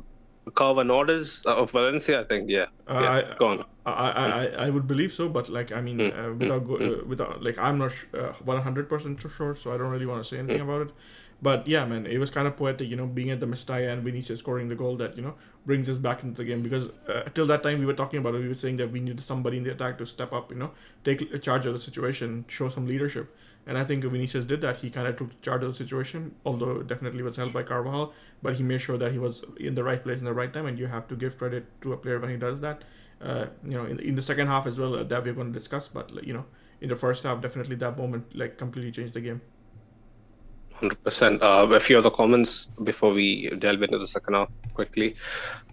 orders 0.89 1.41
of 1.43 1.72
Valencia? 1.72 2.22
I 2.22 2.24
think, 2.24 2.50
yeah. 2.50 2.66
Uh, 2.88 3.00
yeah. 3.02 3.12
I, 3.12 3.38
Go 3.38 3.48
on. 3.48 3.66
I, 3.86 3.91
I, 3.91 4.46
I 4.66 4.70
would 4.70 4.88
believe 4.88 5.14
so, 5.14 5.30
but 5.30 5.48
like 5.50 5.72
I 5.72 5.82
mean, 5.82 6.00
mm. 6.00 6.12
uh, 6.12 6.34
without 6.34 6.66
go, 6.66 6.78
mm. 6.78 7.02
uh, 7.02 7.06
without 7.06 7.43
like 7.43 7.58
I'm 7.58 7.78
not 7.78 7.93
uh, 8.14 8.34
one 8.43 8.62
hundred 8.62 8.89
percent 8.89 9.22
sure, 9.22 9.56
so 9.56 9.74
I 9.74 9.78
don't 9.78 9.91
really 9.91 10.08
want 10.08 10.24
to 10.24 10.28
say 10.28 10.39
anything 10.39 10.62
mm. 10.62 10.70
about 10.70 10.88
it. 10.88 10.93
But 11.41 11.68
yeah, 11.68 11.86
man, 11.86 12.06
it 12.06 12.18
was 12.18 12.30
kind 12.30 12.48
of 12.48 12.56
poetic, 12.56 12.89
you 12.89 12.96
know, 12.96 13.06
being 13.06 13.30
at 13.30 13.39
the 13.39 13.46
Mestalla 13.46 13.91
and 13.91 14.04
Vinicius 14.04 14.39
scoring 14.39 14.70
the 14.70 14.76
goal 14.76 14.96
that 14.98 15.16
you 15.16 15.22
know 15.22 15.36
brings 15.66 15.89
us 15.89 15.98
back 15.98 16.24
into 16.24 16.38
the 16.38 16.46
game 16.46 16.62
because 16.62 16.89
uh, 17.08 17.24
till 17.36 17.46
that 17.48 17.62
time 17.62 17.80
we 17.80 17.86
were 17.86 17.93
talking 17.93 18.20
about 18.20 18.36
it, 18.36 18.39
we 18.39 18.48
were 18.48 18.56
saying 18.56 18.78
that 18.78 18.91
we 18.91 19.00
needed 19.00 19.22
somebody 19.22 19.58
in 19.58 19.64
the 19.64 19.72
attack 19.72 19.98
to 19.98 20.06
step 20.06 20.32
up, 20.34 20.50
you 20.52 20.58
know, 20.58 20.72
take 21.04 21.41
charge 21.41 21.66
of 21.66 21.74
the 21.74 21.80
situation, 21.80 22.46
show 22.48 22.70
some 22.70 22.88
leadership, 22.88 23.36
and 23.68 23.78
I 23.78 23.84
think 23.84 24.03
Vinicius 24.03 24.45
did 24.45 24.61
that. 24.61 24.78
He 24.78 24.89
kind 24.89 25.07
of 25.07 25.18
took 25.18 25.41
charge 25.41 25.63
of 25.63 25.72
the 25.72 25.78
situation, 25.78 26.36
although 26.45 26.82
definitely 26.84 27.24
was 27.24 27.38
helped 27.38 27.53
by 27.53 27.63
Carvajal, 27.63 28.13
but 28.41 28.55
he 28.55 28.63
made 28.63 28.82
sure 28.82 28.97
that 28.97 29.11
he 29.11 29.20
was 29.20 29.43
in 29.59 29.76
the 29.76 29.84
right 29.84 30.03
place 30.03 30.20
in 30.20 30.26
the 30.26 30.34
right 30.34 30.53
time, 30.53 30.66
and 30.66 30.78
you 30.78 30.88
have 30.88 31.07
to 31.07 31.16
give 31.16 31.38
credit 31.38 31.66
to 31.82 31.93
a 31.93 31.97
player 31.97 32.20
when 32.20 32.30
he 32.30 32.38
does 32.38 32.59
that 32.61 32.84
uh, 33.22 33.45
you 33.63 33.72
know, 33.72 33.86
in, 33.86 33.99
in 33.99 34.16
the 34.16 34.22
second 34.22 34.47
half 34.47 34.68
as 34.68 34.80
well 34.80 34.95
uh, 34.95 35.03
that 35.03 35.24
we're 35.24 35.34
going 35.34 35.51
to 35.51 35.57
discuss. 35.57 35.88
But 35.88 36.24
you 36.26 36.34
know, 36.34 36.45
in 36.82 36.89
the 36.89 36.95
first 36.95 37.24
half, 37.24 37.41
definitely 37.41 37.76
that 37.78 37.97
moment 37.97 38.36
like 38.36 38.57
completely 38.57 38.91
changed 38.91 39.13
the 39.13 39.22
game. 39.22 39.41
Hundred 40.74 41.01
percent. 41.03 41.41
Uh, 41.41 41.68
a 41.72 41.80
few 41.80 41.97
other 41.97 42.11
comments 42.11 42.70
before 42.84 43.13
we 43.13 43.49
delve 43.57 43.82
into 43.82 43.97
the 43.97 44.07
second 44.07 44.34
half 44.34 44.49
quickly. 44.74 45.16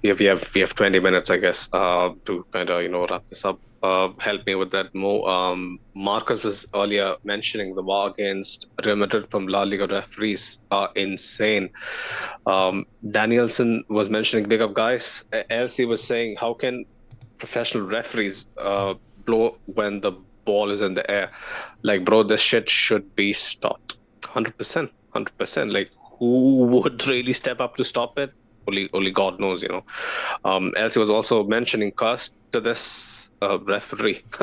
Yeah, 0.02 0.14
we 0.18 0.26
have 0.26 0.48
we 0.54 0.60
have 0.60 0.74
twenty 0.74 1.00
minutes, 1.00 1.30
I 1.30 1.38
guess, 1.38 1.68
uh, 1.72 2.10
to 2.24 2.46
kind 2.52 2.70
of 2.70 2.82
you 2.82 2.88
know 2.88 3.06
wrap 3.06 3.26
this 3.26 3.44
up. 3.44 3.60
Uh, 3.82 4.10
help 4.18 4.46
me 4.46 4.54
with 4.54 4.70
that 4.70 4.94
more. 4.94 5.28
Um, 5.28 5.80
Marcus 5.94 6.44
was 6.44 6.66
earlier 6.72 7.16
mentioning 7.24 7.74
the 7.74 7.82
war 7.82 8.10
against 8.10 8.70
Real 8.84 8.94
Madrid 8.96 9.28
from 9.28 9.48
La 9.48 9.62
Liga 9.64 9.88
referees 9.88 10.60
are 10.70 10.90
insane. 10.94 11.68
Um, 12.46 12.86
Danielson 13.10 13.84
was 13.88 14.08
mentioning 14.08 14.48
big 14.48 14.60
up 14.60 14.74
guys. 14.74 15.24
Elsie 15.50 15.84
was 15.84 16.02
saying, 16.02 16.36
how 16.38 16.54
can 16.54 16.84
professional 17.38 17.84
referees 17.84 18.46
uh, 18.56 18.94
blow 19.24 19.58
when 19.66 20.00
the 20.00 20.12
ball 20.44 20.70
is 20.70 20.80
in 20.80 20.94
the 20.94 21.10
air? 21.10 21.32
Like, 21.82 22.04
bro, 22.04 22.22
this 22.22 22.40
shit 22.40 22.70
should 22.70 23.16
be 23.16 23.32
stopped. 23.32 23.96
Hundred 24.26 24.56
percent, 24.56 24.92
hundred 25.10 25.36
percent. 25.38 25.72
Like, 25.72 25.90
who 26.18 26.66
would 26.66 27.04
really 27.08 27.32
step 27.32 27.60
up 27.60 27.74
to 27.76 27.84
stop 27.84 28.16
it? 28.16 28.32
Only, 28.68 28.88
only 28.92 29.10
God 29.10 29.40
knows, 29.40 29.60
you 29.60 29.70
know. 29.70 29.84
Um, 30.44 30.72
Elsie 30.76 31.00
was 31.00 31.10
also 31.10 31.42
mentioning 31.42 31.90
cost 31.90 32.36
to 32.52 32.60
this 32.60 33.30
uh, 33.42 33.58
referee. 33.60 34.22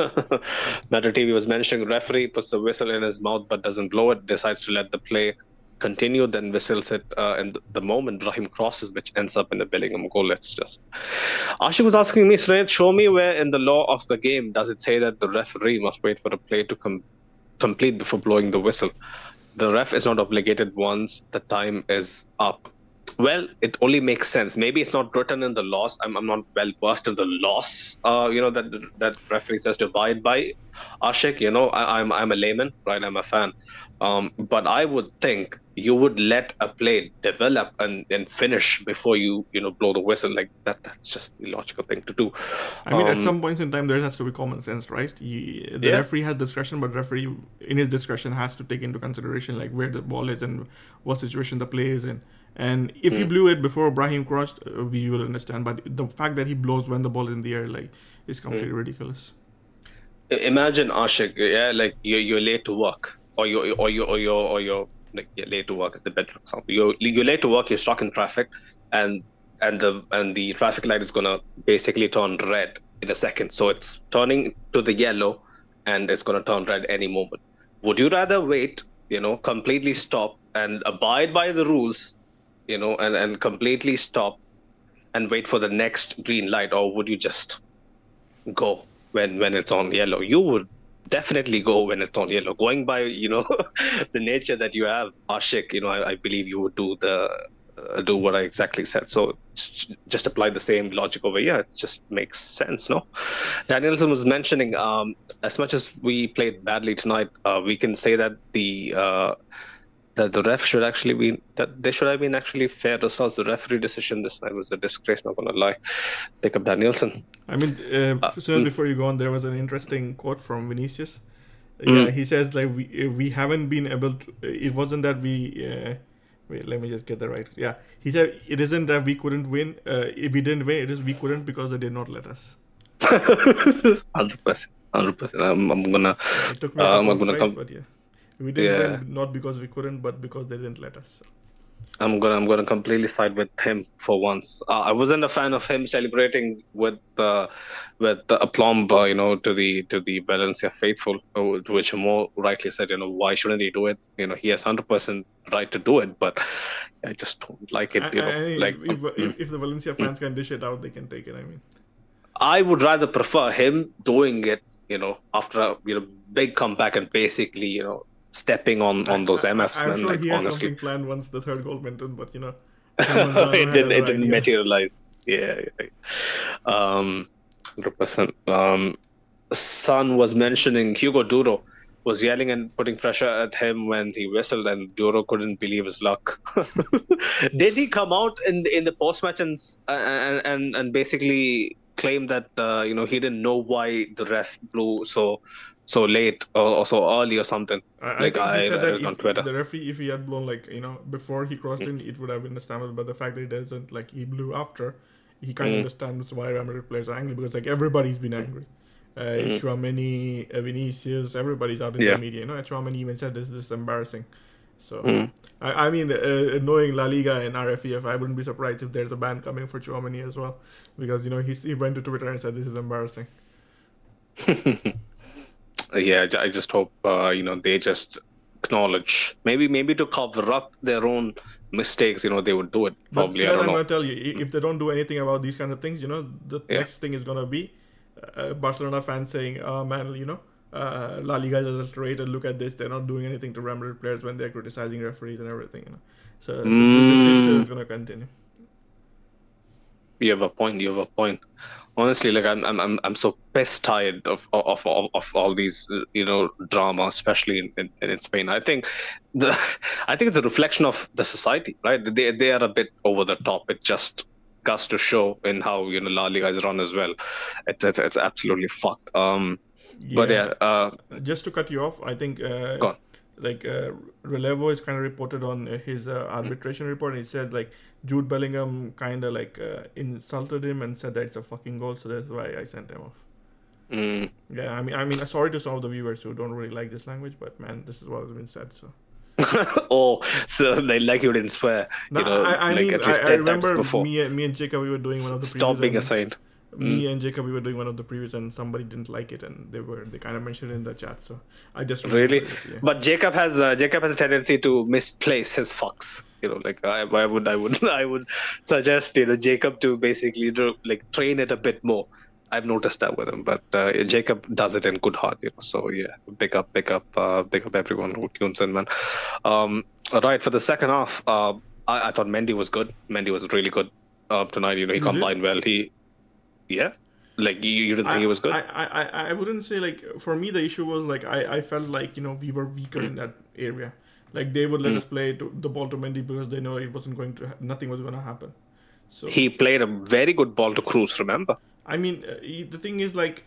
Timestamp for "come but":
137.38-137.70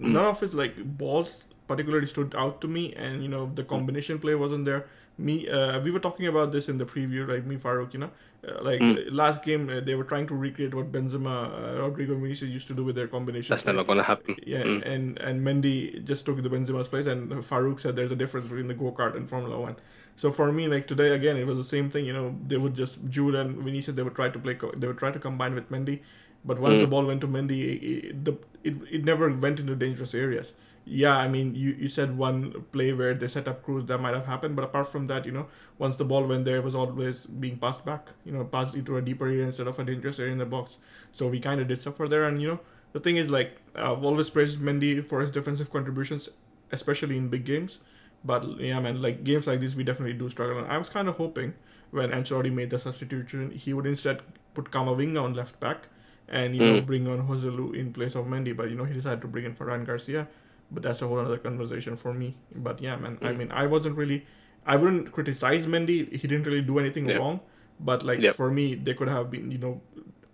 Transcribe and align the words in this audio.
Mm. 0.00 0.12
none 0.12 0.24
of 0.26 0.40
his 0.40 0.54
like 0.54 0.76
balls 1.00 1.44
particularly 1.68 2.06
stood 2.06 2.34
out 2.34 2.60
to 2.62 2.68
me, 2.68 2.94
and 2.94 3.22
you 3.22 3.28
know 3.28 3.50
the 3.54 3.64
combination 3.64 4.18
play 4.18 4.34
wasn't 4.34 4.64
there. 4.64 4.86
Me, 5.28 5.48
uh, 5.48 5.80
we 5.80 5.90
were 5.90 6.00
talking 6.00 6.26
about 6.26 6.52
this 6.52 6.68
in 6.68 6.78
the 6.82 6.86
preview, 6.86 7.28
like 7.28 7.44
me, 7.44 7.56
Farouk. 7.64 7.92
You 7.94 8.00
know, 8.04 8.10
uh, 8.48 8.62
like 8.68 8.80
Mm. 8.80 8.98
last 9.20 9.42
game 9.48 9.68
uh, 9.68 9.80
they 9.88 9.94
were 10.00 10.04
trying 10.12 10.26
to 10.32 10.34
recreate 10.34 10.74
what 10.78 10.90
Benzema, 10.96 11.34
uh, 11.46 11.80
Rodrygo, 11.80 12.12
and 12.16 12.22
Vinicius 12.22 12.50
used 12.58 12.68
to 12.68 12.74
do 12.80 12.84
with 12.88 12.96
their 13.00 13.08
combination. 13.16 13.52
That's 13.52 13.66
never 13.70 13.84
gonna 13.90 14.06
happen. 14.12 14.36
Yeah, 14.54 14.62
Mm. 14.70 14.82
and 14.94 15.18
and 15.30 15.46
Mendy 15.48 15.74
just 16.12 16.24
took 16.30 16.42
the 16.46 16.52
Benzema's 16.54 16.88
place, 16.94 17.06
and 17.14 17.30
Farouk 17.50 17.80
said 17.86 17.96
there's 17.96 18.14
a 18.18 18.20
difference 18.24 18.46
between 18.52 18.68
the 18.74 18.78
go 18.84 18.92
kart 19.02 19.16
and 19.20 19.28
Formula 19.34 19.60
One. 19.68 19.76
So 20.16 20.30
for 20.38 20.50
me, 20.60 20.68
like 20.76 20.86
today 20.94 21.10
again, 21.18 21.36
it 21.42 21.46
was 21.52 21.58
the 21.64 21.68
same 21.76 21.90
thing. 21.90 22.04
You 22.12 22.16
know, 22.18 22.26
they 22.54 22.56
would 22.64 22.74
just 22.82 22.98
Jude 23.18 23.34
and 23.42 23.56
Vinicius 23.68 23.94
they 24.00 24.02
would 24.08 24.18
try 24.22 24.28
to 24.38 24.38
play, 24.48 24.54
co- 24.64 24.72
they 24.76 24.86
would 24.86 24.98
try 25.04 25.10
to 25.18 25.22
combine 25.28 25.54
with 25.60 25.70
Mendy, 25.76 26.00
but 26.44 26.58
once 26.66 26.76
Mm. 26.78 26.82
the 26.86 26.90
ball 26.96 27.04
went 27.12 27.20
to 27.28 27.28
Mendy, 27.36 27.60
it, 27.92 28.24
the 28.30 28.34
it, 28.70 28.74
it 28.98 29.04
never 29.12 29.28
went 29.46 29.60
into 29.60 29.74
dangerous 29.86 30.14
areas. 30.14 30.54
Yeah, 30.92 31.16
I 31.16 31.28
mean, 31.28 31.54
you, 31.54 31.70
you 31.78 31.88
said 31.88 32.18
one 32.18 32.64
play 32.72 32.92
where 32.92 33.14
they 33.14 33.28
set 33.28 33.46
up 33.46 33.64
Kroos 33.64 33.86
that 33.86 33.98
might 33.98 34.12
have 34.14 34.26
happened, 34.26 34.56
but 34.56 34.64
apart 34.64 34.88
from 34.88 35.06
that, 35.06 35.24
you 35.24 35.30
know, 35.30 35.46
once 35.78 35.94
the 35.96 36.04
ball 36.04 36.26
went 36.26 36.44
there, 36.44 36.56
it 36.56 36.64
was 36.64 36.74
always 36.74 37.26
being 37.26 37.58
passed 37.58 37.84
back. 37.84 38.08
You 38.24 38.32
know, 38.32 38.44
passed 38.44 38.74
into 38.74 38.96
a 38.96 39.02
deeper 39.02 39.26
area 39.26 39.44
instead 39.46 39.68
of 39.68 39.78
a 39.78 39.84
dangerous 39.84 40.18
area 40.18 40.32
in 40.32 40.38
the 40.38 40.46
box. 40.46 40.78
So 41.12 41.28
we 41.28 41.38
kind 41.38 41.60
of 41.60 41.68
did 41.68 41.80
suffer 41.80 42.08
there, 42.08 42.24
and 42.24 42.42
you 42.42 42.48
know, 42.48 42.60
the 42.92 42.98
thing 43.00 43.18
is 43.18 43.30
like 43.30 43.52
I've 43.76 44.02
always 44.04 44.30
praised 44.30 44.58
Mendy 44.58 45.04
for 45.04 45.20
his 45.20 45.30
defensive 45.30 45.70
contributions, 45.72 46.28
especially 46.72 47.16
in 47.16 47.28
big 47.28 47.44
games. 47.44 47.78
But 48.24 48.58
yeah, 48.60 48.80
man, 48.80 49.00
like 49.00 49.22
games 49.22 49.46
like 49.46 49.60
this, 49.60 49.76
we 49.76 49.84
definitely 49.84 50.14
do 50.18 50.28
struggle. 50.28 50.58
And 50.58 50.66
I 50.70 50.76
was 50.78 50.88
kind 50.88 51.08
of 51.08 51.16
hoping 51.16 51.54
when 51.92 52.10
Ancelotti 52.10 52.52
made 52.52 52.70
the 52.70 52.78
substitution, 52.80 53.52
he 53.52 53.72
would 53.72 53.86
instead 53.86 54.22
put 54.54 54.70
Kamavinga 54.72 55.22
on 55.22 55.34
left 55.34 55.60
back 55.60 55.86
and 56.28 56.54
you 56.56 56.62
know 56.64 56.78
Mm. 56.80 56.86
bring 56.86 57.06
on 57.08 57.26
Joselu 57.28 57.74
in 57.74 57.92
place 57.92 58.14
of 58.14 58.26
Mendy. 58.26 58.56
But 58.56 58.70
you 58.70 58.76
know 58.76 58.84
he 58.84 58.94
decided 58.94 59.20
to 59.22 59.28
bring 59.28 59.44
in 59.44 59.54
Fran 59.54 59.84
Garcia. 59.84 60.26
But 60.72 60.82
that's 60.84 61.02
a 61.02 61.08
whole 61.08 61.18
other 61.18 61.38
conversation 61.38 61.96
for 61.96 62.12
me. 62.14 62.36
But 62.54 62.80
yeah, 62.80 62.96
man, 62.96 63.18
I 63.22 63.26
Mm. 63.32 63.38
mean, 63.38 63.50
I 63.52 63.66
wasn't 63.66 63.96
really, 63.96 64.24
I 64.66 64.76
wouldn't 64.76 65.10
criticize 65.12 65.66
Mendy. 65.66 65.98
He 66.12 66.28
didn't 66.28 66.44
really 66.44 66.62
do 66.62 66.78
anything 66.78 67.08
Yeah. 67.08 67.16
wrong. 67.16 67.40
But 67.80 68.02
like 68.04 68.20
Yep. 68.20 68.34
for 68.36 68.50
me, 68.50 68.74
they 68.74 68.94
could 68.94 69.08
have 69.08 69.30
been, 69.30 69.50
you 69.50 69.58
know, 69.58 69.80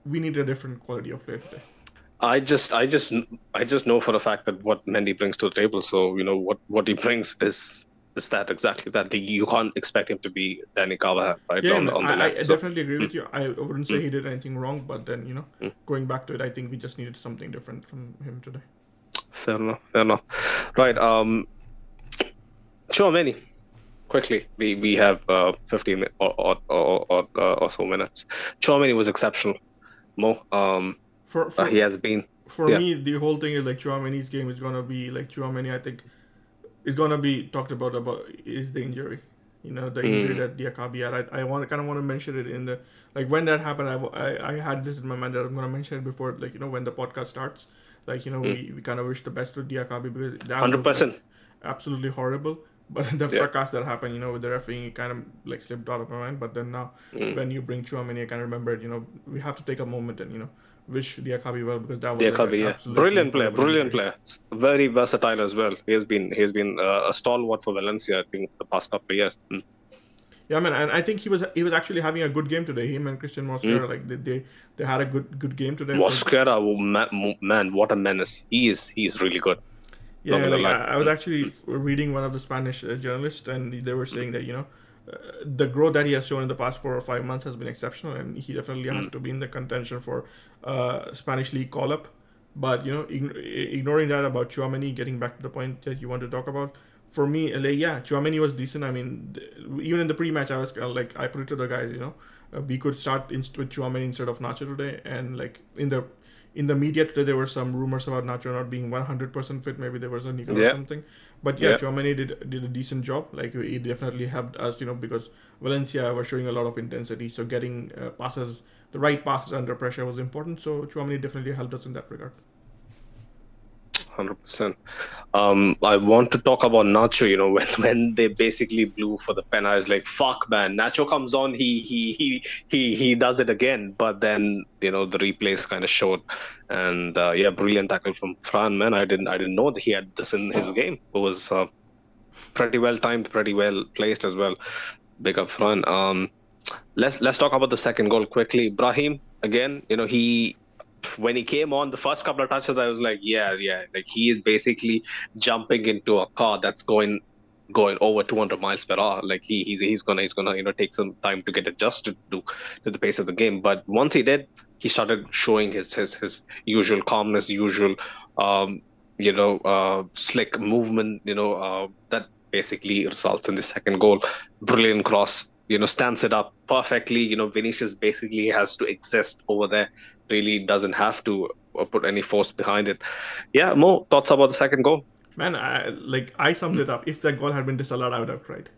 we 0.04 0.20
need 0.20 0.36
a 0.36 0.44
different 0.44 0.80
quality 0.80 1.10
of 1.10 1.24
play 1.24 1.38
today. 1.38 1.62
I 2.20 2.40
just, 2.40 2.72
I 2.72 2.86
just, 2.86 3.12
I 3.54 3.64
just 3.64 3.86
know 3.86 4.00
for 4.00 4.14
a 4.16 4.20
fact 4.20 4.46
that 4.46 4.62
what 4.64 4.84
Mendy 4.86 5.16
brings 5.16 5.36
to 5.38 5.48
the 5.48 5.54
table. 5.54 5.82
So 5.82 6.16
you 6.16 6.24
know 6.24 6.36
what 6.36 6.58
what 6.68 6.88
he 6.88 6.94
brings 6.94 7.36
is 7.40 7.84
is 8.16 8.28
that 8.30 8.50
exactly 8.50 8.90
that. 8.92 9.12
You 9.12 9.44
can't 9.46 9.72
expect 9.76 10.10
him 10.10 10.18
to 10.26 10.30
be 10.30 10.62
Dani 10.76 10.98
Carvajal, 10.98 11.36
right? 11.50 11.62
Yeah, 11.62 11.74
on, 11.74 11.84
the- 11.86 11.94
on 11.94 12.06
I, 12.06 12.38
I. 12.38 12.42
So- 12.42 12.54
definitely 12.54 12.80
agree 12.82 12.98
with 12.98 13.12
you. 13.14 13.26
I 13.40 13.48
wouldn't 13.48 13.86
say 13.88 14.00
he 14.00 14.08
did 14.08 14.26
anything 14.26 14.56
wrong, 14.56 14.78
but 14.92 15.04
then 15.04 15.26
you 15.26 15.34
know, 15.34 15.44
Mm. 15.60 15.72
going 15.84 16.06
back 16.06 16.26
to 16.28 16.34
it, 16.34 16.40
I 16.40 16.48
think 16.48 16.70
we 16.70 16.78
just 16.78 16.96
needed 16.98 17.16
something 17.16 17.50
different 17.50 17.84
from 17.84 18.14
him 18.24 18.40
today. 18.40 18.64
Fair 19.36 19.56
enough. 19.56 19.80
Fair 19.92 20.02
enough. 20.02 20.22
Right. 20.76 20.96
Um. 20.98 21.46
Chouameni. 22.90 23.36
Quickly, 24.08 24.46
we 24.56 24.74
we 24.76 24.94
have 24.94 25.28
uh 25.28 25.52
15 25.66 26.04
or 26.20 26.34
or 26.40 26.56
or, 26.68 27.06
or, 27.08 27.28
uh, 27.36 27.54
or 27.54 27.70
so 27.70 27.84
minutes. 27.84 28.24
Chouameni 28.60 28.94
was 28.94 29.08
exceptional. 29.08 29.58
Mo. 30.16 30.42
Um. 30.52 30.96
For 31.26 31.50
for, 31.50 31.62
uh, 31.62 31.66
he 31.66 31.78
has 31.78 31.98
been. 31.98 32.24
for 32.46 32.70
yeah. 32.70 32.78
me, 32.78 32.94
the 32.94 33.18
whole 33.18 33.36
thing 33.36 33.54
is 33.54 33.64
like 33.64 33.78
Chouameni's 33.78 34.28
game 34.28 34.48
is 34.48 34.60
gonna 34.60 34.82
be 34.82 35.10
like 35.10 35.28
Chouameni. 35.28 35.74
I 35.74 35.80
think 35.80 36.02
is 36.84 36.94
gonna 36.94 37.18
be 37.18 37.48
talked 37.48 37.72
about 37.72 37.94
about 37.94 38.22
is 38.44 38.72
the 38.72 38.82
injury. 38.82 39.18
You 39.64 39.72
know 39.72 39.90
the 39.90 40.02
injury 40.04 40.36
Mm. 40.36 40.38
that 40.38 40.56
Diakhaby 40.56 41.04
had. 41.04 41.28
I, 41.32 41.40
I 41.40 41.44
want 41.44 41.68
kind 41.68 41.80
of 41.80 41.88
want 41.88 41.98
to 41.98 42.02
mention 42.02 42.38
it 42.38 42.46
in 42.46 42.66
the 42.66 42.78
like 43.16 43.28
when 43.28 43.44
that 43.46 43.60
happened. 43.60 43.88
I, 43.88 43.96
I, 43.96 44.52
I 44.52 44.60
had 44.60 44.84
this 44.84 44.98
in 44.98 45.08
my 45.08 45.16
mind 45.16 45.34
that 45.34 45.40
I'm 45.40 45.54
gonna 45.56 45.68
mention 45.68 45.98
it 45.98 46.04
before 46.04 46.36
like 46.38 46.54
you 46.54 46.60
know 46.60 46.68
when 46.68 46.84
the 46.84 46.92
podcast 46.92 47.26
starts. 47.26 47.66
Like 48.06 48.24
you 48.26 48.32
know 48.32 48.40
we, 48.40 48.72
we 48.74 48.82
kind 48.82 49.00
of 49.00 49.06
wish 49.06 49.22
the 49.24 49.30
best 49.30 49.54
to 49.54 49.62
Diakhaby 49.62 50.12
because 50.12 50.32
that 50.38 50.48
Mm. 50.58 50.60
Hundred 50.60 50.84
percent. 50.84 51.12
like, 51.12 51.22
absolutely 51.64 52.10
horrible. 52.10 52.58
But 52.88 53.06
the 53.18 53.24
Yeah. 53.26 53.38
fracas 53.40 53.72
that 53.72 53.84
happened, 53.84 54.14
you 54.14 54.20
know, 54.20 54.32
with 54.34 54.42
the 54.42 54.50
refereeing, 54.50 54.84
it 54.84 54.94
kind 54.94 55.10
of 55.10 55.18
like 55.44 55.60
slipped 55.60 55.88
out 55.88 56.00
of 56.02 56.08
my 56.08 56.18
mind. 56.24 56.38
But 56.38 56.54
then 56.54 56.70
now, 56.70 56.92
Mm. 57.12 57.34
when 57.38 57.50
you 57.50 57.60
bring 57.60 57.82
Chouameni, 57.82 58.22
I 58.22 58.26
kind 58.26 58.40
of 58.42 58.46
remember, 58.48 58.76
you 58.76 58.88
know, 58.88 59.04
we 59.26 59.40
have 59.40 59.56
to 59.56 59.64
take 59.64 59.80
a 59.80 59.86
moment 59.94 60.20
and 60.20 60.30
you 60.32 60.38
know 60.38 60.50
wish 60.86 61.16
Diakhaby 61.16 61.66
well 61.66 61.80
because 61.80 61.98
that 61.98 62.12
was 62.12 62.22
Diakhaby, 62.22 62.58
yeah, 62.60 62.76
brilliant 63.00 63.32
player, 63.32 63.50
brilliant 63.50 63.90
player, 63.90 64.14
very 64.54 64.86
versatile 64.86 65.40
as 65.40 65.56
well. 65.56 65.74
He 65.84 65.92
has 65.98 66.04
been 66.04 66.30
he 66.30 66.40
has 66.42 66.52
been 66.52 66.78
uh, 66.78 67.08
a 67.08 67.12
stalwart 67.12 67.64
for 67.64 67.74
Valencia, 67.74 68.20
I 68.20 68.24
think, 68.30 68.50
for 68.52 68.58
the 68.64 68.68
past 68.76 68.90
couple 68.92 69.10
of 69.10 69.16
years. 69.16 69.36
Mm. 69.52 69.62
Yeah, 70.48 70.60
man, 70.60 70.72
and 70.74 70.92
I 70.92 71.02
think 71.02 71.20
he 71.20 71.28
was 71.28 71.42
he 71.54 71.62
was 71.64 71.72
actually 71.72 72.00
having 72.00 72.22
a 72.22 72.28
good 72.28 72.48
game 72.48 72.64
today. 72.64 72.86
Him 72.94 73.06
and 73.08 73.20
Cristhian 73.20 73.46
Mosquera, 73.46 73.80
Mm. 73.84 73.88
like 73.88 74.06
they, 74.08 74.16
they 74.16 74.44
they 74.76 74.84
had 74.84 75.00
a 75.00 75.06
good 75.06 75.38
good 75.40 75.56
game 75.56 75.76
today. 75.76 75.94
Mosquera, 75.94 76.54
oh, 76.56 76.76
ma- 76.76 77.08
mo- 77.12 77.34
man, 77.40 77.72
what 77.72 77.90
a 77.90 77.96
menace! 77.96 78.44
He 78.50 78.68
is 78.68 78.88
he 78.90 79.06
is 79.06 79.20
really 79.20 79.40
good. 79.40 79.58
Yeah, 80.22 80.36
like. 80.46 80.64
I, 80.64 80.94
I 80.94 80.96
was 80.96 81.08
actually 81.08 81.46
f- 81.46 81.60
reading 81.66 82.12
one 82.12 82.22
of 82.24 82.32
the 82.32 82.38
Spanish 82.38 82.84
uh, 82.84 82.94
journalists, 82.94 83.48
and 83.48 83.72
they 83.72 83.92
were 83.94 84.06
saying 84.06 84.32
that 84.32 84.44
you 84.44 84.52
know 84.52 84.66
uh, 85.12 85.16
the 85.44 85.66
growth 85.66 85.94
that 85.94 86.06
he 86.06 86.12
has 86.12 86.26
shown 86.26 86.42
in 86.42 86.48
the 86.48 86.54
past 86.64 86.80
four 86.80 86.94
or 86.96 87.00
five 87.00 87.24
months 87.24 87.44
has 87.44 87.56
been 87.56 87.68
exceptional, 87.68 88.12
and 88.14 88.36
he 88.38 88.52
definitely 88.52 88.88
has 88.94 89.06
Mm. 89.06 89.12
to 89.12 89.20
be 89.20 89.30
in 89.30 89.40
the 89.40 89.48
contention 89.48 89.98
for 90.00 90.24
uh, 90.62 91.12
Spanish 91.12 91.52
league 91.52 91.70
call 91.70 91.92
up. 91.92 92.06
But 92.54 92.86
you 92.86 92.92
know, 92.94 93.04
ign- 93.04 93.36
ignoring 93.78 94.08
that 94.10 94.24
about 94.24 94.50
Chouameni, 94.50 94.94
getting 94.94 95.18
back 95.18 95.36
to 95.38 95.42
the 95.42 95.50
point 95.50 95.82
that 95.82 96.00
you 96.00 96.08
want 96.08 96.22
to 96.22 96.28
talk 96.28 96.46
about, 96.46 96.76
for 97.10 97.26
me, 97.26 97.54
like 97.54 97.78
yeah, 97.78 98.00
Chouameni 98.00 98.40
was 98.40 98.52
decent. 98.52 98.84
I 98.84 98.90
mean, 98.90 99.30
th- 99.34 99.52
even 99.82 100.00
in 100.00 100.06
the 100.06 100.14
pre-match, 100.14 100.50
I 100.50 100.58
was 100.58 100.72
of 100.72 100.94
like 100.94 101.18
I 101.18 101.26
put 101.28 101.42
it 101.42 101.48
to 101.48 101.56
the 101.56 101.66
guys, 101.66 101.92
you 101.92 101.98
know, 101.98 102.14
uh, 102.56 102.60
we 102.60 102.78
could 102.78 102.94
start 102.94 103.30
inst- 103.30 103.56
with 103.58 103.70
Chouameni 103.70 104.04
instead 104.04 104.28
of 104.28 104.38
Nacho 104.40 104.66
today, 104.76 105.00
and 105.04 105.36
like 105.36 105.60
in 105.76 105.88
the 105.88 106.04
in 106.54 106.66
the 106.68 106.74
media 106.74 107.04
today, 107.04 107.22
there 107.22 107.36
were 107.36 107.46
some 107.46 107.76
rumors 107.76 108.08
about 108.08 108.24
Nacho 108.24 108.52
not 108.52 108.70
being 108.70 108.90
100% 108.90 109.62
fit. 109.62 109.78
Maybe 109.78 109.98
there 109.98 110.08
was 110.08 110.24
a 110.24 110.32
nickel 110.32 110.58
or 110.58 110.62
something. 110.70 111.02
But 111.42 111.58
yeah, 111.58 111.70
Yeah. 111.70 111.76
Chouameni 111.76 112.16
did 112.16 112.50
did 112.50 112.64
a 112.64 112.68
decent 112.68 113.04
job. 113.04 113.28
Like 113.32 113.52
he 113.54 113.78
definitely 113.78 114.26
helped 114.26 114.56
us, 114.56 114.80
you 114.80 114.86
know, 114.86 114.94
because 114.94 115.28
Valencia 115.60 116.12
were 116.14 116.24
showing 116.24 116.46
a 116.46 116.52
lot 116.52 116.66
of 116.66 116.78
intensity. 116.78 117.28
So 117.28 117.44
getting 117.44 117.92
uh, 118.00 118.10
passes, 118.10 118.62
the 118.92 118.98
right 118.98 119.22
passes 119.24 119.52
under 119.52 119.74
pressure 119.74 120.06
was 120.06 120.18
important. 120.18 120.60
So 120.60 120.82
Chouameni 120.86 121.20
definitely 121.20 121.52
helped 121.52 121.74
us 121.74 121.84
in 121.86 121.92
that 121.92 122.10
regard. 122.10 122.32
Hundred 124.16 124.40
percent. 124.42 124.76
Um, 125.34 125.76
I 125.82 125.96
want 125.96 126.30
to 126.32 126.38
talk 126.38 126.64
about 126.64 126.86
Nacho. 126.86 127.28
You 127.28 127.36
know, 127.36 127.50
when 127.58 127.66
when 127.78 128.14
they 128.14 128.28
basically 128.28 128.86
blew 128.86 129.18
for 129.18 129.34
the 129.34 129.42
pen, 129.42 129.66
I 129.66 129.76
was 129.76 129.88
like, 129.88 130.06
"Fuck, 130.06 130.48
man!" 130.48 130.76
Nacho 130.76 131.08
comes 131.08 131.34
on, 131.34 131.54
he 131.54 131.80
he 131.80 132.12
he 132.12 132.44
he 132.68 132.94
he 132.94 133.14
does 133.14 133.38
it 133.40 133.50
again. 133.50 133.94
But 133.96 134.20
then 134.20 134.64
you 134.80 134.90
know 134.90 135.04
the 135.04 135.18
replays 135.18 135.68
kind 135.68 135.84
of 135.84 135.90
showed, 135.90 136.22
and 136.70 137.16
uh, 137.18 137.32
yeah, 137.32 137.50
brilliant 137.50 137.90
tackle 137.90 138.14
from 138.14 138.36
Fran. 138.40 138.78
Man, 138.78 138.94
I 138.94 139.04
didn't 139.04 139.28
I 139.28 139.38
didn't 139.38 139.54
know 139.54 139.70
that 139.70 139.82
he 139.82 139.90
had 139.90 140.14
this 140.16 140.32
in 140.32 140.50
his 140.52 140.72
game. 140.72 140.98
It 141.14 141.18
was 141.18 141.52
uh, 141.52 141.66
pretty 142.54 142.78
well 142.78 142.96
timed, 142.96 143.30
pretty 143.30 143.54
well 143.54 143.84
placed 143.94 144.24
as 144.24 144.36
well. 144.36 144.56
Big 145.22 145.38
up 145.38 145.50
Fran. 145.50 145.86
Um, 145.86 146.30
let's 146.94 147.20
let's 147.20 147.38
talk 147.38 147.52
about 147.52 147.70
the 147.70 147.76
second 147.76 148.08
goal 148.08 148.26
quickly. 148.26 148.70
Brahim 148.70 149.20
again. 149.42 149.82
You 149.88 149.96
know 149.96 150.06
he 150.06 150.56
when 151.18 151.36
he 151.36 151.42
came 151.42 151.72
on 151.72 151.90
the 151.90 151.96
first 151.96 152.24
couple 152.24 152.44
of 152.44 152.50
touches, 152.50 152.76
I 152.76 152.88
was 152.88 153.00
like, 153.00 153.20
yeah, 153.22 153.54
yeah, 153.58 153.84
like 153.94 154.06
he 154.06 154.30
is 154.30 154.38
basically 154.38 155.02
jumping 155.38 155.86
into 155.86 156.18
a 156.18 156.26
car 156.26 156.58
that's 156.60 156.82
going 156.82 157.20
going 157.72 157.98
over 158.00 158.22
200 158.22 158.60
miles 158.60 158.84
per 158.84 158.98
hour. 158.98 159.20
Like 159.22 159.42
he 159.42 159.64
he's 159.64 159.80
he's 159.80 160.02
gonna 160.02 160.22
he's 160.22 160.32
gonna 160.32 160.54
you 160.54 160.62
know 160.62 160.72
take 160.72 160.94
some 160.94 161.14
time 161.22 161.42
to 161.42 161.52
get 161.52 161.66
adjusted 161.66 162.16
to 162.30 162.42
to 162.84 162.90
the 162.90 162.98
pace 162.98 163.18
of 163.18 163.26
the 163.26 163.32
game. 163.32 163.60
But 163.60 163.82
once 163.88 164.14
he 164.14 164.22
did, 164.22 164.46
he 164.78 164.88
started 164.88 165.26
showing 165.30 165.72
his 165.72 165.94
his 165.94 166.14
his 166.14 166.42
usual 166.64 167.02
calmness, 167.02 167.50
usual 167.50 167.96
um, 168.38 168.82
you 169.18 169.32
know 169.32 169.58
uh, 169.58 170.04
slick 170.14 170.58
movement. 170.60 171.22
You 171.24 171.34
know 171.34 171.54
uh, 171.54 171.88
that 172.10 172.28
basically 172.50 173.06
results 173.06 173.48
in 173.48 173.54
the 173.54 173.62
second 173.62 173.98
goal. 173.98 174.22
Brilliant 174.62 175.04
cross 175.04 175.50
you 175.68 175.78
know 175.78 175.86
stands 175.86 176.24
it 176.24 176.32
up 176.32 176.52
perfectly 176.66 177.20
you 177.20 177.36
know 177.36 177.48
vinicius 177.48 177.94
basically 177.94 178.48
has 178.48 178.76
to 178.76 178.84
exist 178.84 179.40
over 179.48 179.66
there 179.66 179.88
really 180.30 180.58
doesn't 180.60 180.94
have 180.94 181.22
to 181.24 181.48
uh, 181.78 181.84
put 181.84 182.04
any 182.04 182.22
force 182.22 182.52
behind 182.52 182.88
it 182.88 183.02
yeah 183.52 183.74
mo 183.74 184.06
thoughts 184.10 184.30
about 184.30 184.48
the 184.48 184.54
second 184.54 184.82
goal 184.82 185.04
man 185.36 185.54
I, 185.54 185.88
like 185.88 186.34
i 186.38 186.52
summed 186.52 186.78
mm. 186.78 186.82
it 186.82 186.90
up 186.90 187.06
if 187.06 187.20
that 187.22 187.38
goal 187.38 187.52
had 187.52 187.66
been 187.66 187.76
disallowed 187.76 188.12
i 188.12 188.20
would 188.20 188.28
have 188.28 188.42
cried 188.42 188.70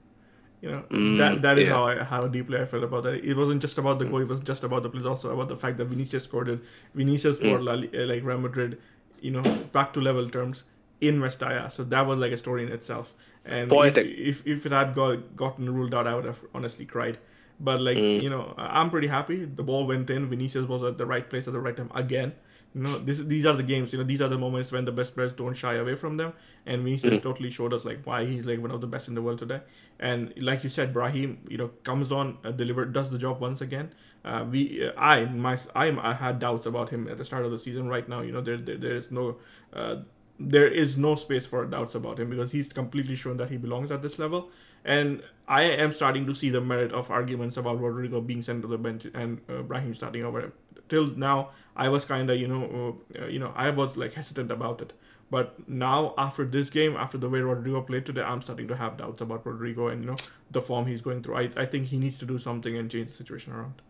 you 0.60 0.70
know 0.70 0.82
mm, 0.90 1.16
that 1.18 1.40
that 1.42 1.58
is 1.58 1.68
yeah. 1.68 1.74
how 1.74 1.86
I, 1.86 2.02
how 2.02 2.26
deeply 2.26 2.58
I 2.58 2.64
felt 2.64 2.82
about 2.82 3.04
that. 3.04 3.24
It 3.24 3.36
wasn't 3.36 3.62
just 3.62 3.78
about 3.78 3.98
the 4.00 4.06
goal; 4.06 4.20
it 4.20 4.28
wasn't 4.28 4.46
just 4.46 4.64
about 4.64 4.82
the 4.82 4.88
play. 4.90 5.06
also 5.08 5.30
about 5.30 5.48
the 5.48 5.56
fact 5.56 5.76
that 5.78 5.84
Vinicius 5.84 6.24
scored 6.24 6.48
it. 6.48 6.60
Vinicius 6.94 7.36
mm. 7.36 7.42
brought 7.42 7.62
like 7.62 8.24
Real 8.24 8.38
Madrid, 8.38 8.80
you 9.20 9.30
know, 9.30 9.42
back 9.72 9.92
to 9.92 10.00
level 10.00 10.28
terms 10.28 10.64
in 11.00 11.20
Mestalla. 11.20 11.70
So 11.70 11.84
that 11.84 12.04
was 12.04 12.18
like 12.18 12.32
a 12.32 12.36
story 12.36 12.64
in 12.64 12.72
itself. 12.72 13.14
And 13.48 13.70
Poetic. 13.70 14.06
If, 14.06 14.40
if, 14.40 14.46
if 14.46 14.66
it 14.66 14.72
had 14.72 14.94
got 14.94 15.34
gotten 15.34 15.74
ruled 15.74 15.94
out, 15.94 16.06
I 16.06 16.14
would 16.14 16.26
have 16.26 16.40
honestly 16.54 16.84
cried. 16.84 17.18
But 17.60 17.80
like 17.80 17.96
mm. 17.96 18.22
you 18.22 18.30
know, 18.30 18.54
I'm 18.56 18.90
pretty 18.90 19.08
happy. 19.08 19.44
The 19.44 19.62
ball 19.62 19.86
went 19.86 20.10
in. 20.10 20.28
Vinicius 20.28 20.68
was 20.68 20.84
at 20.84 20.98
the 20.98 21.06
right 21.06 21.28
place 21.28 21.48
at 21.48 21.54
the 21.54 21.60
right 21.60 21.76
time 21.76 21.90
again. 21.94 22.34
You 22.74 22.82
know, 22.82 22.98
this 22.98 23.18
these 23.20 23.46
are 23.46 23.54
the 23.54 23.62
games. 23.62 23.92
You 23.92 23.98
know, 23.98 24.04
these 24.04 24.20
are 24.20 24.28
the 24.28 24.38
moments 24.38 24.70
when 24.70 24.84
the 24.84 24.92
best 24.92 25.14
players 25.14 25.32
don't 25.32 25.54
shy 25.54 25.74
away 25.74 25.94
from 25.94 26.16
them. 26.18 26.34
And 26.66 26.84
Vinicius 26.84 27.14
mm. 27.14 27.22
totally 27.22 27.50
showed 27.50 27.72
us 27.72 27.84
like 27.84 28.04
why 28.04 28.26
he's 28.26 28.44
like 28.44 28.60
one 28.60 28.70
of 28.70 28.80
the 28.80 28.86
best 28.86 29.08
in 29.08 29.14
the 29.14 29.22
world 29.22 29.38
today. 29.38 29.60
And 29.98 30.32
like 30.36 30.62
you 30.62 30.70
said, 30.70 30.92
Brahim, 30.92 31.38
you 31.48 31.56
know, 31.56 31.68
comes 31.82 32.12
on, 32.12 32.38
uh, 32.44 32.52
delivered, 32.52 32.92
does 32.92 33.10
the 33.10 33.18
job 33.18 33.40
once 33.40 33.62
again. 33.62 33.92
Uh, 34.24 34.44
we, 34.48 34.86
uh, 34.86 34.92
I, 34.96 35.24
my, 35.24 35.56
I, 35.74 36.10
I 36.10 36.12
had 36.12 36.38
doubts 36.38 36.66
about 36.66 36.90
him 36.90 37.08
at 37.08 37.16
the 37.16 37.24
start 37.24 37.44
of 37.44 37.50
the 37.50 37.58
season. 37.58 37.88
Right 37.88 38.08
now, 38.08 38.20
you 38.20 38.32
know, 38.32 38.42
there, 38.42 38.58
there, 38.58 38.76
there 38.76 38.96
is 38.96 39.10
no. 39.10 39.38
Uh, 39.72 39.96
there 40.38 40.68
is 40.68 40.96
no 40.96 41.14
space 41.16 41.46
for 41.46 41.64
doubts 41.66 41.94
about 41.94 42.18
him 42.18 42.30
because 42.30 42.52
he's 42.52 42.72
completely 42.72 43.16
shown 43.16 43.36
that 43.38 43.50
he 43.50 43.56
belongs 43.56 43.90
at 43.90 44.02
this 44.02 44.18
level. 44.18 44.50
And 44.84 45.22
I 45.48 45.62
am 45.62 45.92
starting 45.92 46.26
to 46.26 46.34
see 46.34 46.50
the 46.50 46.60
merit 46.60 46.92
of 46.92 47.10
arguments 47.10 47.56
about 47.56 47.80
Rodrygo 47.80 48.24
being 48.24 48.42
sent 48.42 48.62
to 48.62 48.68
the 48.68 48.78
bench 48.78 49.06
and 49.14 49.40
uh, 49.48 49.62
Brahim 49.62 49.94
starting 49.94 50.24
over 50.24 50.40
him. 50.40 50.52
Till 50.88 51.08
now, 51.16 51.50
I 51.76 51.88
was 51.88 52.04
kind 52.04 52.30
of 52.30 52.38
you 52.38 52.48
know 52.48 52.98
uh, 53.20 53.26
you 53.26 53.38
know 53.38 53.52
I 53.56 53.70
was 53.70 53.96
like 53.96 54.14
hesitant 54.14 54.50
about 54.50 54.80
it. 54.80 54.92
But 55.30 55.68
now 55.68 56.14
after 56.16 56.44
this 56.44 56.70
game, 56.70 56.96
after 56.96 57.18
the 57.18 57.28
way 57.28 57.40
Rodrygo 57.40 57.86
played 57.86 58.06
today, 58.06 58.22
I'm 58.22 58.40
starting 58.40 58.68
to 58.68 58.76
have 58.76 58.96
doubts 58.96 59.20
about 59.20 59.44
Rodrygo 59.44 59.92
and 59.92 60.04
you 60.04 60.10
know 60.10 60.16
the 60.50 60.62
form 60.62 60.86
he's 60.86 61.02
going 61.02 61.22
through. 61.22 61.36
I 61.36 61.50
I 61.56 61.66
think 61.66 61.88
he 61.88 61.98
needs 61.98 62.16
to 62.18 62.26
do 62.26 62.38
something 62.38 62.76
and 62.76 62.90
change 62.90 63.08
the 63.08 63.14
situation 63.14 63.52
around 63.52 63.82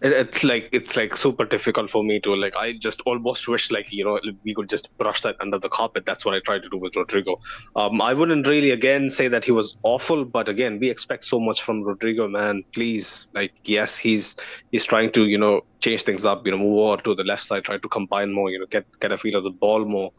it's 0.00 0.44
like 0.44 0.68
it's 0.72 0.96
like 0.96 1.16
super 1.16 1.44
difficult 1.44 1.90
for 1.90 2.04
me 2.04 2.20
to 2.20 2.34
like 2.34 2.54
i 2.56 2.72
just 2.72 3.00
almost 3.02 3.48
wish 3.48 3.70
like 3.70 3.90
you 3.92 4.04
know 4.04 4.20
we 4.44 4.54
could 4.54 4.68
just 4.68 4.96
brush 4.98 5.22
that 5.22 5.36
under 5.40 5.58
the 5.58 5.68
carpet. 5.68 6.04
That's 6.04 6.24
what 6.24 6.34
i 6.34 6.40
tried 6.40 6.62
to 6.64 6.68
do 6.68 6.76
with 6.76 6.92
rodrygo. 6.92 7.40
Um 7.76 8.02
i 8.02 8.12
wouldn't 8.12 8.46
really 8.46 8.70
again 8.70 9.08
say 9.08 9.28
that 9.28 9.44
he 9.44 9.52
was 9.52 9.76
awful 9.82 10.24
but 10.24 10.48
again 10.48 10.78
we 10.78 10.90
expect 10.90 11.24
so 11.24 11.40
much 11.40 11.62
from 11.62 11.82
rodrygo 11.82 12.30
man. 12.30 12.64
Please 12.72 13.28
like 13.34 13.52
yes 13.64 13.96
he's 13.96 14.36
he's 14.72 14.84
trying 14.84 15.12
to 15.12 15.26
you 15.26 15.38
know 15.38 15.62
change 15.80 16.02
things 16.02 16.24
up 16.24 16.44
you 16.44 16.52
know 16.52 16.58
move 16.58 16.78
over 16.78 17.02
to 17.02 17.14
the 17.14 17.24
left 17.24 17.44
side 17.44 17.64
try 17.64 17.78
to 17.78 17.88
combine 17.88 18.32
more 18.32 18.50
you 18.50 18.58
know 18.58 18.66
get 18.66 18.86
get 19.00 19.12
a 19.12 19.18
feel 19.18 19.36
of 19.36 19.44
the 19.44 19.50
ball 19.50 19.84
more 19.84 20.12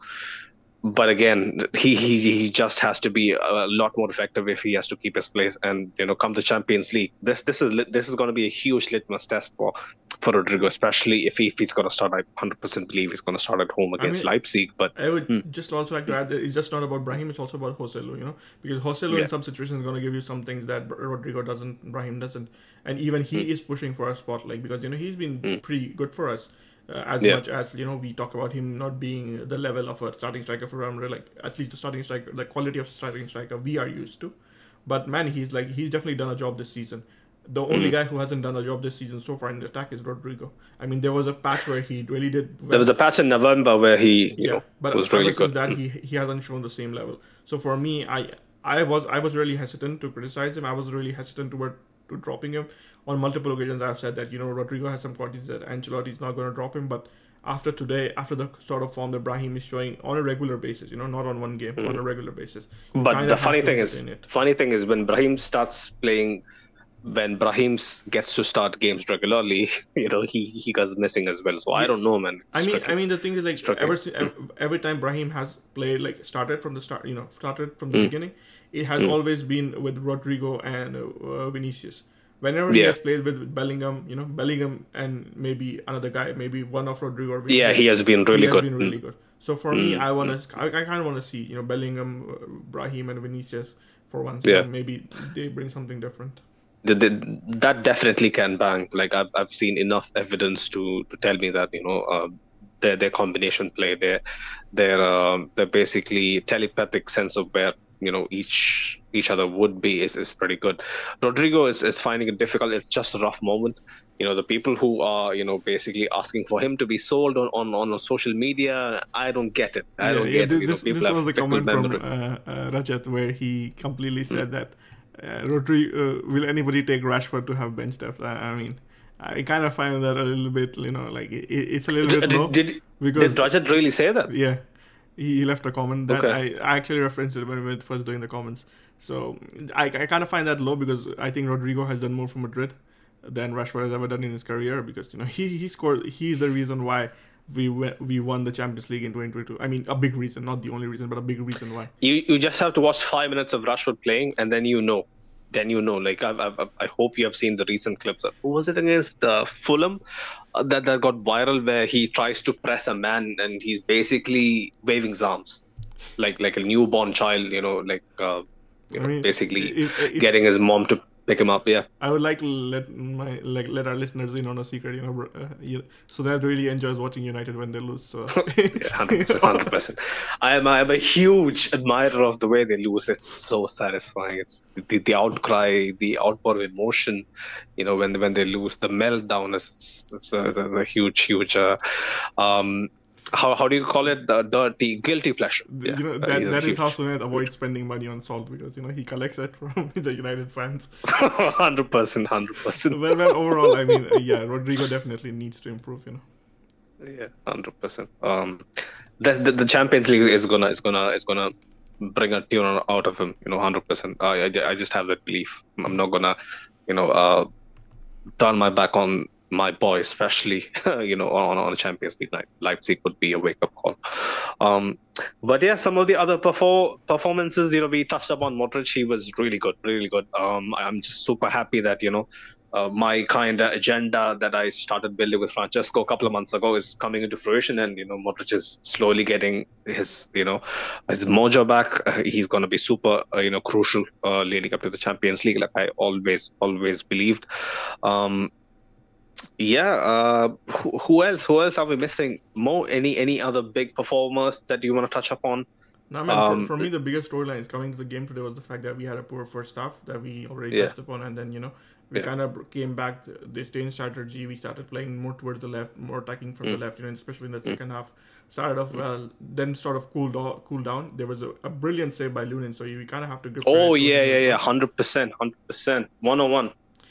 but 0.86 1.08
again, 1.08 1.66
he, 1.74 1.96
he 1.96 2.18
he 2.20 2.50
just 2.50 2.78
has 2.80 3.00
to 3.00 3.10
be 3.10 3.32
a 3.32 3.66
lot 3.66 3.96
more 3.96 4.08
effective 4.08 4.48
if 4.48 4.62
he 4.62 4.74
has 4.74 4.86
to 4.88 4.96
keep 4.96 5.16
his 5.16 5.28
place. 5.28 5.56
And 5.64 5.90
you 5.98 6.06
know, 6.06 6.14
come 6.14 6.32
the 6.34 6.42
Champions 6.42 6.92
League, 6.92 7.12
this 7.22 7.42
this 7.42 7.60
is 7.60 7.84
this 7.88 8.08
is 8.08 8.14
going 8.14 8.28
to 8.28 8.32
be 8.32 8.46
a 8.46 8.50
huge 8.50 8.92
litmus 8.92 9.26
test 9.26 9.54
for 9.56 9.72
for 10.20 10.32
Rodrygo, 10.32 10.66
especially 10.66 11.26
if, 11.26 11.36
he, 11.36 11.48
if 11.48 11.58
he's 11.58 11.72
going 11.72 11.88
to 11.88 11.94
start. 11.94 12.12
I 12.14 12.22
hundred 12.36 12.60
percent 12.60 12.88
believe 12.88 13.10
he's 13.10 13.20
going 13.20 13.36
to 13.36 13.42
start 13.42 13.60
at 13.60 13.70
home 13.72 13.94
against 13.94 14.20
I 14.20 14.24
mean, 14.24 14.32
Leipzig. 14.34 14.70
But 14.76 14.92
I 14.96 15.08
would 15.08 15.24
hmm. 15.24 15.40
just 15.50 15.72
also 15.72 15.96
like 15.96 16.06
to 16.06 16.14
add, 16.14 16.28
that 16.28 16.40
it's 16.40 16.54
just 16.54 16.70
not 16.70 16.84
about 16.84 17.04
Brahim; 17.04 17.30
it's 17.30 17.40
also 17.40 17.56
about 17.56 17.78
Joselu. 17.78 18.18
You 18.18 18.24
know, 18.26 18.36
because 18.62 18.82
Joselu 18.82 19.16
yeah. 19.16 19.24
in 19.24 19.28
some 19.28 19.42
situations 19.42 19.80
is 19.80 19.84
going 19.84 19.96
to 19.96 20.00
give 20.00 20.14
you 20.14 20.20
some 20.20 20.44
things 20.44 20.66
that 20.66 20.88
Rodrygo 20.88 21.44
doesn't, 21.44 21.90
Brahim 21.90 22.20
doesn't, 22.20 22.48
and 22.84 23.00
even 23.00 23.22
he 23.22 23.42
hmm. 23.42 23.50
is 23.50 23.60
pushing 23.60 23.92
for 23.92 24.08
a 24.10 24.14
spot. 24.14 24.46
Like 24.46 24.62
because 24.62 24.84
you 24.84 24.88
know 24.88 24.96
he's 24.96 25.16
been 25.16 25.38
hmm. 25.38 25.56
pretty 25.56 25.88
good 25.88 26.14
for 26.14 26.28
us 26.28 26.48
uh, 26.88 26.98
as 27.06 27.22
yeah. 27.22 27.34
much 27.34 27.48
as 27.48 27.74
you 27.74 27.84
know 27.84 27.96
we 27.96 28.12
talk 28.12 28.34
about 28.34 28.52
him 28.52 28.78
not 28.78 29.00
being 29.00 29.46
the 29.48 29.58
level 29.58 29.88
of 29.88 30.00
a 30.02 30.12
starting 30.12 30.42
striker 30.42 30.66
for 30.68 30.76
Real 30.76 30.92
Madrid, 30.92 31.10
like 31.10 31.26
at 31.42 31.58
least 31.58 31.72
the 31.72 31.76
starting 31.76 32.02
striker, 32.02 32.32
the 32.32 32.44
quality 32.44 32.78
of 32.78 32.88
starting 32.88 33.28
striker 33.28 33.56
we 33.56 33.76
are 33.76 33.88
used 33.88 34.20
to. 34.20 34.32
But 34.86 35.08
man, 35.08 35.30
he's 35.30 35.52
like 35.52 35.70
he's 35.70 35.90
definitely 35.90 36.14
done 36.14 36.30
a 36.30 36.36
job 36.36 36.58
this 36.58 36.70
season. 36.70 37.02
The 37.48 37.62
only 37.62 37.88
mm. 37.88 37.92
guy 37.92 38.04
who 38.04 38.18
hasn't 38.18 38.42
done 38.42 38.56
a 38.56 38.62
job 38.62 38.82
this 38.82 38.96
season 38.96 39.20
so 39.20 39.36
far 39.36 39.50
in 39.50 39.60
the 39.60 39.66
attack 39.66 39.92
is 39.92 40.00
Rodrygo. 40.00 40.50
I 40.80 40.86
mean, 40.86 41.00
there 41.00 41.12
was 41.12 41.28
a 41.28 41.32
patch 41.32 41.68
where 41.68 41.80
he 41.80 42.02
really 42.02 42.28
did. 42.30 42.60
Well. 42.60 42.70
There 42.70 42.78
was 42.78 42.88
a 42.88 42.94
patch 42.94 43.20
in 43.20 43.28
November 43.28 43.78
where 43.78 43.96
he, 43.96 44.30
you 44.30 44.34
yeah, 44.36 44.50
know, 44.50 44.62
but 44.80 44.94
was 44.94 45.12
really 45.12 45.32
good. 45.32 45.54
That 45.54 45.70
he 45.70 45.88
he 45.88 46.16
hasn't 46.16 46.42
shown 46.44 46.62
the 46.62 46.70
same 46.70 46.92
level. 46.92 47.20
So 47.44 47.58
for 47.58 47.76
me, 47.76 48.06
I 48.06 48.30
I 48.64 48.82
was 48.82 49.06
I 49.06 49.18
was 49.18 49.36
really 49.36 49.56
hesitant 49.56 50.00
to 50.02 50.10
criticize 50.10 50.56
him. 50.56 50.64
I 50.64 50.72
was 50.72 50.92
really 50.92 51.12
hesitant 51.12 51.50
toward 51.50 51.78
to 52.08 52.16
dropping 52.16 52.52
him. 52.52 52.68
On 53.06 53.18
multiple 53.18 53.52
occasions, 53.52 53.82
I've 53.82 53.98
said 53.98 54.16
that 54.16 54.32
you 54.32 54.38
know 54.38 54.46
Rodrygo 54.46 54.90
has 54.90 55.00
some 55.00 55.14
qualities 55.14 55.46
that 55.46 55.62
Ancelotti 55.62 56.08
is 56.08 56.20
not 56.20 56.32
going 56.32 56.48
to 56.48 56.54
drop 56.54 56.74
him, 56.74 56.88
but 56.88 57.06
after 57.46 57.72
today, 57.72 58.12
after 58.16 58.34
the 58.34 58.50
sort 58.66 58.82
of 58.82 58.92
form 58.92 59.12
that 59.12 59.20
Brahim 59.20 59.56
is 59.56 59.62
showing 59.62 59.96
on 60.02 60.16
a 60.16 60.22
regular 60.22 60.56
basis, 60.56 60.90
you 60.90 60.96
know, 60.96 61.06
not 61.06 61.26
on 61.26 61.40
one 61.40 61.56
game, 61.56 61.74
mm. 61.74 61.88
on 61.88 61.96
a 61.96 62.02
regular 62.02 62.32
basis. 62.32 62.66
But 62.94 63.26
the 63.26 63.36
funny 63.36 63.62
thing 63.62 63.78
is, 63.78 64.04
funny 64.26 64.52
thing 64.52 64.72
is 64.72 64.86
when 64.86 65.04
Brahim 65.06 65.38
starts 65.38 65.90
playing, 65.90 66.42
when 67.02 67.36
Brahim 67.36 67.78
gets 68.10 68.34
to 68.34 68.42
start 68.42 68.80
games 68.80 69.08
regularly, 69.08 69.70
you 69.94 70.08
know, 70.08 70.22
he 70.22 70.44
he 70.44 70.72
goes 70.72 70.96
missing 70.96 71.28
as 71.28 71.42
well. 71.44 71.60
So 71.60 71.70
yeah. 71.70 71.84
I 71.84 71.86
don't 71.86 72.02
know, 72.02 72.18
man. 72.18 72.42
It's 72.54 72.66
I 72.66 72.72
mean. 72.72 72.82
I 72.88 72.94
mean, 72.96 73.08
the 73.08 73.18
thing 73.18 73.34
is 73.34 73.44
like 73.44 73.78
ever 73.78 73.98
every 74.58 74.80
time 74.80 74.98
Brahim 74.98 75.30
has 75.30 75.58
played, 75.74 76.00
like 76.00 76.24
started 76.24 76.62
from 76.62 76.74
the 76.74 76.80
start, 76.80 77.06
you 77.06 77.14
know, 77.14 77.28
started 77.30 77.78
from 77.78 77.92
the 77.92 77.98
mm. 77.98 78.04
beginning, 78.04 78.32
it 78.72 78.86
has 78.86 79.02
mm. 79.02 79.10
always 79.10 79.44
been 79.44 79.80
with 79.80 80.04
Rodrygo 80.04 80.60
and 80.64 80.96
uh, 80.96 81.50
Vinicius 81.50 82.02
whenever 82.40 82.72
yeah. 82.72 82.74
he 82.74 82.80
has 82.82 82.98
played 82.98 83.24
with 83.24 83.54
Bellingham, 83.54 84.04
you 84.08 84.16
know, 84.16 84.24
Bellingham 84.24 84.86
and 84.94 85.34
maybe 85.36 85.80
another 85.88 86.10
guy, 86.10 86.32
maybe 86.32 86.62
one 86.62 86.88
of 86.88 87.00
Rodrygo. 87.00 87.44
Yeah, 87.48 87.72
he 87.72 87.86
has 87.86 88.02
been 88.02 88.24
really 88.24 88.46
good. 88.46 88.64
Been 88.64 88.76
really 88.76 88.98
mm. 88.98 89.02
good. 89.02 89.14
So 89.38 89.56
for 89.56 89.72
mm. 89.72 89.76
me, 89.76 89.96
I 89.96 90.12
want 90.12 90.30
to, 90.30 90.58
I, 90.58 90.66
I 90.66 90.84
kind 90.84 91.00
of 91.00 91.06
want 91.06 91.16
to 91.16 91.22
see, 91.22 91.42
you 91.42 91.56
know, 91.56 91.62
Bellingham, 91.62 92.30
uh, 92.30 92.46
Brahim, 92.70 93.10
and 93.10 93.20
Vinicius 93.20 93.74
for 94.08 94.22
once. 94.22 94.44
Yeah. 94.44 94.62
maybe 94.62 95.08
they 95.34 95.48
bring 95.48 95.68
something 95.68 96.00
different. 96.00 96.40
The, 96.84 96.94
the, 96.94 97.40
that 97.48 97.82
definitely 97.82 98.30
can 98.30 98.56
bang. 98.56 98.88
Like 98.92 99.12
I've 99.12 99.30
I've 99.34 99.50
seen 99.50 99.76
enough 99.76 100.12
evidence 100.14 100.68
to 100.68 101.02
to 101.04 101.16
tell 101.16 101.36
me 101.36 101.50
that 101.50 101.70
you 101.72 101.82
know 101.82 102.02
uh, 102.02 102.28
their 102.80 102.94
their 102.94 103.10
combination 103.10 103.70
play, 103.70 103.96
their 103.96 104.20
their 104.72 105.02
uh, 105.02 105.38
their 105.56 105.66
basically 105.66 106.42
telepathic 106.42 107.10
sense 107.10 107.36
of 107.36 107.52
where 107.52 107.74
you 108.00 108.12
know 108.12 108.26
each 108.30 109.00
each 109.12 109.30
other 109.30 109.46
would 109.46 109.80
be 109.80 110.02
is, 110.02 110.16
is 110.16 110.32
pretty 110.34 110.56
good. 110.56 110.82
Rodrygo 111.22 111.68
is, 111.68 111.82
is 111.82 112.00
finding 112.00 112.28
it 112.28 112.38
difficult. 112.38 112.72
It's 112.72 112.88
just 112.88 113.14
a 113.14 113.18
rough 113.18 113.42
moment. 113.42 113.80
You 114.18 114.26
know, 114.26 114.34
the 114.34 114.42
people 114.42 114.76
who 114.76 115.02
are, 115.02 115.34
you 115.34 115.44
know, 115.44 115.58
basically 115.58 116.08
asking 116.10 116.46
for 116.46 116.60
him 116.60 116.76
to 116.78 116.86
be 116.86 116.96
sold 116.96 117.36
on, 117.36 117.48
on, 117.48 117.74
on 117.74 117.98
social 117.98 118.32
media, 118.32 119.02
I 119.12 119.30
don't 119.30 119.50
get 119.50 119.76
it. 119.76 119.84
I 119.98 120.08
yeah, 120.08 120.14
don't 120.14 120.26
yeah, 120.26 120.32
get 120.32 120.48
this, 120.48 120.82
it. 120.82 120.86
You 120.86 120.94
know, 120.94 121.00
this 121.00 121.12
was 121.12 121.24
the 121.26 121.32
comment 121.34 121.70
from 121.70 121.86
uh, 121.86 121.88
uh, 121.88 122.70
Rajat 122.70 123.06
where 123.06 123.30
he 123.30 123.74
completely 123.76 124.24
said 124.24 124.48
mm. 124.48 124.52
that 124.52 124.72
uh, 125.22 125.42
Rodri, 125.46 125.88
uh, 125.92 126.22
will 126.32 126.46
anybody 126.46 126.82
take 126.82 127.02
Rashford 127.02 127.46
to 127.46 127.54
have 127.54 127.76
bench 127.76 127.98
depth? 127.98 128.22
I, 128.22 128.54
mean, 128.54 128.78
I 129.20 129.42
kind 129.42 129.64
of 129.64 129.74
find 129.74 130.02
that 130.02 130.16
a 130.16 130.22
little 130.22 130.50
bit, 130.50 130.76
you 130.78 130.90
know, 130.90 131.08
like 131.10 131.30
it, 131.30 131.50
it's 131.50 131.88
a 131.88 131.92
little 131.92 132.08
did, 132.08 132.20
bit 132.20 132.32
low. 132.32 132.48
Did, 132.48 132.82
because, 133.00 133.34
did 133.34 133.36
Rajat 133.36 133.68
really 133.70 133.90
say 133.90 134.12
that? 134.12 134.32
Yeah, 134.32 134.56
he 135.16 135.44
left 135.44 135.64
a 135.66 135.72
comment 135.72 136.08
that 136.08 136.24
okay. 136.24 136.58
I, 136.58 136.74
I 136.74 136.76
actually 136.76 137.00
referenced 137.00 137.36
it 137.36 137.44
when 137.46 137.64
we 137.64 137.74
were 137.74 137.80
first 137.80 138.04
doing 138.04 138.20
the 138.20 138.28
comments. 138.28 138.66
So 138.98 139.38
I, 139.74 139.84
I 139.84 140.06
kind 140.06 140.22
of 140.22 140.28
find 140.28 140.46
that 140.46 140.60
low 140.60 140.76
because 140.76 141.06
I 141.18 141.30
think 141.30 141.48
Rodrygo 141.48 141.86
has 141.88 142.00
done 142.00 142.12
more 142.12 142.28
for 142.28 142.38
Madrid 142.38 142.74
than 143.22 143.52
Rashford 143.54 143.84
has 143.84 143.92
ever 143.92 144.06
done 144.06 144.22
in 144.24 144.30
his 144.30 144.44
career 144.44 144.82
because 144.82 145.12
you 145.12 145.18
know 145.18 145.24
he 145.24 145.48
he 145.48 145.68
scored 145.68 146.06
he's 146.06 146.38
the 146.38 146.48
reason 146.48 146.84
why 146.84 147.10
we 147.54 147.68
we 147.68 148.20
won 148.20 148.44
the 148.44 148.52
Champions 148.52 148.90
League 148.90 149.04
in 149.04 149.12
2022. 149.12 149.58
I 149.60 149.66
mean, 149.68 149.84
a 149.88 149.94
big 149.94 150.16
reason, 150.16 150.44
not 150.44 150.62
the 150.62 150.70
only 150.70 150.86
reason, 150.86 151.08
but 151.08 151.18
a 151.18 151.20
big 151.20 151.40
reason 151.40 151.74
why. 151.74 151.88
You 152.00 152.22
you 152.26 152.38
just 152.38 152.58
have 152.60 152.74
to 152.74 152.80
watch 152.80 153.02
five 153.02 153.30
minutes 153.30 153.52
of 153.52 153.62
Rashford 153.62 154.02
playing, 154.02 154.34
and 154.38 154.52
then 154.52 154.64
you 154.64 154.82
know. 154.82 155.06
Then 155.52 155.70
you 155.70 155.80
know. 155.80 155.96
Like 155.96 156.24
I, 156.24 156.32
I, 156.32 156.66
I 156.80 156.86
hope 156.86 157.16
you 157.16 157.24
have 157.24 157.36
seen 157.36 157.54
the 157.54 157.64
recent 157.68 158.00
clips. 158.00 158.24
Of, 158.24 158.34
who 158.42 158.48
was 158.48 158.68
it 158.68 158.76
against 158.76 159.22
uh, 159.22 159.44
Fulham? 159.44 160.00
That 160.64 160.84
that 160.86 161.00
got 161.00 161.16
viral 161.16 161.64
where 161.66 161.86
he 161.86 162.08
tries 162.08 162.42
to 162.42 162.52
press 162.52 162.86
a 162.88 162.94
man 162.94 163.36
and 163.38 163.60
he's 163.62 163.80
basically 163.82 164.72
waving 164.82 165.10
his 165.10 165.22
arms, 165.22 165.62
like 166.16 166.40
like 166.40 166.56
a 166.56 166.60
newborn 166.60 167.12
child. 167.12 167.52
You 167.52 167.60
know, 167.62 167.76
like 167.78 168.02
uh, 168.18 168.42
you 168.90 169.00
I 169.00 169.02
know, 169.02 169.08
mean, 169.08 169.22
basically 169.22 169.70
if- 169.84 169.98
if- 170.00 170.20
getting 170.20 170.44
his 170.44 170.58
mom 170.58 170.86
to 170.86 171.00
pick 171.26 171.40
him 171.40 171.50
up. 171.50 171.68
Yeah. 171.68 171.84
I 172.00 172.10
would 172.10 172.22
like 172.22 172.38
to 172.38 172.46
let 172.46 172.88
my 172.94 173.40
like 173.42 173.66
let 173.68 173.86
our 173.86 173.94
listeners 173.94 174.34
in 174.34 174.46
on 174.46 174.58
a 174.58 174.64
secret, 174.64 174.94
you 174.94 175.02
know, 175.02 175.28
uh, 175.34 175.48
you, 175.60 175.82
so 176.06 176.22
that 176.22 176.42
really 176.42 176.68
enjoys 176.68 176.98
watching 176.98 177.24
United 177.24 177.56
when 177.56 177.72
they 177.72 177.80
lose. 177.80 178.04
So 178.04 178.26
hundred 178.92 179.70
percent. 179.70 179.98
I 180.40 180.56
am 180.56 180.66
I 180.66 180.80
am 180.80 180.90
a 180.90 180.96
huge 180.96 181.72
admirer 181.72 182.22
of 182.24 182.40
the 182.40 182.48
way 182.48 182.64
they 182.64 182.76
lose. 182.76 183.08
It's 183.08 183.26
so 183.26 183.66
satisfying. 183.66 184.38
It's 184.38 184.62
the, 184.88 184.98
the 184.98 185.14
outcry, 185.14 185.90
the 185.98 186.18
outpour 186.18 186.56
of 186.56 186.62
emotion. 186.62 187.26
You 187.76 187.84
know, 187.84 187.96
when 187.96 188.18
when 188.18 188.32
they 188.32 188.44
lose, 188.44 188.76
the 188.76 188.88
meltdown 188.88 189.54
is 189.54 189.72
it's, 189.74 190.12
it's, 190.14 190.32
a, 190.32 190.44
a 190.44 190.84
huge, 190.84 191.20
huge. 191.22 191.56
Uh, 191.56 191.76
um, 192.38 192.88
how 193.32 193.54
how 193.54 193.66
do 193.68 193.76
you 193.76 193.84
call 193.84 194.06
it? 194.08 194.26
The 194.26 194.42
dirty, 194.42 194.96
guilty 194.96 195.32
pleasure. 195.32 195.64
Yeah, 195.80 195.98
you 195.98 196.04
know 196.04 196.14
uh, 196.14 196.26
that, 196.26 196.44
that 196.50 196.64
is 196.64 196.78
how 196.78 196.88
Sunil 196.88 197.20
avoids 197.20 197.54
spending 197.54 197.86
money 197.86 198.06
on 198.06 198.22
salt 198.22 198.50
because 198.50 198.76
you 198.76 198.82
know 198.82 198.88
he 198.88 199.04
collects 199.04 199.36
that 199.36 199.56
from 199.60 199.90
the 199.94 200.14
United 200.14 200.52
fans. 200.52 200.88
Hundred 201.06 201.90
percent, 201.90 202.28
hundred 202.28 202.56
percent. 202.56 203.00
Well, 203.00 203.16
well, 203.16 203.36
overall, 203.36 203.76
I 203.76 203.84
mean, 203.84 204.06
uh, 204.12 204.18
yeah, 204.18 204.38
Rodrygo 204.38 204.88
definitely 204.88 205.32
needs 205.32 205.60
to 205.60 205.70
improve. 205.70 206.06
You 206.06 206.12
know. 206.12 206.20
Yeah, 207.04 207.28
hundred 207.46 207.78
percent. 207.80 208.08
Um, 208.22 208.64
the, 209.18 209.32
the 209.32 209.52
the 209.52 209.66
Champions 209.66 210.08
League 210.08 210.22
is 210.22 210.46
gonna 210.46 210.68
is 210.68 210.80
gonna 210.80 211.08
is 211.08 211.24
gonna 211.24 211.50
bring 212.00 212.32
a 212.32 212.42
tune 212.42 212.80
out 212.88 213.06
of 213.06 213.18
him. 213.18 213.34
You 213.44 213.50
know, 213.50 213.58
hundred 213.58 213.86
percent. 213.88 214.16
I 214.20 214.44
I 214.44 214.70
I 214.70 214.74
just 214.74 214.92
have 214.92 215.06
that 215.08 215.24
belief. 215.24 215.62
I'm 215.84 215.96
not 215.96 216.10
gonna, 216.10 216.36
you 216.86 216.94
know, 216.94 217.10
uh, 217.10 217.46
turn 218.38 218.56
my 218.56 218.70
back 218.70 218.96
on 218.96 219.28
my 219.56 219.70
boy, 219.70 220.00
especially 220.00 220.64
you 221.00 221.16
know 221.16 221.30
on 221.30 221.58
on 221.58 221.72
a 221.72 221.76
Champions 221.76 222.16
League 222.20 222.32
night. 222.32 222.46
Leipzig 222.60 223.00
would 223.04 223.18
be 223.18 223.32
a 223.32 223.38
wake 223.38 223.58
up 223.62 223.74
call. 223.74 223.96
Um, 224.60 224.98
but 225.42 225.62
yeah, 225.62 225.76
some 225.76 225.96
of 225.98 226.06
the 226.06 226.14
other 226.14 226.38
perfor- 226.38 226.98
performances, 227.06 227.72
you 227.72 227.80
know, 227.80 227.86
we 227.86 228.04
touched 228.04 228.30
upon 228.30 228.56
Modric. 228.56 228.92
He 228.92 229.04
was 229.04 229.30
really 229.38 229.58
good, 229.58 229.74
really 229.82 230.08
good. 230.08 230.26
Um, 230.38 230.74
I'm 230.76 231.00
just 231.00 231.24
super 231.24 231.48
happy 231.48 231.80
that 231.80 232.02
you 232.02 232.10
know 232.10 232.28
uh, 232.76 232.90
my 232.90 233.22
kind 233.24 233.60
of 233.60 233.72
agenda 233.72 234.36
that 234.38 234.54
I 234.54 234.68
started 234.68 235.16
building 235.16 235.40
with 235.40 235.50
Francesco 235.50 236.02
a 236.02 236.04
couple 236.04 236.26
of 236.26 236.32
months 236.32 236.52
ago 236.52 236.74
is 236.74 236.94
coming 236.96 237.22
into 237.22 237.36
fruition, 237.36 237.78
and 237.78 237.96
you 237.96 238.04
know 238.04 238.18
Modric 238.18 238.52
is 238.52 238.78
slowly 238.82 239.24
getting 239.24 239.66
his 239.86 240.28
you 240.34 240.44
know 240.44 240.60
his 241.08 241.24
mojo 241.24 241.66
back. 241.66 242.06
Uh, 242.06 242.22
he's 242.22 242.46
going 242.46 242.62
to 242.62 242.68
be 242.68 242.78
super 242.78 243.22
uh, 243.34 243.38
you 243.38 243.50
know 243.50 243.60
crucial 243.60 244.04
uh, 244.24 244.42
leading 244.42 244.74
up 244.74 244.82
to 244.82 244.90
the 244.90 244.98
Champions 244.98 245.44
League, 245.44 245.58
like 245.58 245.70
I 245.74 245.88
always 245.96 246.50
always 246.60 247.02
believed. 247.02 247.46
Um, 248.02 248.52
yeah, 249.58 249.94
uh, 249.94 250.48
who, 250.70 250.98
who 250.98 251.22
else? 251.24 251.44
Who 251.44 251.60
else 251.62 251.78
are 251.78 251.84
we 251.86 251.96
missing? 251.96 252.40
Mo, 252.54 252.84
any 252.84 253.16
any 253.16 253.40
other 253.40 253.62
big 253.62 253.94
performers 253.94 254.60
that 254.62 254.82
you 254.84 254.94
want 254.94 255.10
to 255.10 255.14
touch 255.14 255.30
upon? 255.30 255.66
No, 256.08 256.22
man. 256.22 256.38
Um, 256.38 256.60
for, 256.62 256.76
for 256.76 256.82
me, 256.82 256.88
the 256.88 257.00
biggest 257.00 257.30
storyline 257.30 257.58
is 257.58 257.66
coming 257.66 257.90
to 257.90 257.98
the 257.98 258.04
game 258.04 258.26
today 258.28 258.40
was 258.40 258.54
the 258.54 258.60
fact 258.60 258.82
that 258.84 258.96
we 258.96 259.04
had 259.04 259.18
a 259.18 259.22
poor 259.22 259.44
first 259.44 259.74
half 259.74 260.00
that 260.06 260.22
we 260.22 260.46
already 260.46 260.76
Yeah. 260.76 260.86
touched 260.86 260.98
upon, 261.00 261.22
and 261.22 261.36
then 261.36 261.52
you 261.52 261.58
know 261.58 261.72
we 262.10 262.20
Yeah. 262.20 262.24
kind 262.24 262.40
of 262.40 262.70
came 262.70 262.94
back. 262.94 263.24
This 263.44 263.70
change 263.70 263.92
strategy. 263.94 264.46
We 264.46 264.56
started 264.56 264.88
playing 264.88 265.16
more 265.16 265.32
towards 265.32 265.60
the 265.60 265.68
left, 265.68 265.96
more 265.98 266.18
attacking 266.18 266.54
from 266.54 266.66
Mm. 266.68 266.72
the 266.72 266.78
left. 266.78 266.98
You 266.98 267.06
know, 267.06 267.12
especially 267.12 267.46
in 267.46 267.52
the 267.52 267.62
second 267.62 267.90
half. 267.90 268.12
Started 268.48 268.78
off 268.78 268.94
well, 268.94 269.28
then 269.40 269.74
sort 269.74 269.96
of 269.96 270.08
cooled 270.12 270.36
off, 270.36 270.64
cooled 270.66 270.84
down. 270.84 271.10
There 271.16 271.26
was 271.26 271.42
a, 271.42 271.50
a 271.64 271.68
brilliant 271.68 272.14
save 272.14 272.32
by 272.32 272.44
Lunin, 272.44 272.72
so 272.74 272.84
you 272.84 273.04
kind 273.06 273.24
of 273.24 273.30
have 273.30 273.42
to 273.42 273.50
give. 273.50 273.64
Oh 273.66 273.94
yeah, 273.94 274.22
yeah, 274.22 274.38
yeah, 274.38 274.56
hundred 274.56 274.96
percent, 274.96 275.32
hundred 275.40 275.58
percent, 275.66 276.08
one 276.20 276.40
on 276.40 276.52
one. 276.52 276.70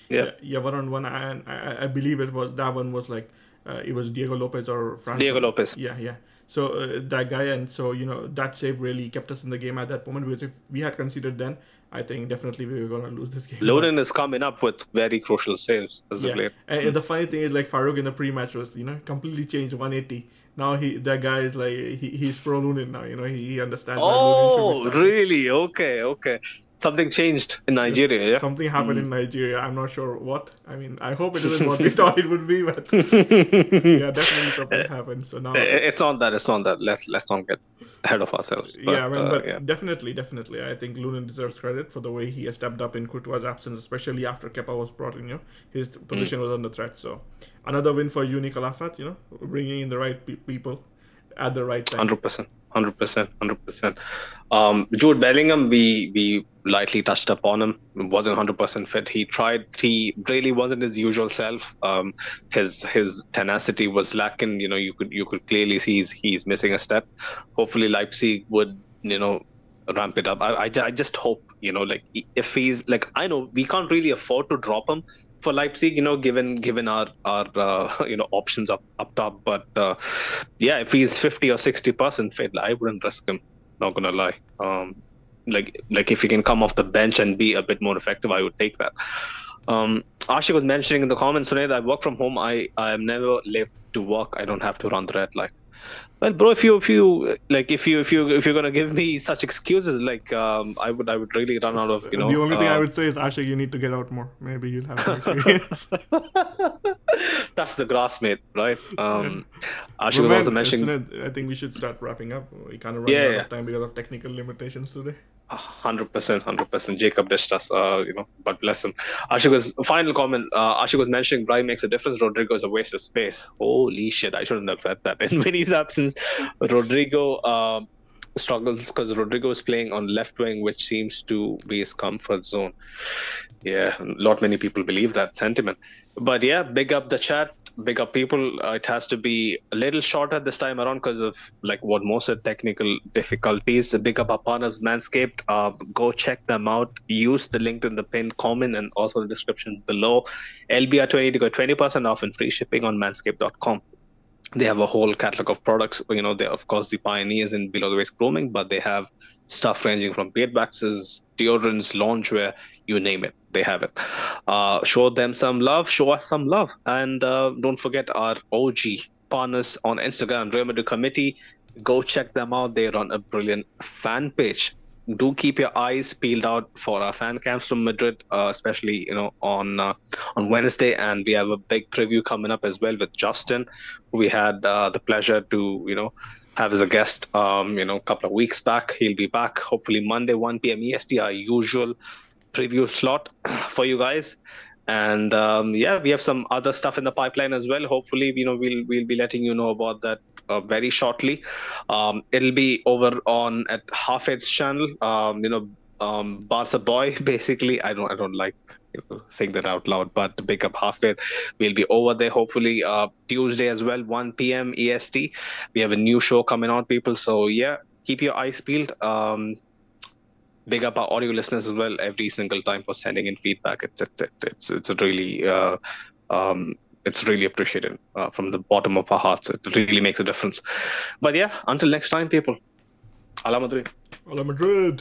Yeah. 0.09 0.31
yeah, 0.41 0.59
one 0.59 0.75
on 0.75 0.91
one, 0.91 1.05
and 1.05 1.43
I, 1.47 1.83
I- 1.83 1.87
believe 1.87 2.19
it 2.19 2.31
was 2.33 2.53
that 2.55 2.73
one 2.75 2.91
was 2.91 3.09
like 3.09 3.29
uh, 3.65 3.81
it 3.83 3.93
was 3.93 4.09
Diego 4.11 4.35
Lopez 4.35 4.69
or 4.69 4.97
Franco. 4.97 5.19
Diego 5.19 5.39
Lopez. 5.39 5.75
Yeah, 5.77 5.97
yeah. 5.97 6.15
So 6.47 6.67
uh, 6.73 6.99
that 7.03 7.29
guy, 7.29 7.43
and 7.45 7.69
so 7.69 7.91
you 7.91 8.05
know 8.05 8.27
that 8.27 8.55
save 8.55 8.79
really 8.79 9.09
kept 9.09 9.31
us 9.31 9.43
in 9.43 9.49
the 9.49 9.57
game 9.57 9.77
at 9.79 9.87
that 9.87 10.05
moment. 10.05 10.27
Because 10.27 10.43
if 10.43 10.51
we 10.69 10.81
had 10.81 10.95
considered 10.95 11.39
then, 11.39 11.57
I 11.91 12.03
think 12.03 12.29
definitely 12.29 12.67
we 12.67 12.83
were 12.85 12.99
gonna 12.99 13.11
lose 13.15 13.29
this 13.31 13.47
game. 13.47 13.59
Lunin 13.61 13.97
is 13.97 14.11
coming 14.11 14.43
up 14.43 14.61
with 14.61 14.85
very 14.93 15.19
crucial 15.19 15.57
saves 15.57 16.03
as 16.11 16.23
a 16.23 16.27
Yeah. 16.27 16.33
player. 16.35 16.51
And 16.67 16.93
the 16.95 17.01
funny 17.01 17.25
thing 17.25 17.41
is, 17.41 17.51
like 17.51 17.67
Farouk 17.67 17.97
in 17.97 18.05
the 18.05 18.11
pre-match 18.11 18.53
was, 18.53 18.75
you 18.75 18.83
know, 18.83 18.99
completely 19.05 19.45
changed 19.45 19.73
180. 19.73 20.27
Now 20.57 20.75
he, 20.75 20.97
that 20.97 21.21
guy 21.21 21.39
is 21.39 21.55
like, 21.55 21.71
he, 21.73 22.09
he's 22.21 22.37
pro 22.39 22.61
Lunin 22.61 22.89
now. 22.91 23.03
You 23.05 23.15
know, 23.15 23.23
he, 23.23 23.37
he 23.37 23.59
understands. 23.61 24.01
Oh, 24.03 24.87
really? 24.91 25.49
Okay, 25.49 26.03
okay. 26.03 26.39
Something 26.88 27.09
changed 27.19 27.51
in 27.67 27.73
Nigeria, 27.83 28.21
yeah. 28.31 28.39
Something 28.47 28.69
happened 28.77 28.97
Mm. 28.99 29.03
in 29.05 29.09
Nigeria. 29.19 29.57
I'm 29.65 29.75
not 29.81 29.89
sure 29.97 30.11
what. 30.29 30.43
I 30.73 30.75
mean, 30.81 30.93
I 31.09 31.13
hope 31.21 31.31
it 31.39 31.43
isn't 31.49 31.67
what 31.69 31.79
we 31.86 31.89
thought 31.99 32.17
it 32.23 32.27
would 32.31 32.45
be, 32.53 32.59
but 32.69 32.83
yeah, 32.93 34.11
definitely 34.19 34.51
something 34.59 34.88
happened. 34.97 35.23
So 35.31 35.36
now, 35.45 35.53
It's 35.89 35.99
not 36.05 36.15
that. 36.21 36.31
It's 36.38 36.47
not 36.53 36.61
that. 36.67 36.77
Let's 36.89 37.03
let's 37.15 37.27
not 37.31 37.41
get 37.49 37.59
ahead 38.05 38.21
of 38.25 38.31
ourselves. 38.38 38.71
But, 38.86 38.91
yeah, 38.93 39.05
I 39.05 39.09
mean, 39.13 39.25
uh, 39.25 39.29
but 39.36 39.41
yeah. 39.51 39.59
definitely, 39.73 40.11
definitely, 40.21 40.59
I 40.71 40.75
think 40.81 40.91
Lunin 41.03 41.25
deserves 41.31 41.55
credit 41.63 41.86
for 41.93 42.01
the 42.05 42.11
way 42.17 42.25
he 42.38 42.41
has 42.47 42.55
stepped 42.61 42.81
up 42.86 42.93
in 42.95 43.03
Courtois' 43.07 43.45
absence, 43.53 43.77
especially 43.86 44.23
after 44.33 44.47
Kepa 44.55 44.73
was 44.83 44.91
brought 44.99 45.15
in. 45.19 45.23
You 45.29 45.36
know, 45.36 45.43
his 45.77 45.88
Mm. 45.89 46.07
position 46.11 46.38
was 46.45 46.51
under 46.57 46.69
threat. 46.77 46.93
So 47.05 47.09
another 47.71 47.91
win 47.97 48.09
for 48.15 48.23
Juni 48.31 48.51
Calafat. 48.55 48.99
You 48.99 49.05
know, 49.09 49.17
bringing 49.53 49.79
in 49.86 49.89
the 49.93 49.97
right 50.05 50.19
pe- 50.27 50.41
people 50.53 50.75
at 51.38 51.53
the 51.53 51.63
right 51.65 51.86
time. 51.86 51.99
Hundred 51.99 52.21
percent, 52.21 52.47
hundred 52.69 52.97
percent, 52.97 53.29
hundred 53.39 53.65
percent. 53.65 53.97
Um, 54.51 54.88
Jude 54.93 55.19
Bellingham, 55.19 55.69
we 55.69 56.11
we 56.13 56.45
lightly 56.65 57.03
touched 57.03 57.29
upon 57.29 57.61
him. 57.61 57.79
wasn't 57.95 58.36
hundred 58.36 58.57
percent 58.57 58.88
fit. 58.88 59.09
He 59.09 59.25
tried. 59.25 59.65
He 59.79 60.15
really 60.29 60.51
wasn't 60.51 60.81
his 60.81 60.97
usual 60.97 61.29
self. 61.29 61.75
Um, 61.83 62.13
his 62.51 62.83
his 62.83 63.23
tenacity 63.31 63.88
was 63.88 64.13
lacking. 64.15 64.59
You 64.59 64.69
know, 64.69 64.75
you 64.75 64.93
could 64.93 65.11
you 65.11 65.25
could 65.25 65.45
clearly 65.47 65.79
see 65.79 65.95
he's 65.95 66.11
he's 66.11 66.45
missing 66.45 66.73
a 66.73 66.79
step. 66.79 67.07
Hopefully, 67.53 67.89
Leipzig 67.89 68.45
would 68.49 68.79
you 69.01 69.19
know 69.19 69.41
ramp 69.95 70.17
it 70.17 70.27
up. 70.27 70.41
I, 70.41 70.53
I, 70.53 70.71
I 70.83 70.91
just 70.91 71.15
hope 71.15 71.43
you 71.61 71.71
know 71.71 71.83
like 71.83 72.03
if 72.36 72.53
he's 72.53 72.88
like 72.88 73.09
I 73.15 73.27
know 73.27 73.49
we 73.53 73.63
can't 73.65 73.89
really 73.89 74.11
afford 74.11 74.49
to 74.49 74.57
drop 74.57 74.89
him 74.89 75.03
for 75.45 75.53
Leipzig, 75.53 75.95
you 75.95 76.01
know, 76.01 76.17
given 76.17 76.55
given 76.67 76.87
our 76.87 77.07
our 77.23 77.47
uh, 77.55 78.05
you 78.11 78.17
know 78.17 78.27
options 78.31 78.69
up 78.75 78.83
up 78.99 79.15
top. 79.15 79.41
But 79.43 79.67
uh, 79.85 79.95
yeah, 80.59 80.79
if 80.79 80.91
he's 80.91 81.17
fifty 81.17 81.51
or 81.55 81.57
sixty 81.57 81.91
percent 81.91 82.33
fit, 82.33 82.51
I 82.69 82.73
wouldn't 82.73 83.03
risk 83.03 83.29
him. 83.29 83.39
Not 83.79 83.93
gonna 83.95 84.11
lie. 84.11 84.35
Um, 84.59 84.95
like 85.47 85.79
like 85.89 86.11
if 86.11 86.21
he 86.21 86.27
can 86.27 86.43
come 86.43 86.63
off 86.63 86.75
the 86.75 86.83
bench 86.83 87.19
and 87.19 87.37
be 87.37 87.53
a 87.53 87.63
bit 87.63 87.81
more 87.81 87.97
effective, 87.97 88.31
I 88.31 88.41
would 88.41 88.57
take 88.57 88.77
that. 88.77 88.93
Um, 89.67 90.03
Ashik 90.35 90.53
was 90.53 90.63
mentioning 90.63 91.03
in 91.03 91.09
the 91.09 91.15
comments 91.15 91.49
today 91.49 91.67
that 91.67 91.83
I 91.83 91.85
work 91.85 92.03
from 92.03 92.17
home. 92.17 92.37
I 92.37 92.69
I 92.77 92.91
am 92.93 93.05
never 93.05 93.39
late 93.45 93.69
to 93.93 94.01
work. 94.01 94.33
I 94.37 94.45
don't 94.45 94.63
have 94.69 94.77
to 94.79 94.89
run 94.89 95.05
the 95.05 95.13
red 95.19 95.35
light. 95.35 95.51
Well, 96.22 96.34
bro, 96.34 96.49
if 96.51 96.63
you 96.63 96.78
if 96.78 96.89
you 96.89 97.38
like 97.49 97.72
if 97.72 97.86
you 97.86 97.99
if 97.99 98.11
you 98.11 98.30
if 98.30 98.45
you're 98.45 98.53
gonna 98.55 98.72
give 98.72 98.93
me 98.93 99.20
such 99.20 99.43
excuses, 99.43 100.01
like 100.01 100.32
um, 100.34 100.76
I 100.82 100.89
would 100.91 101.09
I 101.09 101.18
would 101.18 101.36
really 101.36 101.59
run 101.59 101.78
out 101.78 101.89
of 101.89 102.07
you 102.11 102.18
know. 102.18 102.30
the 102.30 102.39
only 102.39 102.55
thing 102.55 102.68
I 102.68 102.76
uh, 102.78 102.80
would 102.80 102.95
say 102.95 103.05
is, 103.07 103.16
Ashik, 103.16 103.47
you 103.47 103.55
need 103.55 103.72
to 103.74 103.78
get 103.78 103.93
out 103.93 104.11
more. 104.11 104.30
Maybe 104.39 104.70
you'll 104.70 104.86
have 104.86 105.05
experience. 105.18 105.88
That's 107.55 107.76
the 107.76 107.86
grass, 107.86 108.22
mate, 108.22 108.39
right? 108.55 108.78
Um, 108.97 109.45
Ashik 109.99 110.22
was 110.24 110.32
also 110.32 110.51
mentioning 110.51 110.89
I 111.24 111.30
think 111.30 111.47
we 111.47 111.55
should 111.55 111.76
start 111.76 111.97
wrapping 112.01 112.34
up. 112.34 112.51
We 112.70 112.78
kind 112.78 112.95
of 112.97 113.03
run 113.03 113.11
Yeah, 113.11 113.26
out 113.26 113.32
yeah. 113.32 113.41
of 113.41 113.49
time 113.49 113.66
because 113.66 113.84
of 113.84 113.93
technical 113.95 114.34
limitations 114.34 114.91
today. 114.91 115.16
Hundred 115.47 116.11
percent, 116.11 116.41
hundred 116.41 116.71
percent. 116.71 116.99
Jacob 116.99 117.29
dished 117.29 117.51
us, 117.51 117.71
uh, 117.71 118.03
you 118.05 118.15
know, 118.15 118.27
but 118.43 118.59
bless 118.61 118.83
him. 118.83 118.95
Ashik 119.29 119.51
was 119.51 119.75
final 119.85 120.11
comment. 120.11 120.47
Uh, 120.51 120.83
Ashik 120.83 120.97
was 120.97 121.07
mentioning 121.07 121.45
Brahim 121.45 121.67
makes 121.67 121.83
a 121.83 121.87
difference. 121.87 122.19
Rodrygo 122.19 122.55
is 122.55 122.63
a 122.63 122.69
waste 122.69 122.95
of 122.95 123.01
space. 123.01 123.47
Holy 123.59 124.09
shit! 124.09 124.33
I 124.33 124.43
shouldn't 124.43 124.67
have 124.69 124.83
read 124.83 124.97
that. 125.03 125.21
In 125.31 125.39
Vinny's 125.39 125.71
absence, 125.71 126.15
Rodrygo 126.61 127.45
um, 127.47 127.87
struggles 128.35 128.87
because 128.87 129.13
Rodrygo 129.13 129.51
is 129.51 129.61
playing 129.61 129.91
on 129.93 130.07
left 130.07 130.39
wing, 130.39 130.61
which 130.61 130.83
seems 130.83 131.21
to 131.23 131.59
be 131.67 131.77
his 131.77 131.93
comfort 131.93 132.43
zone. 132.43 132.73
Yeah, 133.61 133.95
not 133.99 134.41
many 134.41 134.57
people 134.57 134.83
believe 134.83 135.13
that 135.13 135.37
sentiment. 135.37 135.77
But 136.15 136.41
yeah, 136.41 136.63
big 136.63 136.91
up 136.91 137.09
the 137.09 137.19
chat. 137.19 137.51
Big 137.84 137.99
up 137.99 138.13
people. 138.13 138.59
Uh, 138.63 138.73
it 138.73 138.86
has 138.86 139.05
to 139.07 139.17
be 139.17 139.59
a 139.71 139.76
little 139.76 139.99
shorter 139.99 140.39
this 140.39 140.57
time 140.57 140.80
around 140.80 140.97
because 140.97 141.19
of 141.19 141.51
like 141.61 141.84
what 141.84 142.03
most 142.03 142.30
of 142.30 142.38
the 142.38 142.43
technical 142.43 142.97
difficulties. 143.11 143.93
Big 143.97 144.19
up 144.19 144.45
partners, 144.45 144.80
Manscaped. 144.80 145.41
Uh, 145.47 145.71
go 145.93 146.11
check 146.11 146.45
them 146.47 146.67
out. 146.67 146.97
Use 147.07 147.47
the 147.47 147.59
link 147.59 147.84
in 147.84 147.95
the 147.95 148.03
pinned 148.03 148.38
comment 148.38 148.76
and 148.76 148.91
also 148.95 149.21
the 149.21 149.28
description 149.28 149.84
below. 149.88 150.23
LBR20 150.69 151.34
to 151.34 151.39
go 151.39 151.49
20% 151.49 152.07
off 152.07 152.23
and 152.23 152.36
free 152.36 152.49
shipping 152.49 152.86
on 152.86 152.97
manscaped.com 152.97 153.82
they 154.53 154.65
have 154.65 154.79
a 154.79 154.85
whole 154.85 155.13
catalog 155.13 155.49
of 155.49 155.63
products. 155.63 156.01
You 156.09 156.21
know, 156.21 156.33
they're 156.33 156.49
of 156.49 156.67
course 156.67 156.89
the 156.89 156.97
pioneers 156.97 157.53
in 157.53 157.69
below 157.69 157.89
the 157.89 157.97
waist 157.97 158.17
grooming, 158.17 158.49
but 158.49 158.69
they 158.69 158.79
have 158.79 159.07
stuff 159.47 159.83
ranging 159.85 160.13
from 160.13 160.29
beard 160.29 160.53
waxes, 160.53 161.23
deodorants, 161.37 161.93
loungewear, 161.93 162.53
you 162.87 162.99
name 162.99 163.23
it. 163.23 163.33
They 163.51 163.63
have 163.63 163.83
it. 163.83 163.97
Uh, 164.47 164.83
show 164.83 165.09
them 165.09 165.33
some 165.33 165.59
love, 165.59 165.89
show 165.89 166.09
us 166.09 166.25
some 166.25 166.47
love, 166.47 166.71
and 166.85 167.23
uh, 167.23 167.53
don't 167.61 167.77
forget 167.77 168.13
our 168.15 168.35
OG 168.51 168.77
partners 169.29 169.77
on 169.83 169.97
Instagram, 169.97 170.51
Madrid 170.65 170.85
Committee. 170.85 171.35
Go 171.83 172.01
check 172.01 172.33
them 172.33 172.53
out. 172.53 172.75
They 172.75 172.89
run 172.89 173.11
a 173.11 173.19
brilliant 173.19 173.65
fan 173.81 174.31
page. 174.31 174.75
Do 175.07 175.33
keep 175.35 175.59
your 175.59 175.77
eyes 175.77 176.13
peeled 176.13 176.45
out 176.45 176.69
for 176.77 177.01
our 177.01 177.13
fan 177.13 177.37
camps 177.39 177.67
from 177.67 177.83
Madrid, 177.83 178.23
uh, 178.31 178.47
especially 178.49 179.07
you 179.07 179.13
know 179.13 179.33
on 179.41 179.79
uh, 179.79 179.93
on 180.35 180.49
Wednesday, 180.49 180.95
and 180.95 181.23
we 181.25 181.33
have 181.33 181.49
a 181.49 181.57
big 181.57 181.89
preview 181.91 182.23
coming 182.23 182.51
up 182.51 182.65
as 182.65 182.81
well 182.81 182.97
with 182.97 183.15
Justin, 183.15 183.65
we 184.11 184.27
had 184.27 184.65
uh, 184.65 184.89
the 184.89 184.99
pleasure 184.99 185.41
to 185.41 185.85
you 185.87 185.95
know 185.95 186.11
have 186.55 186.73
as 186.73 186.81
a 186.81 186.87
guest 186.87 187.33
um, 187.35 187.77
you 187.77 187.85
know 187.85 187.97
a 187.97 188.01
couple 188.01 188.27
of 188.27 188.33
weeks 188.33 188.59
back. 188.59 188.93
He'll 188.93 189.15
be 189.15 189.27
back 189.27 189.59
hopefully 189.59 190.05
Monday 190.05 190.33
1 190.33 190.59
p.m. 190.59 190.81
EST, 190.81 191.19
our 191.19 191.31
usual 191.31 191.93
preview 192.51 192.89
slot 192.89 193.29
for 193.69 193.85
you 193.85 193.97
guys 193.97 194.37
and 194.88 195.33
um, 195.33 195.75
yeah 195.75 195.99
we 195.99 196.09
have 196.09 196.21
some 196.21 196.45
other 196.51 196.73
stuff 196.73 196.97
in 196.97 197.03
the 197.03 197.11
pipeline 197.11 197.53
as 197.53 197.67
well. 197.67 197.86
Hopefully 197.88 198.33
you 198.36 198.45
know 198.45 198.55
we'll 198.55 198.83
we'll 198.88 199.05
be 199.05 199.15
letting 199.15 199.43
you 199.43 199.55
know 199.55 199.69
about 199.69 200.01
that 200.01 200.19
uh, 200.49 200.61
very 200.61 200.89
shortly. 200.89 201.43
Um, 201.89 202.23
it'll 202.31 202.51
be 202.51 202.83
over 202.86 203.19
on 203.25 203.65
at 203.69 203.86
Hafid's 203.88 204.49
channel. 204.49 204.88
Um, 205.01 205.43
you 205.43 205.49
know 205.49 205.67
um, 206.01 206.39
Barca 206.41 206.79
boy 206.79 207.15
basically. 207.23 207.81
I 207.81 207.93
don't 207.93 208.11
I 208.11 208.15
don't 208.15 208.36
like 208.36 208.55
saying 209.27 209.51
that 209.51 209.65
out 209.65 209.89
loud 209.89 210.13
but 210.13 210.38
to 210.38 210.43
pick 210.43 210.63
up 210.63 210.71
Hafid 210.71 211.19
we'll 211.59 211.73
be 211.73 211.86
over 211.89 212.13
there 212.13 212.29
hopefully 212.29 212.81
uh, 212.81 213.09
Tuesday 213.27 213.67
as 213.67 213.83
well 213.83 214.01
1 214.01 214.31
p.m. 214.33 214.73
EST 214.77 215.36
we 215.73 215.81
have 215.81 215.91
a 215.91 215.97
new 215.97 216.21
show 216.21 216.43
coming 216.43 216.69
on 216.69 216.86
people. 216.86 217.13
So 217.13 217.47
yeah 217.47 217.77
keep 218.05 218.21
your 218.21 218.36
eyes 218.36 218.61
peeled. 218.61 218.93
Um, 219.01 219.57
big 220.68 220.84
up 220.84 220.97
our 220.97 221.11
audio 221.11 221.32
listeners 221.32 221.68
as 221.68 221.74
well 221.74 221.95
every 221.99 222.30
single 222.30 222.61
time 222.61 222.84
for 222.84 222.93
sending 222.93 223.28
in 223.28 223.36
feedback. 223.38 223.84
It's 223.84 224.01
it's 224.01 224.22
it's 224.43 224.70
it's, 224.70 224.89
really 225.01 225.47
uh, 225.47 225.78
um, 226.30 226.76
it's 227.05 227.24
really 227.26 227.45
appreciated 227.45 227.97
uh, 228.16 228.30
from 228.30 228.51
the 228.51 228.59
bottom 228.59 228.97
of 228.97 229.11
our 229.11 229.20
hearts. 229.20 229.49
It 229.49 229.76
really 229.76 230.01
makes 230.01 230.20
a 230.20 230.24
difference. 230.24 230.61
But 231.22 231.36
yeah, 231.36 231.51
until 231.68 231.89
next 231.89 232.09
time, 232.09 232.30
people. 232.30 232.57
Hala 233.43 233.59
Madrid. 233.59 233.89
Hala 234.28 234.43
Madrid. 234.43 234.93